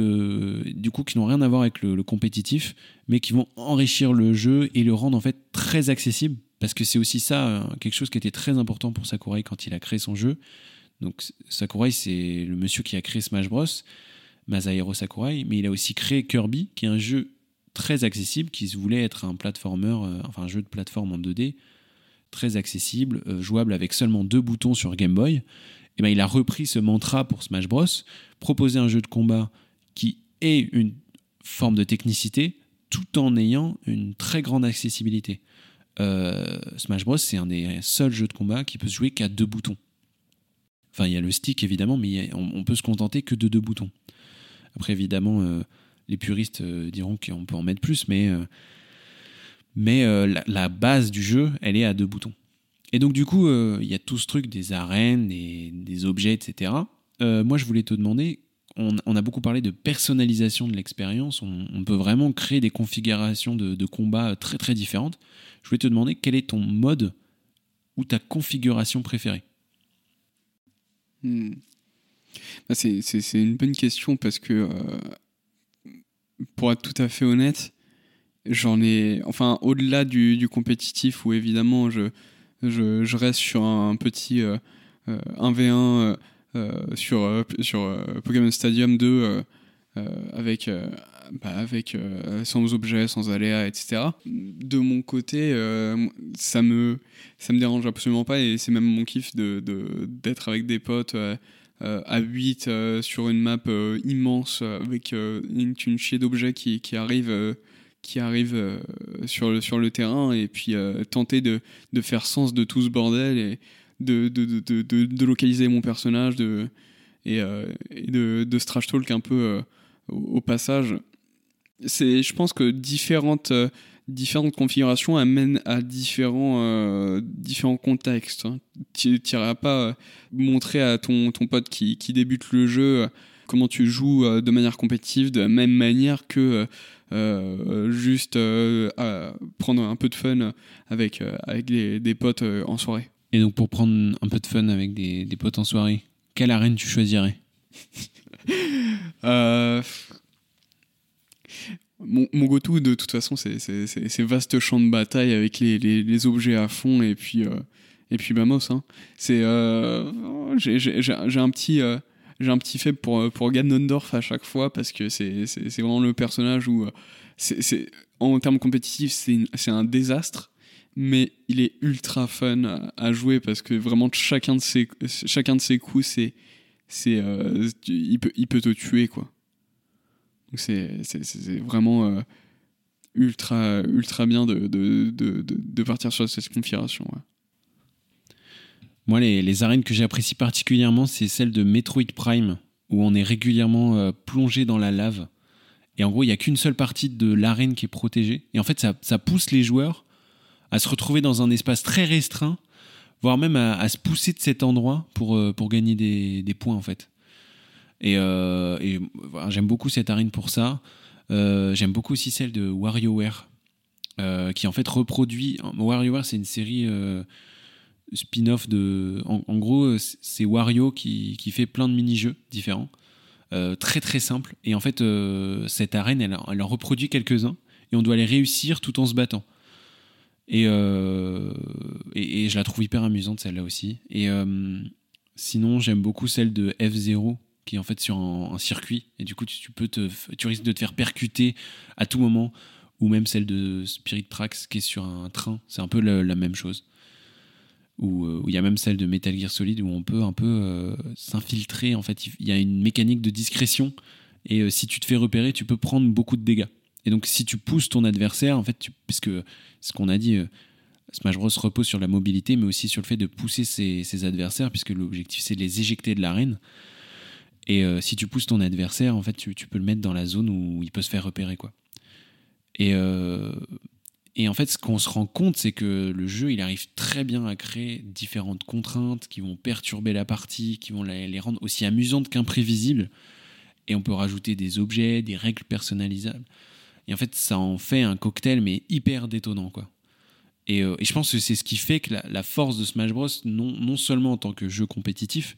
du 0.75 0.91
coup, 0.91 1.03
qui 1.03 1.17
n'ont 1.17 1.25
rien 1.25 1.41
à 1.41 1.47
voir 1.47 1.61
avec 1.61 1.81
le, 1.81 1.95
le, 1.95 2.03
compétitif, 2.03 2.75
mais 3.07 3.19
qui 3.19 3.33
vont 3.33 3.47
enrichir 3.55 4.13
le 4.13 4.33
jeu 4.33 4.69
et 4.73 4.83
le 4.83 4.93
rendre 4.93 5.17
en 5.17 5.21
fait 5.21 5.37
très 5.51 5.89
accessible 5.89 6.37
parce 6.59 6.73
que 6.73 6.83
c'est 6.83 6.99
aussi 6.99 7.19
ça, 7.19 7.47
euh, 7.47 7.63
quelque 7.79 7.93
chose 7.93 8.09
qui 8.09 8.17
était 8.17 8.31
très 8.31 8.57
important 8.57 8.91
pour 8.91 9.05
Sakurai 9.05 9.43
quand 9.43 9.67
il 9.67 9.73
a 9.73 9.79
créé 9.79 9.99
son 9.99 10.15
jeu. 10.15 10.37
Donc 11.01 11.21
Sakurai, 11.49 11.91
c'est 11.91 12.45
le 12.45 12.55
monsieur 12.55 12.83
qui 12.83 12.95
a 12.95 13.01
créé 13.01 13.21
Smash 13.21 13.49
Bros, 13.49 13.65
Masahiro 14.47 14.93
Sakurai, 14.93 15.43
mais 15.47 15.59
il 15.59 15.65
a 15.65 15.71
aussi 15.71 15.93
créé 15.93 16.25
Kirby, 16.25 16.69
qui 16.75 16.85
est 16.85 16.89
un 16.89 16.97
jeu 16.97 17.34
très 17.75 18.03
accessible, 18.03 18.49
qui 18.49 18.67
se 18.67 18.77
voulait 18.77 19.03
être 19.03 19.25
un 19.25 19.35
platformer, 19.35 19.95
euh, 20.01 20.21
enfin 20.23 20.43
un 20.43 20.47
jeu 20.47 20.63
de 20.63 20.67
plateforme 20.67 21.11
en 21.11 21.19
2D, 21.19 21.53
très 22.31 22.57
accessible, 22.57 23.21
euh, 23.27 23.41
jouable 23.41 23.73
avec 23.73 23.93
seulement 23.93 24.23
deux 24.23 24.41
boutons 24.41 24.73
sur 24.73 24.95
Game 24.95 25.13
Boy. 25.13 25.43
Et 25.97 26.01
ben, 26.01 26.09
il 26.09 26.19
a 26.19 26.25
repris 26.25 26.65
ce 26.65 26.79
mantra 26.79 27.27
pour 27.27 27.43
Smash 27.43 27.67
Bros, 27.67 27.85
proposer 28.39 28.79
un 28.79 28.87
jeu 28.87 29.01
de 29.01 29.07
combat 29.07 29.51
qui 29.93 30.17
ait 30.41 30.67
une 30.71 30.95
forme 31.43 31.75
de 31.75 31.83
technicité, 31.83 32.57
tout 32.89 33.19
en 33.19 33.37
ayant 33.37 33.77
une 33.85 34.15
très 34.15 34.41
grande 34.41 34.65
accessibilité. 34.65 35.41
Euh, 35.99 36.59
Smash 36.77 37.05
Bros, 37.05 37.17
c'est 37.17 37.37
un 37.37 37.45
des 37.45 37.79
seuls 37.81 38.11
jeux 38.11 38.27
de 38.27 38.33
combat 38.33 38.63
qui 38.63 38.77
peut 38.77 38.87
se 38.87 38.95
jouer 38.95 39.11
qu'à 39.11 39.27
deux 39.29 39.45
boutons. 39.45 39.77
Enfin, 40.91 41.07
il 41.07 41.13
y 41.13 41.17
a 41.17 41.21
le 41.21 41.31
stick 41.31 41.63
évidemment, 41.63 41.97
mais 41.97 42.33
on, 42.33 42.63
peut 42.63 42.75
se 42.75 42.81
contenter 42.81 43.21
que 43.21 43.35
de 43.35 43.49
deux 43.49 43.59
boutons. 43.59 43.91
Après, 44.77 44.93
évidemment, 44.93 45.61
les 46.07 46.17
puristes 46.17 46.61
euh, 46.61 46.89
diront 46.91 47.17
qu'on 47.17 47.45
peut 47.45 47.55
en 47.55 47.63
mettre 47.63 47.81
plus, 47.81 48.07
mais, 48.07 48.29
mais 49.75 50.05
la, 50.47 50.69
base 50.69 51.11
du 51.11 51.21
jeu, 51.21 51.51
elle 51.61 51.75
est 51.75 51.85
à 51.85 51.93
deux 51.93 52.07
boutons. 52.07 52.33
Et 52.93 52.99
donc, 52.99 53.13
du 53.13 53.25
coup, 53.25 53.49
il 53.49 53.87
y 53.87 53.93
a 53.93 53.99
tout 53.99 54.17
ce 54.17 54.27
truc 54.27 54.47
des 54.47 54.71
arènes, 54.71 55.27
des, 55.27 55.71
des 55.73 56.05
objets, 56.05 56.33
etc. 56.33 56.71
moi, 57.19 57.57
je 57.57 57.65
voulais 57.65 57.83
te 57.83 57.93
demander 57.93 58.39
on, 58.77 59.15
a 59.15 59.21
beaucoup 59.21 59.41
parlé 59.41 59.61
de 59.61 59.71
personnalisation 59.71 60.67
de 60.67 60.75
l'expérience. 60.75 61.41
On, 61.41 61.83
peut 61.85 61.95
vraiment 61.95 62.31
créer 62.33 62.59
des 62.59 62.69
configurations 62.69 63.55
de, 63.55 63.73
de, 63.73 63.85
combat 63.85 64.35
très 64.35 64.57
très 64.57 64.73
différentes. 64.73 65.17
Je 65.63 65.69
voulais 65.69 65.79
te 65.79 65.87
demander 65.87 66.15
quel 66.15 66.35
est 66.35 66.49
ton 66.49 66.59
mode 66.59 67.13
ou 67.95 68.03
ta 68.03 68.19
configuration 68.19 69.01
préférée? 69.01 69.43
Hmm. 71.23 71.53
Bah, 72.67 72.75
c'est 72.75 73.01
une 73.33 73.55
bonne 73.55 73.75
question 73.75 74.17
parce 74.17 74.39
que, 74.39 74.53
euh, 74.53 74.97
pour 76.55 76.71
être 76.71 76.81
tout 76.81 77.01
à 77.01 77.09
fait 77.09 77.25
honnête, 77.25 77.73
j'en 78.45 78.81
ai. 78.81 79.21
Enfin, 79.25 79.57
au-delà 79.61 80.05
du, 80.05 80.47
compétitif 80.49 81.25
où 81.25 81.33
évidemment 81.33 81.89
je, 81.89 82.09
je, 82.61 83.17
reste 83.17 83.39
sur 83.39 83.63
un, 83.63 83.95
petit 83.95 84.43
1v1 85.07 86.17
euh, 86.55 86.71
sur, 86.95 87.19
euh, 87.23 87.43
sur 87.59 87.81
euh, 87.81 87.97
Pokémon 88.23 88.49
Stadium 88.49 88.97
2 88.97 89.43
avec, 90.33 90.69
bah, 91.41 91.57
avec 91.57 91.97
sans 92.43 92.73
objets, 92.73 93.07
sans 93.07 93.29
aléas, 93.29 93.65
etc. 93.65 94.01
De 94.25 94.77
mon 94.77 95.01
côté, 95.01 95.53
ça 96.37 96.61
me 96.61 96.99
ça 97.37 97.53
me 97.53 97.59
dérange 97.59 97.85
absolument 97.85 98.25
pas 98.25 98.39
et 98.39 98.57
c'est 98.57 98.71
même 98.71 98.83
mon 98.83 99.05
kiff 99.05 99.33
d'être 99.35 100.49
avec 100.49 100.65
des 100.65 100.79
potes 100.79 101.15
à 101.81 102.19
8 102.19 102.69
sur 103.01 103.29
une 103.29 103.39
map 103.41 103.59
immense 104.03 104.61
avec 104.61 105.11
une, 105.11 105.75
une 105.85 105.97
chier 105.97 106.19
d'objets 106.19 106.53
qui, 106.53 106.79
qui 106.81 106.95
arrivent 106.95 107.55
qui 108.01 108.19
arrive 108.19 108.79
sur, 109.25 109.49
le, 109.49 109.61
sur 109.61 109.79
le 109.79 109.91
terrain 109.91 110.31
et 110.31 110.47
puis 110.47 110.75
tenter 111.09 111.41
de, 111.41 111.59
de, 111.91 112.01
faire 112.01 112.25
sens 112.25 112.53
de 112.53 112.63
tout 112.63 112.81
ce 112.81 112.89
bordel 112.89 113.37
et, 113.37 113.59
de, 113.99 114.27
de, 114.27 114.45
de, 114.59 114.81
de, 114.81 115.25
localiser 115.25 115.67
mon 115.67 115.81
personnage 115.81 116.35
de, 116.35 116.67
et, 117.25 117.41
euh, 117.41 117.65
de, 117.91 118.43
de 118.43 118.59
trash 118.59 118.87
talk 118.87 119.09
un 119.11 119.19
peu 119.19 119.35
euh, 119.35 119.61
au, 120.07 120.41
passage. 120.41 120.95
Je 121.79 122.33
pense 122.33 122.53
que 122.53 122.71
différentes, 122.71 123.51
euh, 123.51 123.69
différentes 124.07 124.55
configurations 124.55 125.17
amènent 125.17 125.61
à 125.65 125.81
différents, 125.81 127.19
différents 127.21 127.77
contextes. 127.77 128.45
Hein. 128.45 128.59
Tu 128.93 129.19
n'iras 129.19 129.55
pas 129.55 129.95
montrer 130.31 130.81
à 130.81 130.97
ton, 130.97 131.31
ton 131.31 131.47
pote 131.47 131.69
qui, 131.69 131.97
qui 131.97 132.13
débute 132.13 132.51
le 132.51 132.67
jeu 132.67 133.09
comment 133.47 133.67
tu 133.67 133.87
joues 133.87 134.41
de 134.41 134.51
manière 134.51 134.77
compétitive 134.77 135.31
de 135.31 135.41
la 135.41 135.47
même 135.47 135.71
manière 135.71 136.27
que 136.27 136.67
juste 137.89 138.37
prendre 139.57 139.83
un 139.83 139.95
peu 139.95 140.09
de 140.09 140.15
fun 140.15 140.53
avec, 140.87 141.23
avec 141.43 141.65
des, 141.65 141.99
des 141.99 142.15
potes 142.15 142.43
en 142.65 142.77
soirée. 142.77 143.09
Et 143.31 143.39
donc, 143.39 143.53
pour 143.53 143.69
prendre 143.69 144.17
un 144.21 144.29
peu 144.29 144.39
de 144.39 144.45
fun 144.45 144.69
avec 144.69 144.93
des, 144.93 145.25
des 145.25 145.35
potes 145.35 145.59
en 145.59 145.63
soirée, 145.63 146.03
quelle 146.35 146.51
arène 146.51 146.75
tu 146.75 146.87
choisirais? 146.87 147.39
Euh, 149.23 149.81
Mon, 151.99 152.27
mon 152.33 152.45
go-to, 152.45 152.79
de 152.79 152.93
toute 152.93 153.11
façon, 153.11 153.35
c'est 153.35 153.57
ces 153.59 154.23
vastes 154.23 154.59
champs 154.59 154.79
de 154.79 154.89
bataille 154.89 155.33
avec 155.33 155.59
les, 155.59 155.77
les, 155.77 156.27
objets 156.27 156.55
à 156.55 156.67
fond 156.67 157.01
et 157.01 157.15
puis, 157.15 157.45
euh, 157.45 157.55
et 158.11 158.17
puis 158.17 158.33
Mamos. 158.33 158.69
Hein. 158.69 158.83
C'est, 159.17 159.41
euh, 159.43 160.11
j'ai 160.57 161.39
un 161.39 161.49
petit. 161.49 161.81
j'ai 162.39 162.51
un 162.51 162.57
petit 162.57 162.77
faible 162.77 162.97
pour, 162.97 163.31
pour 163.31 163.51
Ganondorf 163.51 164.13
à 164.13 164.21
chaque 164.21 164.43
fois 164.43 164.73
parce 164.73 164.91
que 164.91 165.07
c'est 165.09 165.45
vraiment 165.77 166.01
le 166.01 166.13
personnage 166.13 166.67
où, 166.67 166.85
c'est 167.37 167.89
en 168.19 168.39
termes 168.39 168.59
compétitifs, 168.59 169.11
c'est 169.11 169.71
un 169.71 169.83
désastre 169.83 170.51
mais 170.95 171.33
il 171.47 171.59
est 171.59 171.73
ultra 171.81 172.27
fun 172.27 172.89
à, 172.95 173.11
jouer 173.11 173.39
parce 173.39 173.61
que 173.61 173.73
vraiment 173.73 174.09
chacun 174.11 174.55
de 174.55 174.61
ses, 174.61 174.87
chacun 175.05 175.55
de 175.55 175.61
ses 175.61 175.77
coups, 175.77 176.05
c'est, 176.05 176.33
c'est, 176.87 177.17
euh, 177.17 177.69
il, 177.87 178.19
peut, 178.19 178.31
il 178.35 178.47
peut 178.47 178.61
te 178.61 178.69
tuer 178.69 179.07
quoi. 179.07 179.29
C'est 180.53 181.59
vraiment 181.65 182.07
euh, 182.07 182.21
ultra, 183.15 183.81
ultra 183.81 184.25
bien 184.25 184.45
de, 184.45 185.83
partir 185.83 186.13
sur 186.13 186.29
cette 186.29 186.49
configuration. 186.49 187.05
Moi, 189.07 189.19
les, 189.19 189.63
arènes 189.63 189.83
que 189.83 189.93
j'apprécie 189.93 190.35
particulièrement, 190.35 191.05
c'est 191.05 191.27
celle 191.27 191.51
de 191.51 191.63
Metroid 191.63 192.11
Prime, 192.15 192.57
où 192.89 193.03
on 193.03 193.13
est 193.13 193.23
régulièrement 193.23 193.97
euh, 193.97 194.11
plongé 194.11 194.65
dans 194.65 194.77
la 194.77 194.91
lave. 194.91 195.27
Et 195.97 196.03
en 196.03 196.09
gros, 196.09 196.23
il 196.23 196.27
n'y 196.27 196.31
a 196.31 196.37
qu'une 196.37 196.57
seule 196.57 196.73
partie 196.73 197.09
de 197.09 197.31
l'arène 197.31 197.75
qui 197.75 197.85
est 197.85 197.89
protégée. 197.89 198.47
Et 198.53 198.59
en 198.59 198.63
fait, 198.63 198.85
ça, 199.01 199.19
pousse 199.19 199.51
les 199.51 199.63
joueurs 199.63 200.05
à 200.71 200.79
se 200.79 200.89
retrouver 200.89 201.21
dans 201.21 201.41
un 201.41 201.51
espace 201.51 201.83
très 201.83 202.03
restreint, 202.03 202.57
voire 203.21 203.37
même 203.37 203.55
à, 203.55 203.87
se 203.87 203.97
pousser 203.97 204.33
de 204.33 204.39
cet 204.39 204.63
endroit 204.63 205.07
pour, 205.13 205.35
euh, 205.35 205.53
pour 205.53 205.69
gagner 205.69 205.95
des, 205.95 206.41
des 206.41 206.53
points, 206.53 206.75
en 206.75 206.81
fait. 206.81 207.09
Et, 208.01 208.17
euh, 208.17 208.77
j'aime 209.49 209.67
beaucoup 209.67 209.89
cette 209.89 210.09
arène 210.09 210.31
pour 210.31 210.49
ça. 210.49 210.81
Euh, 211.31 211.73
j'aime 211.75 211.91
beaucoup 211.91 212.13
aussi 212.13 212.31
celle 212.31 212.51
de 212.51 212.69
WarioWare, 212.69 213.49
euh, 214.19 214.51
qui 214.51 214.67
en 214.67 214.71
fait 214.71 214.87
reproduit. 214.87 215.57
WarioWare, 215.77 216.25
c'est 216.25 216.35
une 216.35 216.45
série 216.45 216.87
spin-off 218.13 218.67
de. 218.69 219.21
En, 219.25 219.57
gros, 219.57 219.97
c'est 219.97 220.45
Wario 220.45 220.91
qui, 220.91 221.37
qui 221.37 221.51
fait 221.51 221.65
plein 221.65 221.89
de 221.89 221.93
mini-jeux 221.93 222.35
différents, 222.51 222.89
très 223.79 224.01
très 224.01 224.19
simples. 224.19 224.55
Et 224.63 224.75
en 224.75 224.79
fait, 224.79 225.03
cette 225.67 225.95
arène, 225.95 226.21
elle, 226.21 226.37
elle 226.47 226.61
en 226.61 226.67
reproduit 226.67 227.09
quelques-uns, 227.09 227.57
et 227.91 227.95
on 227.95 228.01
doit 228.01 228.15
les 228.15 228.25
réussir 228.25 228.81
tout 228.81 228.99
en 228.99 229.05
se 229.05 229.13
battant. 229.13 229.43
Et, 230.47 230.65
et, 230.65 230.67
et 232.15 232.49
je 232.49 232.55
la 232.57 232.63
trouve 232.63 232.83
hyper 232.83 233.03
amusante 233.03 233.39
celle-là 233.39 233.63
aussi. 233.63 233.97
Et 234.11 234.27
sinon, 235.35 235.79
j'aime 235.79 236.03
beaucoup 236.03 236.27
celle 236.27 236.53
de 236.53 236.75
F0 236.79 237.37
qui 237.65 237.75
est 237.75 237.79
en 237.79 237.83
fait 237.83 237.99
sur 237.99 238.17
un, 238.17 238.57
circuit. 238.57 239.07
Et 239.19 239.23
du 239.23 239.35
coup 239.35 239.45
tu, 239.45 239.71
peux 239.71 239.87
te 239.87 240.09
tu 240.37 240.47
risques 240.47 240.63
de 240.63 240.71
te 240.71 240.79
faire 240.79 240.93
percuter 240.93 241.55
à 241.97 242.05
tout 242.05 242.19
moment 242.19 242.53
ou 243.01 243.09
même 243.09 243.27
celle 243.27 243.45
de 243.45 243.83
Spirit 243.85 244.25
Tracks 244.25 244.67
qui 244.69 244.77
est 244.77 244.81
sur 244.81 245.03
un 245.03 245.29
train. 245.29 245.59
C'est 245.67 245.81
un 245.81 245.87
peu 245.87 245.99
la, 245.99 246.35
même 246.35 246.55
chose. 246.55 246.85
Ou 247.97 248.25
euh, 248.25 248.41
où 248.43 248.49
il 248.49 248.55
y 248.55 248.57
a 248.57 248.61
même 248.61 248.77
celle 248.77 248.97
de 248.97 249.05
Metal 249.05 249.37
Gear 249.37 249.49
Solid 249.49 249.81
où 249.81 249.87
on 249.87 250.03
peut 250.03 250.23
un 250.23 250.33
peu 250.33 250.45
euh, 250.45 250.95
s'infiltrer 251.15 251.95
en 251.95 252.01
fait. 252.01 252.27
Il 252.39 252.47
y 252.47 252.51
a 252.51 252.57
une 252.57 252.81
mécanique 252.81 253.21
de 253.21 253.29
discrétion. 253.29 253.93
Et 254.45 254.61
euh, 254.61 254.69
si 254.69 254.87
tu 254.87 254.99
te 254.99 255.05
fais 255.05 255.15
repérer 255.15 255.53
tu 255.53 255.65
peux 255.65 255.77
prendre 255.77 256.07
beaucoup 256.09 256.37
de 256.37 256.43
dégâts. 256.43 256.67
Et 257.05 257.09
donc 257.09 257.25
si 257.25 257.45
tu 257.45 257.57
pousses 257.57 257.89
ton 257.89 258.03
adversaire 258.03 258.57
en 258.57 258.63
fait 258.63 258.89
parce 259.07 259.19
que 259.19 259.43
ce 259.81 259.93
qu'on 259.93 260.09
a 260.09 260.17
dit 260.17 260.35
euh, 260.35 260.45
Smash 261.13 261.35
Bros 261.35 261.49
repose 261.55 261.87
sur 261.87 261.99
la 261.99 262.07
mobilité 262.07 262.55
mais 262.55 262.65
aussi 262.65 262.87
sur 262.87 263.01
le 263.01 263.07
fait 263.07 263.17
de 263.17 263.27
pousser 263.27 263.63
ses, 263.63 264.03
ses 264.03 264.25
adversaires 264.25 264.71
puisque 264.71 264.89
l'objectif 264.89 265.41
c'est 265.41 265.55
de 265.55 265.59
les 265.59 265.79
éjecter 265.79 266.15
de 266.15 266.21
l'arène 266.21 266.59
et 267.67 267.83
euh, 267.83 268.01
si 268.01 268.15
tu 268.15 268.27
pousses 268.27 268.45
ton 268.45 268.61
adversaire, 268.61 269.15
en 269.15 269.21
fait, 269.21 269.33
tu, 269.33 269.53
peux 269.67 269.77
le 269.77 269.83
mettre 269.83 270.01
dans 270.01 270.13
la 270.13 270.25
zone 270.25 270.49
où 270.49 270.83
il 270.83 270.91
peut 270.91 271.01
se 271.01 271.09
faire 271.09 271.23
repérer, 271.23 271.57
quoi. 271.57 271.73
Et, 272.77 272.93
euh, 272.93 273.53
et 274.35 274.47
en 274.47 274.53
fait, 274.53 274.69
ce 274.69 274.77
qu'on 274.77 274.99
se 274.99 275.09
rend 275.09 275.25
compte, 275.25 275.57
c'est 275.57 275.71
que 275.71 276.13
le 276.15 276.27
jeu, 276.27 276.51
il 276.51 276.61
arrive 276.61 276.87
très 276.95 277.23
bien 277.23 277.45
à 277.45 277.55
créer 277.55 277.99
différentes 277.99 278.65
contraintes 278.65 279.27
qui 279.27 279.39
vont 279.41 279.55
perturber 279.55 280.13
la 280.13 280.25
partie, 280.25 280.77
qui 280.77 280.91
vont 280.91 281.03
les 281.03 281.39
rendre 281.39 281.61
aussi 281.63 281.85
amusantes 281.85 282.29
qu'imprévisibles. 282.29 283.09
Et 283.87 283.95
on 283.95 284.01
peut 284.01 284.13
rajouter 284.13 284.55
des 284.55 284.77
objets, 284.77 285.21
des 285.21 285.37
règles 285.37 285.63
personnalisables. 285.63 286.43
Et 287.07 287.13
en 287.13 287.17
fait, 287.17 287.33
ça 287.35 287.57
en 287.57 287.77
fait 287.77 288.01
un 288.01 288.17
cocktail, 288.17 288.61
mais 288.61 288.83
hyper 288.89 289.27
détonnant, 289.27 289.69
quoi. 289.69 289.89
Et, 290.67 290.81
euh, 290.81 290.95
et 290.99 291.05
je 291.05 291.13
pense 291.13 291.31
que 291.31 291.39
c'est 291.39 291.55
ce 291.55 291.63
qui 291.63 291.77
fait 291.77 291.99
que 291.99 292.15
la, 292.15 292.25
la 292.27 292.43
force 292.43 292.77
de 292.77 292.85
Smash 292.85 293.11
Bros, 293.13 293.27
non, 293.45 293.71
non 293.71 293.97
seulement 293.97 294.33
en 294.33 294.37
tant 294.37 294.53
que 294.53 294.67
jeu 294.67 294.87
compétitif, 294.87 295.55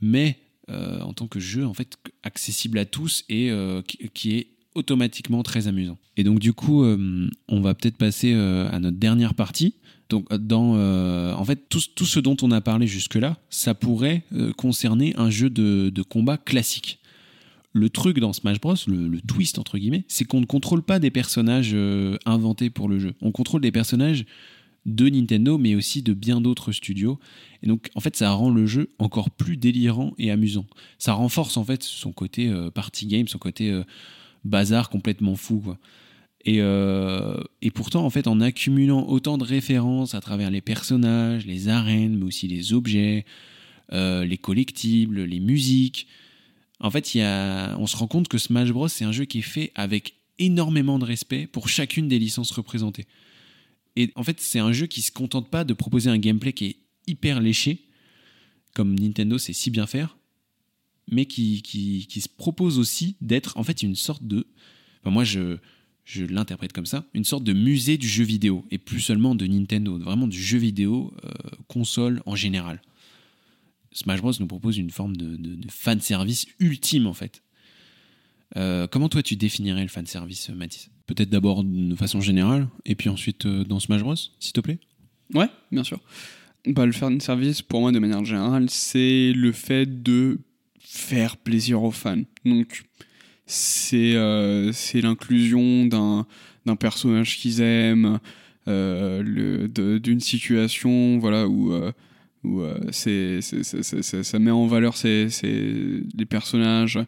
mais 0.00 0.38
euh, 0.68 1.00
en 1.02 1.12
tant 1.12 1.28
que 1.28 1.38
jeu 1.38 1.64
en 1.64 1.74
fait 1.74 1.96
accessible 2.24 2.78
à 2.78 2.84
tous 2.84 3.24
et 3.28 3.52
euh, 3.52 3.82
qui, 3.82 4.34
est 4.34 4.48
automatiquement 4.74 5.44
très 5.44 5.68
amusant. 5.68 5.96
Et 6.16 6.24
donc 6.24 6.40
du 6.40 6.52
coup, 6.52 6.82
euh, 6.82 7.30
on 7.46 7.60
va 7.60 7.74
peut-être 7.74 7.96
passer 7.96 8.34
à 8.34 8.78
notre 8.80 8.96
dernière 8.96 9.34
partie. 9.34 9.74
Donc 10.08 10.32
dans 10.34 10.74
en 10.74 11.44
fait 11.44 11.68
tout, 11.68 11.80
ce 11.80 12.18
dont 12.18 12.36
on 12.42 12.50
a 12.50 12.60
parlé 12.60 12.88
jusque-là, 12.88 13.38
ça 13.48 13.74
pourrait 13.74 14.24
concerner 14.56 15.14
un 15.16 15.30
jeu 15.30 15.50
de, 15.50 16.02
combat 16.02 16.36
classique. 16.36 16.98
Le 17.72 17.88
truc 17.88 18.18
dans 18.18 18.32
Smash 18.32 18.60
Bros, 18.60 18.74
le, 18.88 19.06
le 19.06 19.20
twist 19.20 19.58
entre 19.58 19.78
guillemets, 19.78 20.04
c'est 20.08 20.24
qu'on 20.24 20.40
ne 20.40 20.46
contrôle 20.46 20.82
pas 20.82 20.98
des 20.98 21.10
personnages 21.10 21.76
inventés 22.24 22.70
pour 22.70 22.88
le 22.88 22.98
jeu. 22.98 23.14
On 23.22 23.30
contrôle 23.30 23.60
des 23.60 23.72
personnages 23.72 24.26
de 24.86 25.08
Nintendo, 25.08 25.58
mais 25.58 25.74
aussi 25.74 26.00
de 26.00 26.14
bien 26.14 26.40
d'autres 26.40 26.72
studios. 26.72 27.18
Et 27.62 27.66
donc, 27.66 27.90
en 27.94 28.00
fait, 28.00 28.16
ça 28.16 28.30
rend 28.30 28.50
le 28.50 28.66
jeu 28.66 28.88
encore 28.98 29.30
plus 29.30 29.56
délirant 29.56 30.14
et 30.16 30.30
amusant. 30.30 30.64
Ça 30.98 31.12
renforce 31.12 31.56
en 31.56 31.64
fait 31.64 31.82
son 31.82 32.12
côté 32.12 32.48
euh, 32.48 32.70
party 32.70 33.06
game, 33.06 33.28
son 33.28 33.38
côté 33.38 33.70
euh, 33.70 33.82
bazar 34.44 34.88
complètement 34.88 35.34
fou. 35.34 35.74
Et, 36.44 36.60
euh, 36.60 37.42
et 37.60 37.72
pourtant, 37.72 38.04
en 38.06 38.10
fait, 38.10 38.28
en 38.28 38.40
accumulant 38.40 39.06
autant 39.08 39.36
de 39.36 39.44
références 39.44 40.14
à 40.14 40.20
travers 40.20 40.50
les 40.50 40.60
personnages, 40.60 41.44
les 41.44 41.68
arènes, 41.68 42.18
mais 42.18 42.24
aussi 42.24 42.46
les 42.46 42.72
objets, 42.72 43.26
les 43.92 44.38
collectibles, 44.40 45.22
les 45.22 45.40
musiques, 45.40 46.06
en 46.80 46.90
fait, 46.90 47.14
y 47.14 47.22
a, 47.22 47.76
on 47.78 47.86
se 47.86 47.96
rend 47.96 48.06
compte 48.06 48.28
que 48.28 48.38
Smash 48.38 48.70
Bros, 48.70 48.88
c'est 48.88 49.04
un 49.04 49.12
jeu 49.12 49.24
qui 49.24 49.38
est 49.38 49.42
fait 49.42 49.72
avec 49.74 50.14
énormément 50.38 50.98
de 50.98 51.04
respect 51.04 51.46
pour 51.46 51.68
chacune 51.68 52.08
des 52.08 52.18
licences 52.18 52.50
représentées. 52.50 53.06
Et 53.96 54.12
en 54.14 54.22
fait, 54.22 54.40
c'est 54.40 54.58
un 54.58 54.72
jeu 54.72 54.86
qui 54.86 55.02
se 55.02 55.10
contente 55.10 55.50
pas 55.50 55.64
de 55.64 55.72
proposer 55.72 56.10
un 56.10 56.18
gameplay 56.18 56.52
qui 56.52 56.66
est 56.66 56.76
hyper 57.06 57.40
léché, 57.40 57.86
comme 58.74 58.98
Nintendo 58.98 59.38
sait 59.38 59.54
si 59.54 59.70
bien 59.70 59.86
faire, 59.86 60.18
mais 61.10 61.26
qui, 61.26 61.62
qui, 61.62 62.20
se 62.20 62.28
propose 62.28 62.78
aussi 62.78 63.16
d'être 63.20 63.56
en 63.56 63.64
fait 63.64 63.82
une 63.82 63.94
sorte 63.94 64.22
de. 64.22 64.46
Enfin, 65.00 65.10
moi, 65.10 65.24
je, 65.24 65.56
je 66.04 66.24
l'interprète 66.24 66.72
comme 66.72 66.86
ça, 66.86 67.06
une 67.14 67.24
sorte 67.24 67.44
de 67.44 67.52
musée 67.52 67.96
du 67.96 68.08
jeu 68.08 68.24
vidéo, 68.24 68.64
et 68.70 68.78
plus 68.78 69.00
seulement 69.00 69.34
de 69.34 69.46
Nintendo, 69.46 69.98
vraiment 69.98 70.26
du 70.26 70.40
jeu 70.40 70.58
vidéo, 70.58 71.14
euh, 71.24 71.30
console 71.68 72.22
en 72.26 72.36
général. 72.36 72.82
Smash 73.92 74.20
Bros 74.20 74.32
nous 74.38 74.46
propose 74.46 74.76
une 74.76 74.90
forme 74.90 75.16
de, 75.16 75.36
de, 75.36 75.70
fanservice 75.70 76.46
ultime 76.58 77.06
en 77.06 77.14
fait. 77.14 77.42
Euh, 78.56 78.86
comment 78.86 79.08
toi 79.08 79.22
tu 79.22 79.36
définirais 79.36 79.82
le 79.82 79.88
fanservice, 79.88 80.50
Mathis? 80.50 80.90
Peut-être 81.06 81.30
d'abord 81.30 81.62
de 81.64 81.94
façon 81.94 82.20
générale, 82.20 82.68
et 82.84 82.94
puis 82.96 83.08
ensuite 83.08 83.46
euh, 83.46 83.64
dans 83.64 83.78
Smash 83.80 84.02
Bros, 84.02 84.14
s'il 84.16 84.52
te 84.52 84.60
plaît 84.60 84.78
Ouais, 85.34 85.48
bien 85.72 85.84
sûr. 85.84 86.00
Bah, 86.66 86.84
le 86.86 86.92
faire 86.92 87.10
service, 87.20 87.62
pour 87.62 87.80
moi, 87.80 87.92
de 87.92 87.98
manière 88.00 88.24
générale, 88.24 88.66
c'est 88.68 89.32
le 89.32 89.52
fait 89.52 90.02
de 90.02 90.38
faire 90.80 91.36
plaisir 91.36 91.82
aux 91.82 91.90
fans. 91.92 92.22
Donc, 92.44 92.82
c'est 93.46 94.14
euh, 94.16 94.72
l'inclusion 95.00 95.86
d'un 95.86 96.26
personnage 96.76 97.36
qu'ils 97.38 97.60
aiment, 97.60 98.18
euh, 98.66 99.68
d'une 99.98 100.18
situation 100.20 101.18
voilà, 101.18 101.46
où, 101.46 101.72
euh, 101.72 101.92
où 102.42 102.60
euh, 102.62 102.78
ça 102.90 104.38
met 104.40 104.50
en 104.50 104.66
valeur 104.66 104.96
ces- 104.96 105.30
ces- 105.30 106.02
les 106.16 106.26
personnages. 106.26 106.98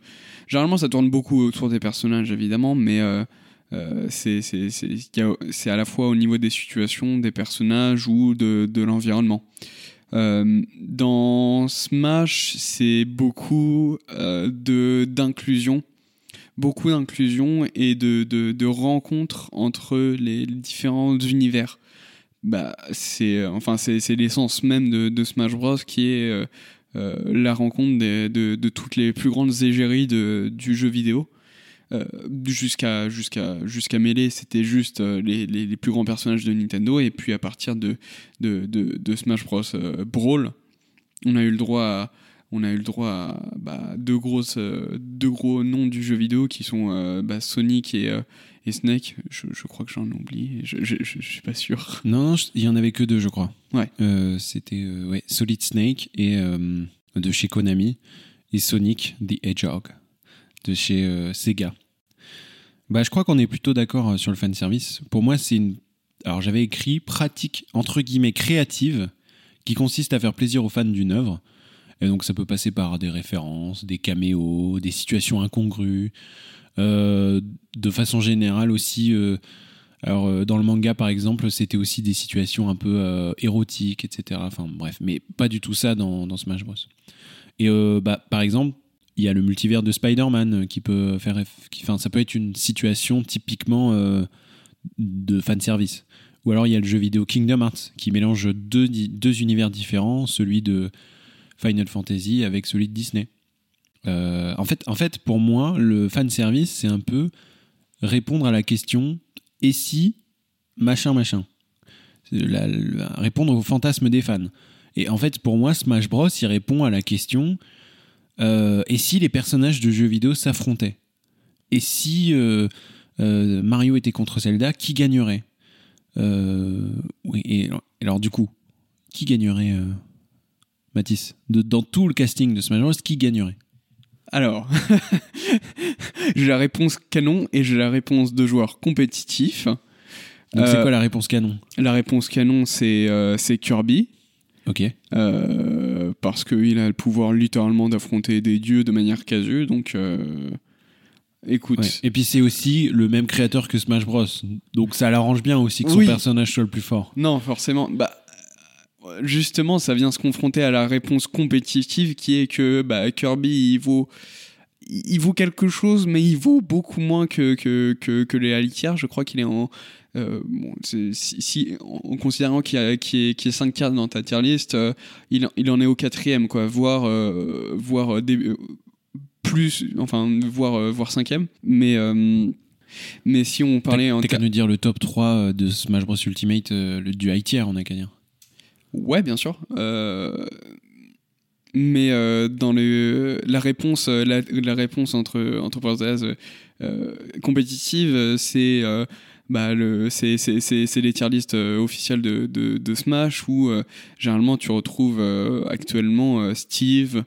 Généralement, 0.46 0.76
ça 0.76 0.88
tourne 0.88 1.10
beaucoup 1.10 1.40
autour 1.42 1.68
des 1.68 1.80
personnages, 1.80 2.30
évidemment, 2.30 2.76
mais 2.76 3.00
euh, 3.72 4.06
c'est 4.08 5.70
à 5.70 5.76
la 5.76 5.84
fois 5.84 6.08
au 6.08 6.14
niveau 6.14 6.38
des 6.38 6.50
situations, 6.50 7.18
des 7.18 7.30
personnages 7.30 8.08
ou 8.08 8.34
de, 8.34 8.82
l'environnement. 8.82 9.44
Euh, 10.14 10.62
dans 10.80 11.68
Smash, 11.68 12.54
c'est 12.56 13.04
beaucoup 13.04 13.98
euh, 14.10 14.50
d'inclusion, 15.06 15.82
beaucoup 16.56 16.90
d'inclusion 16.90 17.66
et 17.74 17.94
de, 17.94 18.66
rencontres 18.66 19.50
entre 19.52 19.98
les 19.98 20.46
différents 20.46 21.18
univers. 21.18 21.78
Bah, 22.44 22.76
c'est 22.92 23.44
enfin 23.46 23.76
l'essence 24.08 24.62
même 24.62 25.10
de, 25.10 25.24
Smash 25.24 25.54
Bros 25.54 25.76
qui 25.76 26.06
est 26.06 26.46
la 26.94 27.52
rencontre 27.52 27.98
de, 27.98 28.68
toutes 28.70 28.96
les 28.96 29.12
plus 29.12 29.28
grandes 29.28 29.62
égéries 29.62 30.06
du 30.06 30.74
jeu 30.74 30.88
vidéo. 30.88 31.28
Euh, 31.90 32.04
jusqu'à 32.44 33.08
jusqu'à 33.08 33.66
jusqu'à 33.66 33.98
Melee 33.98 34.28
c'était 34.28 34.62
juste 34.62 35.00
euh, 35.00 35.22
les, 35.22 35.46
les, 35.46 35.64
les 35.64 35.76
plus 35.78 35.90
grands 35.90 36.04
personnages 36.04 36.44
de 36.44 36.52
Nintendo. 36.52 37.00
Et 37.00 37.10
puis 37.10 37.32
à 37.32 37.38
partir 37.38 37.76
de 37.76 37.96
de, 38.40 38.66
de, 38.66 38.98
de 38.98 39.16
Smash 39.16 39.44
Bros 39.44 39.62
euh, 39.74 40.04
Brawl 40.04 40.52
on 41.24 41.34
a 41.34 41.42
eu 41.42 41.50
le 41.50 41.56
droit 41.56 41.82
à, 41.82 42.12
on 42.52 42.62
a 42.62 42.70
eu 42.70 42.76
le 42.76 42.82
droit 42.82 43.08
à 43.08 43.42
bah, 43.56 43.94
deux 43.96 44.18
grosses 44.18 44.58
deux 44.58 45.30
gros 45.30 45.64
noms 45.64 45.86
du 45.86 46.02
jeu 46.02 46.14
vidéo 46.14 46.46
qui 46.46 46.62
sont 46.62 47.22
bah, 47.22 47.40
Sonic 47.40 47.94
et, 47.94 48.16
et 48.66 48.72
Snake. 48.72 49.16
Je, 49.30 49.46
je 49.50 49.62
crois 49.64 49.84
que 49.84 49.92
j'en 49.92 50.06
ai 50.06 50.12
oublié. 50.12 50.60
Je, 50.62 50.84
je, 50.84 50.96
je, 51.00 51.20
suis 51.20 51.40
pas 51.40 51.54
sûr. 51.54 52.00
Non, 52.04 52.36
il 52.54 52.62
y 52.62 52.68
en 52.68 52.76
avait 52.76 52.92
que 52.92 53.02
deux, 53.02 53.18
je 53.18 53.28
crois. 53.28 53.52
Ouais. 53.72 53.90
C'était 54.38 54.86
ouais, 54.86 55.24
Solid 55.26 55.60
Snake 55.60 56.08
et 56.14 56.36
de 57.16 57.30
chez 57.32 57.48
Konami 57.48 57.98
et 58.52 58.60
Sonic 58.60 59.16
the 59.26 59.44
Hedgehog 59.44 59.88
de 60.64 60.74
chez 60.74 61.04
euh, 61.04 61.32
Sega. 61.32 61.74
Bah, 62.90 63.02
je 63.02 63.10
crois 63.10 63.24
qu'on 63.24 63.38
est 63.38 63.46
plutôt 63.46 63.74
d'accord 63.74 64.10
euh, 64.10 64.16
sur 64.16 64.30
le 64.30 64.36
fan 64.36 64.54
service. 64.54 65.00
Pour 65.10 65.22
moi, 65.22 65.38
c'est 65.38 65.56
une. 65.56 65.76
Alors, 66.24 66.42
j'avais 66.42 66.62
écrit 66.62 67.00
pratique 67.00 67.66
entre 67.74 68.00
guillemets 68.00 68.32
créative 68.32 69.08
qui 69.64 69.74
consiste 69.74 70.12
à 70.12 70.20
faire 70.20 70.34
plaisir 70.34 70.64
aux 70.64 70.68
fans 70.68 70.84
d'une 70.84 71.12
œuvre. 71.12 71.40
Et 72.00 72.06
donc, 72.06 72.24
ça 72.24 72.34
peut 72.34 72.46
passer 72.46 72.70
par 72.70 72.98
des 72.98 73.10
références, 73.10 73.84
des 73.84 73.98
caméos, 73.98 74.80
des 74.80 74.90
situations 74.90 75.40
incongrues, 75.42 76.12
Euh, 76.78 77.40
de 77.76 77.90
façon 77.90 78.20
générale 78.20 78.70
aussi, 78.70 79.12
alors 80.02 80.46
dans 80.46 80.56
le 80.56 80.62
manga 80.62 80.94
par 80.94 81.08
exemple, 81.08 81.50
c'était 81.50 81.76
aussi 81.76 82.02
des 82.02 82.14
situations 82.14 82.68
un 82.68 82.76
peu 82.76 83.34
érotiques, 83.38 84.04
etc. 84.04 84.40
Enfin 84.44 84.68
bref, 84.68 84.98
mais 85.00 85.20
pas 85.36 85.48
du 85.48 85.60
tout 85.60 85.74
ça 85.74 85.96
dans, 85.96 86.28
dans 86.28 86.36
Smash 86.36 86.62
Bros. 86.62 86.76
Et 87.58 87.68
bah, 88.00 88.24
par 88.30 88.42
exemple, 88.42 88.76
il 89.18 89.24
y 89.24 89.28
a 89.28 89.32
le 89.32 89.42
multivers 89.42 89.82
de 89.82 89.92
Spider-Man 89.92 90.54
euh, 90.54 90.66
qui 90.66 90.80
peut 90.80 91.18
faire, 91.18 91.42
enfin, 91.82 91.98
ça 91.98 92.08
peut 92.08 92.20
être 92.20 92.34
une 92.34 92.54
situation 92.54 93.22
typiquement 93.22 93.92
euh, 93.92 94.24
de 94.96 95.40
fan 95.40 95.60
service. 95.60 96.06
Ou 96.44 96.52
alors 96.52 96.66
il 96.66 96.72
y 96.72 96.76
a 96.76 96.80
le 96.80 96.86
jeu 96.86 96.98
vidéo 96.98 97.26
Kingdom 97.26 97.60
Hearts 97.60 97.92
qui 97.96 98.12
mélange 98.12 98.48
deux, 98.54 99.42
univers 99.42 99.70
différents, 99.70 100.26
celui 100.26 100.62
de 100.62 100.90
Final 101.58 101.88
Fantasy 101.88 102.44
avec 102.44 102.66
celui 102.66 102.88
de 102.88 102.94
Disney. 102.94 103.26
Euh, 104.06 104.54
en, 104.56 104.64
fait, 104.64 104.84
en 104.86 104.94
fait, 104.94 105.18
pour 105.18 105.40
moi, 105.40 105.76
le 105.76 106.08
fan 106.08 106.30
service, 106.30 106.70
c'est 106.70 106.86
un 106.86 107.00
peu 107.00 107.28
répondre 108.00 108.46
à 108.46 108.52
la 108.52 108.62
question 108.62 109.18
et 109.60 109.72
si 109.72 110.14
machin 110.76 111.12
machin? 111.12 111.44
Répondre 112.30 113.52
au 113.54 113.62
fantasme 113.62 114.08
des 114.10 114.22
fans. 114.22 114.46
Et 114.94 115.08
en 115.08 115.16
fait, 115.16 115.40
pour 115.40 115.56
moi, 115.56 115.74
Smash 115.74 116.08
Bros, 116.08 116.28
il 116.28 116.46
répond 116.46 116.84
à 116.84 116.90
la 116.90 117.02
question 117.02 117.58
euh, 118.40 118.82
et 118.86 118.98
si 118.98 119.18
les 119.18 119.28
personnages 119.28 119.80
de 119.80 119.90
jeux 119.90 120.06
vidéo 120.06 120.34
s'affrontaient? 120.34 120.98
Et 121.70 121.80
si 121.80 122.32
euh, 122.32 122.68
euh, 123.20 123.62
Mario 123.62 123.96
était 123.96 124.12
contre 124.12 124.40
Zelda, 124.40 124.72
qui 124.72 124.94
gagnerait? 124.94 125.44
Oui, 126.16 127.42
et 127.44 127.66
alors, 127.66 127.82
alors, 128.02 128.20
du 128.20 128.28
coup, 128.30 128.48
qui 129.12 129.24
gagnerait, 129.24 129.72
Mathis? 130.94 131.36
De- 131.48 131.62
Dans 131.62 131.82
tout 131.82 132.08
le 132.08 132.14
casting 132.14 132.54
de 132.54 132.60
Smash 132.60 132.80
Bros, 132.80 132.92
qui 132.92 133.16
gagnerait? 133.16 133.56
Alors, 134.32 134.68
j'ai 136.36 136.46
la 136.46 136.58
réponse 136.58 136.98
canon 137.10 137.48
et 137.52 137.62
j'ai 137.64 137.76
la 137.76 137.88
réponse 137.90 138.34
de 138.34 138.46
joueur 138.46 138.80
compétitif. 138.80 139.66
Donc, 140.54 140.66
c'est 140.66 140.80
quoi 140.82 140.90
la 140.90 140.98
réponse 141.00 141.28
canon? 141.28 141.58
La 141.76 141.92
réponse 141.92 142.28
canon, 142.28 142.64
c'est 142.66 143.58
Kirby. 143.60 144.08
Ok. 144.68 144.82
euh, 145.14 146.12
parce 146.20 146.44
qu'il 146.44 146.78
a 146.78 146.86
le 146.86 146.92
pouvoir 146.92 147.32
littéralement 147.32 147.88
d'affronter 147.88 148.40
des 148.40 148.58
dieux 148.58 148.84
de 148.84 148.92
manière 148.92 149.24
casu. 149.24 149.66
Donc, 149.66 149.94
euh, 149.94 150.50
écoute. 151.46 151.78
Ouais. 151.80 151.86
Et 152.02 152.10
puis 152.10 152.24
c'est 152.24 152.40
aussi 152.40 152.88
le 152.92 153.08
même 153.08 153.26
créateur 153.26 153.68
que 153.68 153.78
Smash 153.78 154.04
Bros. 154.04 154.24
Donc 154.74 154.94
ça 154.94 155.10
l'arrange 155.10 155.42
bien 155.42 155.58
aussi 155.58 155.84
que 155.84 155.90
son 155.90 155.98
Oui. 155.98 156.06
personnage 156.06 156.52
soit 156.52 156.62
le 156.64 156.68
plus 156.70 156.80
fort. 156.82 157.12
Non, 157.16 157.38
forcément. 157.40 157.88
Bah, 157.90 158.10
justement, 159.22 159.78
ça 159.78 159.94
vient 159.94 160.10
se 160.10 160.18
confronter 160.18 160.62
à 160.62 160.70
la 160.70 160.86
réponse 160.86 161.26
compétitive 161.26 162.14
qui 162.14 162.36
est 162.36 162.46
que 162.46 162.82
bah, 162.82 163.10
Kirby, 163.10 163.72
il 163.74 163.78
vaut, 163.78 164.08
il 164.86 165.18
vaut 165.20 165.32
quelque 165.32 165.68
chose, 165.68 166.06
mais 166.06 166.22
il 166.22 166.36
vaut 166.36 166.60
beaucoup 166.60 167.00
moins 167.00 167.26
que, 167.26 167.54
que, 167.54 167.96
que, 168.00 168.24
que 168.24 168.36
les 168.36 168.60
litières. 168.60 168.96
Je 168.96 169.06
crois 169.06 169.24
qu'il 169.24 169.40
est 169.40 169.44
en. 169.44 169.70
Euh, 170.16 170.40
bon, 170.44 170.74
si, 170.84 171.12
si- 171.14 171.76
en 171.80 172.16
considérant 172.16 172.62
qu'il 172.62 172.78
y, 172.78 172.82
a- 172.82 172.96
qu'il 172.96 173.18
y, 173.20 173.30
ait- 173.30 173.34
qu'il 173.34 173.48
y 173.48 173.50
ait 173.50 173.52
5 173.52 173.72
cartes 173.74 173.94
dans 173.94 174.08
ta 174.08 174.22
tier 174.22 174.40
list, 174.42 174.74
euh, 174.74 174.92
il, 175.30 175.46
en- 175.46 175.52
il 175.56 175.70
en 175.70 175.80
est 175.80 175.86
au 175.86 175.94
quatrième, 175.94 176.48
quoi, 176.48 176.66
voire, 176.66 177.04
euh, 177.06 177.74
voire 177.76 178.16
euh, 178.18 178.22
plus, 179.42 179.84
enfin, 179.98 180.28
voire, 180.50 180.90
voire 180.92 181.10
cinquième. 181.12 181.46
Mais, 181.62 181.96
mais 183.24 183.44
si 183.44 183.62
on 183.64 183.80
parlait 183.80 184.10
en 184.10 184.20
T'as 184.20 184.28
qu'à 184.28 184.38
nous 184.38 184.48
dire 184.48 184.66
le 184.66 184.78
top 184.78 184.98
3 184.98 185.52
de 185.52 185.68
Smash 185.68 186.04
Bros 186.04 186.16
Ultimate, 186.16 186.70
le, 186.70 187.00
du 187.12 187.30
high 187.32 187.44
tier, 187.44 187.62
on 187.62 187.76
a 187.76 187.84
qu'à 187.84 187.94
dire. 187.94 188.10
Ouais, 188.92 189.22
bien 189.22 189.36
sûr. 189.36 189.58
Mais 191.74 192.08
dans 192.48 192.72
le, 192.72 193.40
la 193.46 193.60
réponse, 193.60 194.08
la, 194.08 194.40
la 194.50 194.74
réponse 194.74 195.14
entre 195.14 195.58
entre 195.62 195.80
parenthèses 195.80 196.26
compétitive, 197.42 198.36
c'est 198.38 198.82
bah 199.50 199.74
le 199.74 200.10
c'est 200.10 200.36
c'est 200.38 200.60
c'est 200.60 200.86
c'est 200.86 201.00
les 201.00 201.12
tier 201.12 201.28
lists 201.28 201.54
euh, 201.54 201.78
officielles 201.78 202.20
de, 202.22 202.46
de 202.46 202.78
de 202.78 202.94
Smash 202.94 203.48
où 203.48 203.70
euh, 203.70 203.82
généralement 204.18 204.56
tu 204.56 204.70
retrouves 204.70 205.18
euh, 205.20 205.64
actuellement 205.68 206.54
Steve, 206.54 207.24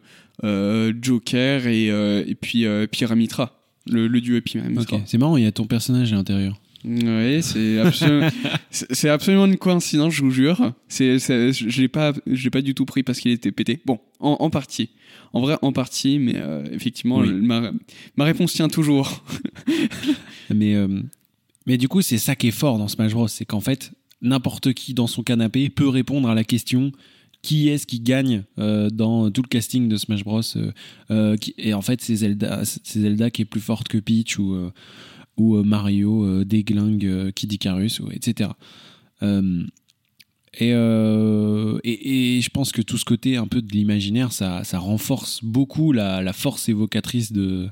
Joker 1.02 1.68
et 1.68 1.88
et 1.88 2.36
puis 2.36 2.66
Pyramitra, 2.92 3.60
le 3.88 4.08
le 4.08 4.22
duo 4.22 4.40
Pyramitra. 4.42 4.98
Ok. 4.98 5.02
C'est 5.06 5.18
marrant, 5.18 5.38
il 5.38 5.44
y 5.44 5.48
a 5.48 5.52
ton 5.52 5.66
personnage 5.66 6.12
à 6.14 6.16
l'intérieur. 6.16 6.60
Oui, 6.84 7.44
c'est 7.44 7.78
absolument, 7.80 8.28
c'est 8.72 9.10
absolument 9.10 9.46
une 9.46 9.58
coïncidence, 9.58 10.14
je 10.16 10.24
vous 10.24 10.32
jure. 10.32 10.74
C'est, 10.88 11.20
c'est- 11.20 11.54
je 11.54 11.80
l'ai 11.82 11.88
pas, 11.88 12.12
je 12.26 12.44
l'ai 12.44 12.50
pas 12.50 12.64
du 12.64 12.74
tout 12.74 12.86
pris 12.86 13.04
parce 13.04 13.20
qu'il 13.20 13.30
était 13.32 13.52
pété. 13.52 13.80
Bon, 13.86 14.00
en, 14.20 14.38
en 14.40 14.50
partie. 14.50 14.90
En 15.32 15.42
vrai, 15.42 15.58
en 15.62 15.72
partie, 15.74 16.18
mais 16.18 16.34
euh, 16.38 16.64
effectivement, 16.72 17.18
Oui. 17.20 17.32
ma, 17.34 17.72
ma 18.18 18.24
réponse 18.24 18.54
tient 18.54 18.68
toujours. 18.68 19.24
Mais, 20.50 20.74
euh, 20.76 20.88
mais 21.66 21.78
du 21.78 21.88
coup, 21.88 22.02
c'est 22.02 22.18
ça 22.18 22.36
qui 22.36 22.48
est 22.48 22.52
fort 22.52 22.78
dans 22.78 22.88
Smash 22.88 23.14
Bros. 23.14 23.28
C'est 23.28 23.46
qu'en 23.46 23.62
fait, 23.62 23.92
n'importe 24.22 24.74
qui 24.74 24.94
dans 24.94 25.08
son 25.08 25.24
canapé 25.24 25.70
peut 25.70 25.88
répondre 25.88 26.30
à 26.30 26.36
la 26.36 26.44
question 26.44 26.92
qui 27.42 27.70
est-ce 27.70 27.88
qui 27.88 28.00
gagne 28.00 28.44
euh, 28.60 28.90
dans 28.90 29.32
tout 29.32 29.42
le 29.42 29.48
casting 29.48 29.90
de 29.90 29.98
Smash 29.98 30.24
Bros. 30.24 30.42
euh, 30.56 30.72
euh, 31.10 31.36
et 31.58 31.74
en 31.74 31.82
fait, 31.82 32.02
c'est 32.02 32.18
Zelda, 32.18 32.64
c'est 32.66 33.00
Zelda 33.00 33.32
qui 33.32 33.42
est 33.42 33.46
plus 33.46 33.62
forte 33.62 33.88
que 33.88 33.98
Peach 33.98 34.38
ou, 34.38 34.70
ou 35.38 35.64
Mario 35.64 36.44
déglingue 36.44 37.32
Kid 37.34 37.52
Icarus, 37.52 38.02
etc. 38.12 38.52
Et, 40.60 40.68
et, 40.70 42.38
et 42.38 42.42
je 42.42 42.50
pense 42.50 42.72
que 42.72 42.82
tout 42.82 42.98
ce 42.98 43.06
côté 43.06 43.38
un 43.38 43.48
peu 43.48 43.62
de 43.62 43.72
l'imaginaire, 43.72 44.34
ça, 44.34 44.64
ça 44.64 44.80
renforce 44.80 45.44
beaucoup 45.44 45.94
la, 45.94 46.22
la 46.22 46.34
force 46.34 46.70
évocatrice 46.70 47.32
de, 47.32 47.70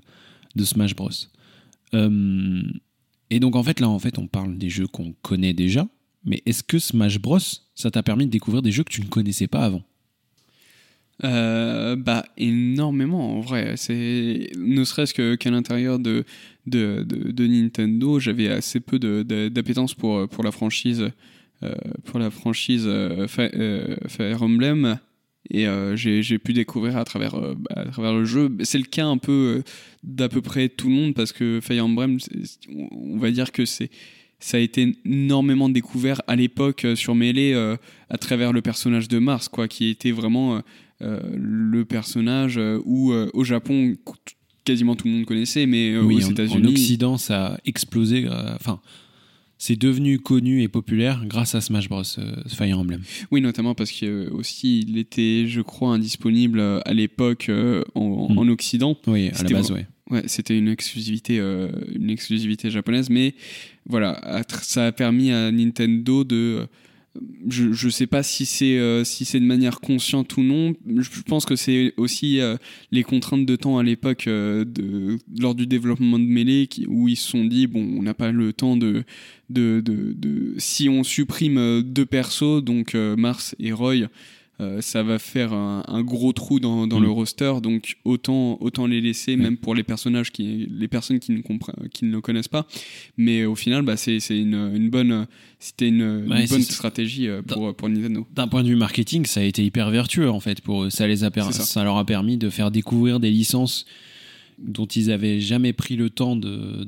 de 0.56 0.64
Smash 0.64 0.96
Bros. 0.96 1.10
Et 3.30 3.40
donc 3.40 3.56
en 3.56 3.64
fait 3.64 3.80
là 3.80 3.90
en 3.90 4.00
fait 4.00 4.18
on 4.18 4.28
parle 4.28 4.58
des 4.58 4.70
jeux 4.70 4.88
qu'on 4.88 5.14
connaît 5.22 5.54
déjà, 5.54 5.88
mais 6.26 6.42
est-ce 6.46 6.64
que 6.64 6.80
Smash 6.80 7.20
Bros 7.20 7.40
ça 7.76 7.92
t'a 7.92 8.04
permis 8.04 8.26
de 8.26 8.32
découvrir 8.32 8.62
des 8.62 8.72
jeux 8.72 8.84
que 8.84 8.92
tu 8.92 9.02
ne 9.02 9.08
connaissais 9.08 9.48
pas 9.48 9.66
avant? 9.66 9.84
Euh, 11.26 11.98
bah 11.98 12.24
énormément 12.38 13.38
en 13.38 13.42
vrai. 13.42 13.74
C'est 13.76 14.52
ne 14.58 14.84
serait-ce 14.84 15.14
que 15.14 15.36
qu'à 15.36 15.52
l'intérieur 15.52 16.00
de 16.00 16.24
de, 16.66 17.04
de, 17.04 17.48
Nintendo, 17.48 18.20
j'avais 18.20 18.48
assez 18.48 18.80
peu 18.80 19.00
d'appétence 19.00 19.94
pour 19.94 20.28
pour 20.30 20.44
la 20.44 20.52
franchise 20.52 21.10
euh, 21.64 21.76
pour 22.06 22.20
la 22.20 22.30
franchise 22.30 22.86
euh, 22.88 23.28
Fire 23.28 24.44
Emblem 24.44 25.00
et 25.50 25.68
euh, 25.68 25.96
j'ai 25.96 26.40
pu 26.40 26.54
découvrir 26.54 26.98
à 26.98 27.06
travers 27.06 27.36
euh, 27.36 27.56
bah, 27.56 27.82
à 27.82 27.86
travers 27.86 28.14
le 28.14 28.26
jeu. 28.26 28.56
C'est 28.64 28.78
le 28.78 28.84
cas 28.84 29.06
un 29.06 29.18
peu 29.18 29.58
euh, 29.60 29.64
d'à 30.04 30.30
peu 30.30 30.42
près 30.42 30.70
tout 30.70 30.90
le 30.90 30.96
monde 30.96 31.14
parce 31.14 31.32
que 31.32 31.60
Fire 31.62 31.86
Emblem, 31.86 32.18
on 32.92 33.18
va 33.18 33.32
dire 33.32 33.52
que 33.52 33.66
c'est 33.66 33.90
ça 34.42 34.56
a 34.56 34.60
été 34.62 34.96
énormément 35.04 35.68
découvert 35.68 36.22
à 36.28 36.36
l'époque 36.36 36.86
euh, 36.86 36.96
sur 36.96 37.16
Melee 37.16 37.54
à 38.10 38.18
travers 38.18 38.54
le 38.54 38.62
personnage 38.62 39.08
de 39.08 39.20
Mars, 39.20 39.50
quoi, 39.50 39.68
qui 39.68 39.90
était 39.90 40.12
vraiment 40.12 40.62
le 41.02 41.84
personnage 41.84 42.60
où 42.86 43.12
au 43.12 43.44
Japon 43.44 43.96
quasiment 44.66 44.96
tout 44.96 45.08
le 45.08 45.14
monde 45.14 45.26
connaissait, 45.26 45.66
mais 45.66 45.98
Oui, 45.98 46.18
aux 46.18 46.26
en, 46.26 46.28
en 46.28 46.32
États-Unis, 46.32 46.68
Occident 46.68 47.18
ça 47.18 47.48
a 47.48 47.58
explosé. 47.66 48.28
Enfin, 48.30 48.80
c'est 49.62 49.78
devenu 49.78 50.18
connu 50.20 50.64
et 50.64 50.68
populaire 50.70 51.24
grâce 51.28 51.54
à 51.54 51.62
Smash 51.62 51.90
Bros 51.90 52.02
euh, 52.18 52.36
Fire 52.48 52.80
Emblem. 52.80 53.02
oui, 53.30 53.42
notamment 53.42 53.76
parce 53.76 53.92
que 53.92 54.06
euh, 54.06 54.30
aussi 54.32 54.80
il 54.80 54.98
était, 54.98 55.46
je 55.48 55.62
crois, 55.62 55.90
indisponible 55.94 56.60
euh, 56.60 56.80
à 56.86 56.94
l'époque 56.94 57.52
en, 57.96 58.34
Mm. 58.34 58.38
en 58.40 58.48
Occident. 58.48 58.98
Oui, 59.06 59.28
à 59.28 59.32
la 59.32 59.38
C'était 59.38 59.54
base, 59.54 59.72
ouais. 59.72 59.86
Ouais, 60.10 60.24
c'était 60.26 60.58
une 60.58 60.70
exclusivité, 60.70 61.40
euh, 61.40 61.70
une 61.94 62.10
exclusivité 62.10 62.72
japonaise, 62.72 63.12
mais 63.12 63.36
voilà, 63.86 64.42
ça 64.64 64.88
a 64.88 64.92
permis 64.92 65.32
à 65.32 65.52
Nintendo 65.52 66.24
de. 66.24 66.66
Je, 67.48 67.74
je 67.74 67.90
sais 67.90 68.08
pas 68.08 68.22
si 68.24 68.46
c'est 68.46 68.78
euh, 68.78 69.04
si 69.04 69.26
c'est 69.26 69.40
de 69.40 69.46
manière 69.46 69.80
consciente 69.80 70.38
ou 70.38 70.44
non. 70.44 70.76
Je 70.86 71.22
pense 71.24 71.46
que 71.46 71.56
c'est 71.56 71.94
aussi 71.98 72.40
euh, 72.40 72.58
les 72.92 73.04
contraintes 73.04 73.46
de 73.46 73.56
temps 73.56 73.78
à 73.78 73.84
l'époque 73.84 74.28
euh, 74.28 74.66
lors 75.40 75.56
du 75.56 75.66
développement 75.66 76.20
de 76.20 76.24
Melee 76.24 76.70
où 76.88 77.08
ils 77.08 77.16
se 77.16 77.28
sont 77.28 77.46
dit 77.46 77.68
bon, 77.68 77.82
on 77.98 78.04
n'a 78.04 78.14
pas 78.14 78.32
le 78.32 78.54
temps 78.54 78.78
de 78.78 79.04
si 80.58 80.90
on 80.90 81.04
supprime 81.04 81.82
deux 81.82 82.06
persos 82.06 82.64
donc 82.64 82.94
Mars 82.94 83.56
et 83.60 83.72
Roy. 83.72 84.08
Euh, 84.62 84.82
ça 84.82 85.04
va 85.04 85.20
faire 85.20 85.54
un, 85.54 85.84
un 85.88 86.02
gros 86.04 86.34
trou 86.34 86.60
dans, 86.60 86.86
dans 86.88 87.00
Mm. 87.00 87.04
le 87.04 87.10
roster, 87.12 87.54
donc 87.64 87.98
autant, 88.04 88.58
autant 88.62 88.88
les 88.88 89.00
laisser, 89.02 89.32
Ouais. 89.32 89.38
même 89.38 89.58
pour 89.58 89.74
les 89.76 89.84
personnages, 89.84 90.32
qui, 90.32 90.68
les 90.70 90.88
personnes 90.88 91.20
qui 91.20 91.32
ne, 91.32 91.42
qui 91.94 92.06
ne 92.06 92.12
le 92.12 92.22
connaissent 92.22 92.48
pas. 92.50 92.68
Mais 93.18 93.46
au 93.46 93.56
final, 93.56 93.84
bah, 93.84 93.96
c'est 93.98 94.18
une, 94.30 94.56
une 94.76 94.90
bonne, 94.90 95.28
c'était 95.60 95.88
une, 95.88 96.26
bonne 96.28 96.62
stratégie 96.62 97.28
euh, 97.28 97.42
pour, 97.42 97.74
pour 97.76 97.88
Nintendo. 97.90 98.28
D'un 98.36 98.48
point 98.48 98.64
de 98.64 98.68
vue 98.68 98.76
marketing, 98.76 99.26
ça 99.26 99.40
a 99.40 99.44
été 99.44 99.64
hyper 99.64 99.90
vertueux 99.92 100.30
en 100.30 100.40
fait 100.40 100.62
pour 100.62 100.84
eux. 100.84 100.90
Ça 100.90 101.08
les 101.08 101.24
a 101.24 101.32
ça. 101.34 101.52
ça. 101.52 101.84
leur 101.84 101.98
a 101.98 102.06
permis 102.06 102.38
de 102.38 102.50
faire 102.50 102.72
découvrir 102.72 103.20
des 103.20 103.32
licences 103.32 103.86
dont 104.62 104.86
ils 104.86 105.12
avaient 105.12 105.40
jamais 105.40 105.74
pris 105.74 105.96
le 105.96 106.10
temps 106.10 106.36
de 106.36 106.88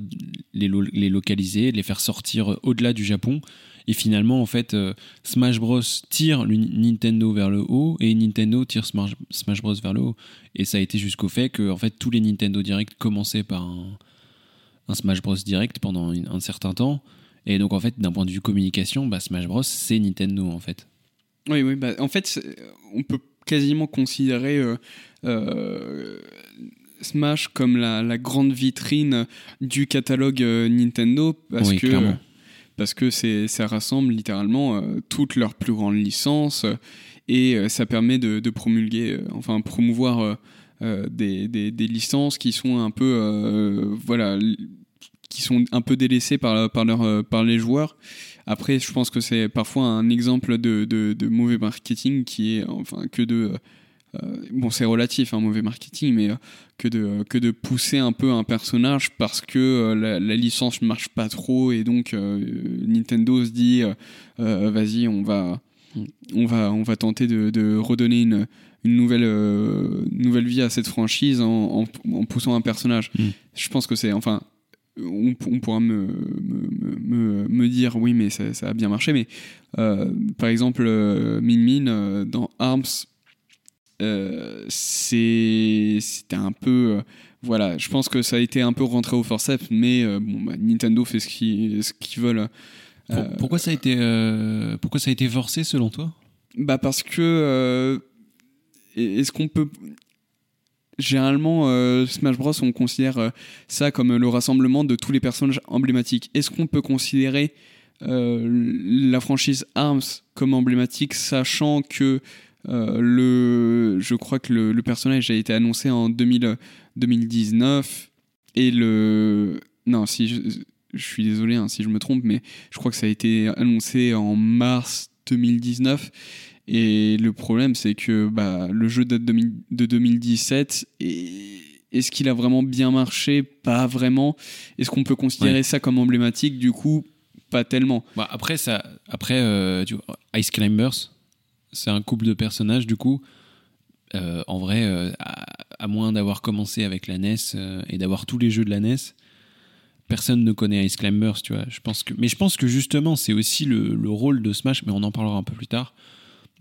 les, 0.53 0.67
lo- 0.67 0.81
les 0.81 1.09
localiser, 1.09 1.71
de 1.71 1.77
les 1.77 1.83
faire 1.83 1.99
sortir 1.99 2.59
au-delà 2.63 2.93
du 2.93 3.03
Japon. 3.05 3.41
Et 3.87 3.93
finalement, 3.93 4.41
en 4.41 4.45
fait, 4.45 4.73
euh, 4.73 4.93
Smash 5.23 5.59
Bros 5.59 5.81
tire 6.09 6.45
Nintendo 6.45 7.33
vers 7.33 7.49
le 7.49 7.61
haut 7.67 7.97
et 7.99 8.13
Nintendo 8.13 8.63
tire 8.63 8.85
Smash, 8.85 9.61
Bros 9.61 9.73
vers 9.73 9.93
le 9.93 10.01
haut. 10.01 10.15
Et 10.55 10.65
ça 10.65 10.77
a 10.77 10.81
été 10.81 10.97
jusqu'au 10.97 11.29
fait 11.29 11.49
que 11.49 11.69
en 11.69 11.77
fait 11.77 11.91
tous 11.97 12.11
les 12.11 12.21
Nintendo 12.21 12.61
Direct 12.61 12.93
commençaient 12.99 13.43
par 13.43 13.63
un, 13.63 13.97
Smash 14.93 15.21
Bros 15.21 15.35
direct 15.35 15.79
pendant 15.79 16.11
un 16.11 16.39
certain 16.39 16.73
temps. 16.73 17.01
Et 17.45 17.57
donc, 17.57 17.73
en 17.73 17.79
fait, 17.79 17.99
d'un 17.99 18.11
point 18.11 18.25
de 18.25 18.31
vue 18.31 18.41
communication, 18.41 19.07
bah, 19.07 19.19
Smash 19.19 19.47
Bros, 19.47 19.63
c'est 19.63 19.97
Nintendo, 19.97 20.47
en 20.47 20.59
fait. 20.59 20.87
Oui, 21.49 21.63
oui, 21.63 21.75
bah, 21.75 21.95
en 21.97 22.07
fait, 22.07 22.39
on 22.93 23.01
peut 23.01 23.19
quasiment 23.47 23.87
considérer 23.87 24.57
euh, 24.59 24.75
euh, 25.25 26.19
Smash 27.01 27.47
comme 27.49 27.77
la, 27.77 28.17
grande 28.17 28.53
vitrine 28.53 29.25
du 29.59 29.87
catalogue 29.87 30.41
euh, 30.41 30.69
Nintendo 30.69 31.33
parce 31.49 31.73
que 31.73 32.13
parce 32.77 32.93
que 32.93 33.09
c'est 33.09 33.47
ça 33.47 33.67
rassemble 33.67 34.13
littéralement 34.13 34.81
toutes 35.09 35.35
leurs 35.35 35.53
plus 35.53 35.73
grandes 35.73 35.97
licences 35.97 36.65
et 37.27 37.69
ça 37.69 37.85
permet 37.85 38.17
de, 38.17 38.49
promulguer, 38.49 39.19
enfin 39.33 39.61
promouvoir 39.61 40.37
des, 40.81 41.47
des, 41.47 41.87
licences 41.87 42.37
qui 42.37 42.51
sont 42.53 42.79
un 42.79 42.89
peu 42.89 43.93
voilà 44.03 44.39
qui 45.29 45.41
sont 45.41 45.63
un 45.71 45.81
peu 45.81 45.95
délaissées 45.95 46.37
par 46.37 46.71
par 46.71 46.85
leur 46.85 47.25
par 47.25 47.43
les 47.43 47.59
joueurs 47.59 47.97
après, 48.45 48.79
je 48.79 48.91
pense 48.91 49.09
que 49.09 49.19
c'est 49.19 49.49
parfois 49.49 49.85
un 49.85 50.09
exemple 50.09 50.57
de, 50.57 50.85
de, 50.85 51.27
mauvais 51.27 51.57
marketing 51.57 52.23
qui 52.23 52.57
est, 52.57 52.65
enfin, 52.67 53.07
que 53.07 53.21
de. 53.21 53.53
Euh, 54.15 54.37
bon, 54.51 54.69
c'est 54.69 54.85
relatif, 54.85 55.33
un 55.33 55.37
hein, 55.37 55.41
mauvais 55.41 55.61
marketing, 55.61 56.13
mais 56.13 56.29
euh, 56.29 56.35
que, 56.77 56.87
de, 56.87 57.23
que 57.29 57.37
de 57.37 57.51
pousser 57.51 57.97
un 57.97 58.11
peu 58.11 58.31
un 58.31 58.43
personnage 58.43 59.11
parce 59.11 59.41
que 59.41 59.59
euh, 59.59 60.19
la, 60.19 60.35
licence 60.35 60.81
ne 60.81 60.87
marche 60.87 61.09
pas 61.09 61.29
trop 61.29 61.71
et 61.71 61.83
donc 61.83 62.13
Nintendo 62.13 63.45
se 63.45 63.51
dit 63.51 63.83
vas-y, 64.37 65.07
on 65.07 65.21
va, 65.21 65.61
on, 66.33 66.45
va, 66.45 66.71
on 66.71 66.83
va 66.83 66.95
tenter 66.95 67.27
de, 67.27 67.49
de 67.49 67.77
redonner 67.77 68.21
une, 68.21 68.47
une 68.83 68.95
nouvelle, 68.95 69.27
nouvelle 70.11 70.47
vie 70.47 70.61
à 70.61 70.69
cette 70.69 70.87
franchise 70.87 71.41
en, 71.41 71.85
en, 72.11 72.25
poussant 72.25 72.55
un 72.55 72.61
personnage. 72.61 73.11
Mm. 73.17 73.29
Je 73.53 73.69
pense 73.69 73.87
que 73.87 73.95
c'est. 73.95 74.11
Enfin, 74.11 74.41
on, 74.99 75.59
pourra 75.59 75.79
me, 75.79 76.07
me, 76.99 77.47
me, 77.47 77.69
dire 77.69 77.95
oui 77.95 78.13
mais 78.13 78.29
ça, 78.29 78.53
ça, 78.53 78.69
a 78.69 78.73
bien 78.73 78.89
marché 78.89 79.13
mais 79.13 79.27
euh, 79.79 80.11
par 80.37 80.49
exemple 80.49 80.83
euh, 80.85 81.39
Min 81.41 81.57
Min 81.57 81.87
euh, 81.87 82.25
dans 82.25 82.49
Arms 82.59 82.83
c'était 84.69 86.35
un 86.35 86.51
peu 86.51 87.01
voilà 87.43 87.77
je 87.77 87.89
pense 87.89 88.09
que 88.09 88.21
ça 88.21 88.37
a 88.37 88.39
été 88.39 88.61
un 88.61 88.73
peu 88.73 88.83
rentré 88.83 89.15
au 89.15 89.23
forceps 89.23 89.67
mais 89.69 90.03
bon 90.19 90.41
bah, 90.41 90.53
Nintendo 90.57 91.05
fait 91.05 91.19
ce 91.19 91.27
qu'ils 91.27 91.83
qu'ils 91.99 92.23
veulent 92.23 92.47
pourquoi 93.37 93.59
ça 93.59 93.71
a 93.71 93.73
été 93.73 93.95
pourquoi 94.81 94.99
ça 94.99 95.09
a 95.09 95.13
été 95.13 95.27
forcé 95.27 95.63
selon 95.63 95.89
toi? 95.89 96.13
Bah 96.57 96.77
parce 96.77 97.03
que 97.03 98.01
est-ce 98.95 99.31
qu'on 99.31 99.47
peut 99.47 99.69
généralement, 101.01 101.63
euh, 101.67 102.05
Smash 102.05 102.37
Bros, 102.37 102.53
on 102.61 102.71
considère 102.71 103.17
euh, 103.17 103.29
ça 103.67 103.91
comme 103.91 104.15
le 104.15 104.27
rassemblement 104.27 104.83
de 104.83 104.95
tous 104.95 105.11
les 105.11 105.19
personnages 105.19 105.59
emblématiques. 105.67 106.29
Est-ce 106.33 106.49
qu'on 106.49 106.67
peut 106.67 106.81
considérer 106.81 107.53
euh, 108.03 108.47
la 109.11 109.19
franchise 109.19 109.65
ARMS 109.75 110.01
comme 110.33 110.53
emblématique, 110.53 111.13
sachant 111.13 111.81
que 111.81 112.21
le, 112.67 113.99
je 113.99 114.15
crois 114.15 114.39
que 114.39 114.53
le, 114.53 114.81
personnage 114.81 115.29
a 115.31 115.33
été 115.33 115.53
annoncé 115.53 115.89
en 115.89 116.09
2019 116.09 118.11
et 118.55 118.71
le, 118.71 119.59
non, 119.85 120.05
si 120.05 120.27
je, 120.27 120.41
je 120.93 121.03
suis 121.03 121.23
désolé 121.23 121.55
hein, 121.55 121.67
si 121.67 121.83
je 121.83 121.89
me 121.89 121.99
trompe, 121.99 122.23
mais 122.23 122.41
je 122.69 122.77
crois 122.77 122.91
que 122.91 122.97
ça 122.97 123.05
a 123.05 123.09
été 123.09 123.49
annoncé 123.57 124.13
en 124.13 124.35
mars 124.35 125.09
2019 125.27 126.11
et 126.67 127.17
le 127.17 127.33
problème, 127.33 127.75
c'est 127.75 127.95
que 127.95 128.29
bah, 128.29 128.67
le 128.71 128.87
jeu 128.87 129.05
date 129.05 129.23
de 129.25 129.85
2017 129.85 130.87
et 130.99 131.59
est-ce 131.91 132.11
qu'il 132.11 132.29
a 132.29 132.33
vraiment 132.33 132.63
bien 132.63 132.91
marché? 132.91 133.43
Pas 133.43 133.87
vraiment. 133.87 134.37
Est-ce 134.77 134.89
qu'on 134.89 135.03
peut 135.03 135.15
considérer 135.15 135.63
ça 135.63 135.79
comme 135.79 135.97
emblématique? 135.97 136.57
Du 136.57 136.71
coup, 136.71 137.05
pas 137.49 137.65
tellement. 137.65 138.05
Bah, 138.15 138.27
après, 138.31 138.55
ça, 138.55 138.83
après 139.09 139.41
euh, 139.41 139.83
Ice 140.35 140.51
Climbers, 140.51 141.11
c'est 141.71 141.89
un 141.89 142.01
couple 142.01 142.25
de 142.25 142.33
personnages, 142.33 142.87
du 142.87 142.95
coup. 142.95 143.21
Euh, 144.13 144.43
en 144.47 144.59
vrai, 144.59 144.83
euh, 144.83 145.11
à, 145.19 145.87
moins 145.87 146.11
d'avoir 146.11 146.41
commencé 146.41 146.83
avec 146.83 147.07
la 147.07 147.17
NES 147.17 147.37
et 147.87 147.97
d'avoir 147.97 148.25
tous 148.25 148.37
les 148.37 148.49
jeux 148.49 148.65
de 148.65 148.69
la 148.69 148.79
NES, 148.79 148.97
personne 150.07 150.43
ne 150.43 150.51
connaît 150.51 150.85
Ice 150.85 150.97
Climbers, 150.97 151.41
tu 151.41 151.53
vois. 151.53 151.65
Je 151.69 151.79
pense 151.79 152.03
que, 152.03 152.13
mais 152.17 152.27
je 152.27 152.35
pense 152.35 152.57
que 152.57 152.67
justement, 152.67 153.15
c'est 153.15 153.33
aussi 153.33 153.65
le, 153.65 153.95
le, 153.95 154.09
rôle 154.09 154.41
de 154.41 154.51
Smash, 154.51 154.83
mais 154.83 154.91
on 154.91 155.03
en 155.03 155.11
parlera 155.11 155.37
un 155.37 155.43
peu 155.43 155.53
plus 155.53 155.67
tard, 155.67 155.93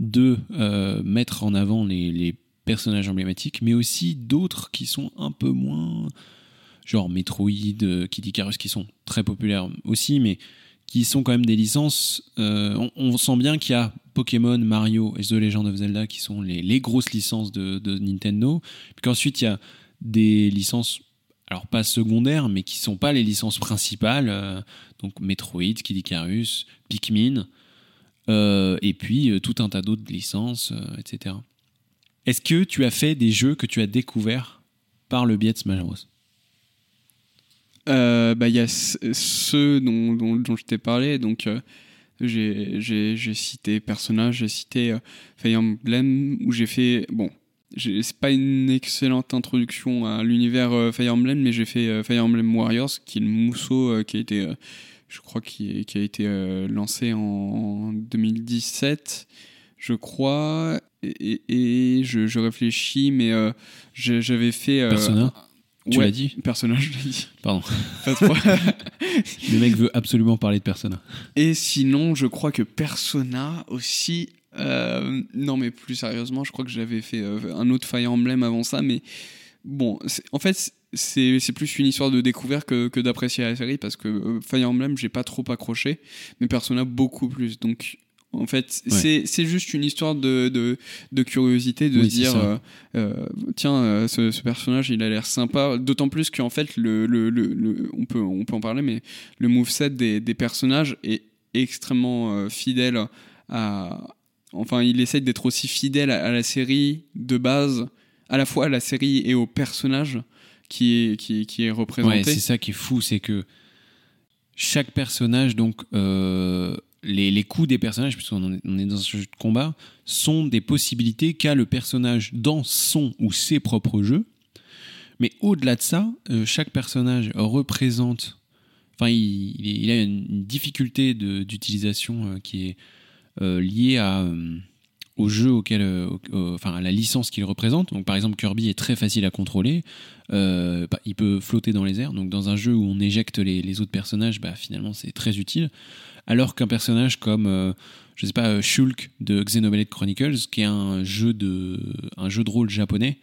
de 0.00 0.38
euh, 0.52 1.02
mettre 1.02 1.44
en 1.44 1.54
avant 1.54 1.84
les, 1.84 2.34
personnages 2.66 3.08
emblématiques, 3.08 3.62
mais 3.62 3.74
aussi 3.74 4.14
d'autres 4.14 4.70
qui 4.70 4.86
sont 4.86 5.10
un 5.16 5.32
peu 5.32 5.50
moins, 5.50 6.06
genre 6.84 7.08
Metroid, 7.08 7.50
euh, 7.82 8.06
Kid 8.06 8.26
Icarus, 8.26 8.58
qui 8.58 8.68
sont 8.68 8.86
très 9.06 9.24
populaires 9.24 9.68
aussi, 9.84 10.20
mais 10.20 10.38
qui 10.90 11.04
sont 11.04 11.22
quand 11.22 11.32
même 11.32 11.46
des 11.46 11.56
licences. 11.56 12.22
Euh, 12.38 12.90
on, 12.96 13.16
sent 13.16 13.36
bien 13.36 13.56
qu'il 13.56 13.72
y 13.72 13.76
a 13.76 13.94
Pokémon, 14.12 14.58
Mario 14.58 15.14
et 15.16 15.22
The 15.22 15.32
Legend 15.32 15.66
of 15.66 15.76
Zelda 15.76 16.06
qui 16.06 16.20
sont 16.20 16.42
les, 16.42 16.80
grosses 16.80 17.12
licences 17.12 17.50
de, 17.52 17.98
Nintendo. 17.98 18.60
Puis 18.60 19.02
qu'ensuite, 19.02 19.40
il 19.40 19.44
y 19.44 19.46
a 19.46 19.58
des 20.02 20.50
licences, 20.50 21.00
alors 21.48 21.66
pas 21.66 21.84
secondaires, 21.84 22.50
mais 22.50 22.62
qui 22.62 22.78
sont 22.78 22.96
pas 22.96 23.14
les 23.14 23.22
licences 23.22 23.58
principales. 23.58 24.62
donc 25.00 25.18
Metroid, 25.20 25.74
Kid 25.82 25.96
Icarus, 25.96 26.66
Pikmin. 26.90 27.46
Euh, 28.30 28.78
et 28.82 28.94
puis 28.94 29.30
euh, 29.30 29.40
tout 29.40 29.56
un 29.58 29.68
tas 29.68 29.82
d'autres 29.82 30.10
licences, 30.10 30.72
euh, 30.72 30.96
etc. 30.98 31.34
Est-ce 32.26 32.40
que 32.40 32.64
tu 32.64 32.84
as 32.84 32.90
fait 32.90 33.14
des 33.14 33.32
jeux 33.32 33.54
que 33.54 33.66
tu 33.66 33.80
as 33.80 33.86
découverts 33.86 34.62
par 35.08 35.26
le 35.26 35.36
biais 35.36 35.52
de 35.52 35.58
Smash 35.58 35.80
Bros? 35.80 35.96
Bah, 37.90 38.48
il 38.48 38.54
y 38.54 38.60
a 38.60 38.68
ceux 38.68 39.80
dont, 39.80 40.14
dont, 40.14 40.56
je 40.56 40.64
t'ai 40.64 40.78
parlé, 40.78 41.18
donc 41.18 41.48
j'ai 42.20 43.34
cité 43.34 43.80
Persona, 43.80 44.30
j'ai 44.30 44.48
cité 44.48 44.96
Fire 45.36 45.60
Emblem, 45.60 46.38
où 46.44 46.52
j'ai 46.52 46.66
fait. 46.66 47.06
Bon, 47.10 47.30
c'est 47.76 48.16
pas 48.18 48.30
une 48.30 48.70
excellente 48.70 49.34
introduction 49.34 50.06
à 50.06 50.22
l'univers 50.22 50.94
Fire 50.94 51.14
Emblem, 51.14 51.40
mais 51.40 51.52
j'ai 51.52 51.64
fait 51.64 52.02
Fire 52.02 52.24
Emblem 52.24 52.54
Warriors, 52.54 52.90
qui 53.04 53.18
est 53.18 53.22
le 53.22 53.28
mousseau 53.28 54.02
qui 54.04 54.16
a 54.16 54.20
été 54.20 54.46
je 55.10 55.20
crois, 55.20 55.40
qui, 55.40 55.84
qui 55.84 55.98
a 55.98 56.00
été 56.00 56.24
euh, 56.26 56.68
lancé 56.68 57.12
en 57.12 57.92
2017, 57.92 59.26
je 59.76 59.94
crois. 59.94 60.80
Et, 61.02 62.02
je, 62.04 62.38
réfléchis, 62.38 63.10
mais 63.10 63.32
euh, 63.32 63.52
j'avais 63.92 64.52
fait. 64.52 64.82
Euh, 64.82 64.90
Persona 64.90 65.32
Tu 65.90 66.00
l'as 66.00 66.10
dit 66.10 66.36
Persona, 66.42 66.76
je 66.76 66.90
l'ai 66.90 67.10
dit. 67.10 67.28
Pardon. 67.42 67.62
Le 68.06 69.58
mec 69.58 69.76
veut 69.76 69.90
absolument 69.96 70.36
parler 70.36 70.58
de 70.58 70.64
Persona. 70.64 71.00
Et 71.36 71.54
sinon, 71.54 72.14
je 72.14 72.26
crois 72.26 72.52
que 72.52 72.62
Persona 72.62 73.64
aussi. 73.68 74.30
non, 74.58 75.56
mais 75.56 75.70
plus 75.70 75.96
sérieusement, 75.96 76.44
je 76.44 76.52
crois 76.52 76.64
que 76.64 76.70
j'avais 76.70 77.02
fait 77.02 77.22
un 77.22 77.70
autre 77.70 77.86
Fire 77.86 78.12
Emblem 78.12 78.42
avant 78.42 78.62
ça, 78.62 78.82
mais 78.82 79.02
bon, 79.64 79.98
en 80.32 80.38
fait, 80.38 80.72
c'est 80.92 81.52
plus 81.52 81.78
une 81.78 81.86
histoire 81.86 82.10
de 82.10 82.20
découverte 82.20 82.68
que, 82.68 82.88
que 82.88 83.00
d'apprécier 83.00 83.44
la 83.44 83.54
série 83.54 83.78
parce 83.78 83.96
que 83.96 84.08
euh, 84.08 84.40
Fire 84.40 84.68
Emblem, 84.68 84.96
j'ai 84.96 85.08
pas 85.08 85.24
trop 85.24 85.44
accroché, 85.48 86.00
mais 86.40 86.48
Persona 86.48 86.84
beaucoup 86.84 87.28
plus. 87.28 87.58
Donc, 87.60 87.98
en 88.32 88.46
fait, 88.46 88.82
c'est 88.86 89.44
juste 89.44 89.74
une 89.74 89.84
histoire 89.84 90.14
de, 90.14 90.48
de, 90.48 90.78
de 91.10 91.22
curiosité, 91.22 91.90
de 91.90 92.02
se 92.02 92.08
dire 92.08 92.36
euh, 92.36 92.56
euh, 92.94 93.26
tiens, 93.56 94.06
ce, 94.08 94.40
personnage 94.42 94.90
il 94.90 95.02
a 95.02 95.08
l'air 95.08 95.26
sympa. 95.26 95.78
D'autant 95.78 96.08
plus 96.08 96.30
qu'en 96.30 96.50
fait, 96.50 96.76
le, 96.76 97.06
le, 97.06 97.28
le, 97.30 97.90
on, 97.92 98.04
peut, 98.04 98.20
on 98.20 98.44
peut 98.44 98.54
en 98.54 98.60
parler, 98.60 98.82
mais 98.82 99.02
le 99.38 99.48
moveset 99.48 99.90
des, 99.90 100.20
des 100.20 100.34
personnages 100.34 100.96
est 101.02 101.24
extrêmement 101.54 102.48
fidèle 102.48 103.06
à. 103.48 104.14
Enfin, 104.52 104.82
il 104.82 105.00
essaye 105.00 105.22
d'être 105.22 105.46
aussi 105.46 105.68
fidèle 105.68 106.10
à, 106.10 106.24
à, 106.24 106.30
la 106.32 106.42
série 106.42 107.04
de 107.14 107.38
base, 107.38 107.86
à 108.28 108.36
la 108.36 108.46
fois 108.46 108.66
à 108.66 108.68
la 108.68 108.80
série 108.80 109.22
et 109.24 109.34
aux 109.34 109.46
personnages 109.46 110.20
qui 110.68 110.94
est, 110.94 111.16
qui, 111.16 111.46
qui 111.46 111.64
est 111.64 111.70
représenté. 111.70 112.16
Ouais, 112.16 112.24
c'est 112.24 112.40
ça 112.40 112.58
qui 112.58 112.70
est 112.70 112.74
fou, 112.74 113.00
c'est 113.00 113.20
que 113.20 113.44
chaque 114.56 114.90
personnage, 114.92 115.56
donc 115.56 115.82
euh, 115.94 116.76
les, 117.02 117.30
les, 117.30 117.44
coups 117.44 117.68
des 117.68 117.78
personnages, 117.78 118.16
puisqu'on 118.16 118.60
on 118.64 118.78
est 118.78 118.86
dans 118.86 118.96
un 118.96 119.02
jeu 119.02 119.20
de 119.20 119.36
combat, 119.38 119.74
sont 120.04 120.46
des 120.46 120.60
possibilités 120.60 121.34
qu'a 121.34 121.54
le 121.54 121.66
personnage 121.66 122.30
dans 122.32 122.62
son 122.64 123.14
ou 123.18 123.32
ses 123.32 123.60
propres 123.60 124.02
jeux. 124.02 124.24
Mais 125.18 125.32
au-delà 125.40 125.76
de 125.76 125.82
ça, 125.82 126.10
euh, 126.30 126.46
chaque 126.46 126.70
personnage 126.70 127.30
représente. 127.34 128.38
Enfin, 128.94 129.10
il, 129.10 129.90
a 129.90 130.02
une 130.02 130.44
difficulté 130.44 131.14
d'utilisation 131.14 132.26
euh, 132.26 132.38
qui 132.38 132.68
est 132.68 132.76
liée 133.40 133.96
à 133.96 134.26
au 135.20 135.28
jeu 135.28 135.52
auquel, 135.52 135.82
euh, 135.82 136.08
enfin 136.32 136.74
à 136.74 136.80
la 136.80 136.90
licence 136.90 137.30
qu'il 137.30 137.44
représente. 137.44 137.92
Donc 137.92 138.04
par 138.04 138.16
exemple 138.16 138.36
Kirby 138.36 138.68
est 138.68 138.78
très 138.78 138.96
facile 138.96 139.24
à 139.24 139.30
contrôler, 139.30 139.82
euh, 140.32 140.86
bah, 140.90 140.98
il 141.04 141.14
peut 141.14 141.40
flotter 141.40 141.72
dans 141.72 141.84
les 141.84 142.00
airs. 142.00 142.12
Donc 142.12 142.30
dans 142.30 142.48
un 142.48 142.56
jeu 142.56 142.74
où 142.74 142.84
on 142.84 142.98
éjecte 142.98 143.38
les, 143.38 143.80
autres 143.80 143.90
personnages, 143.90 144.40
bah, 144.40 144.54
finalement 144.54 144.92
c'est 144.92 145.12
très 145.12 145.38
utile. 145.38 145.70
Alors 146.30 146.54
qu'un 146.54 146.68
personnage 146.68 147.18
comme 147.18 147.48
euh, 147.48 147.72
je 148.14 148.24
sais 148.24 148.32
pas 148.32 148.60
Shulk 148.60 149.10
de 149.18 149.42
Xenoblade 149.42 149.88
Chronicles, 149.88 150.36
qui 150.52 150.60
est 150.60 150.64
un 150.64 151.02
jeu 151.02 151.34
de 151.34 151.92
un 152.16 152.28
jeu 152.28 152.44
de 152.44 152.50
rôle 152.50 152.70
japonais, 152.70 153.18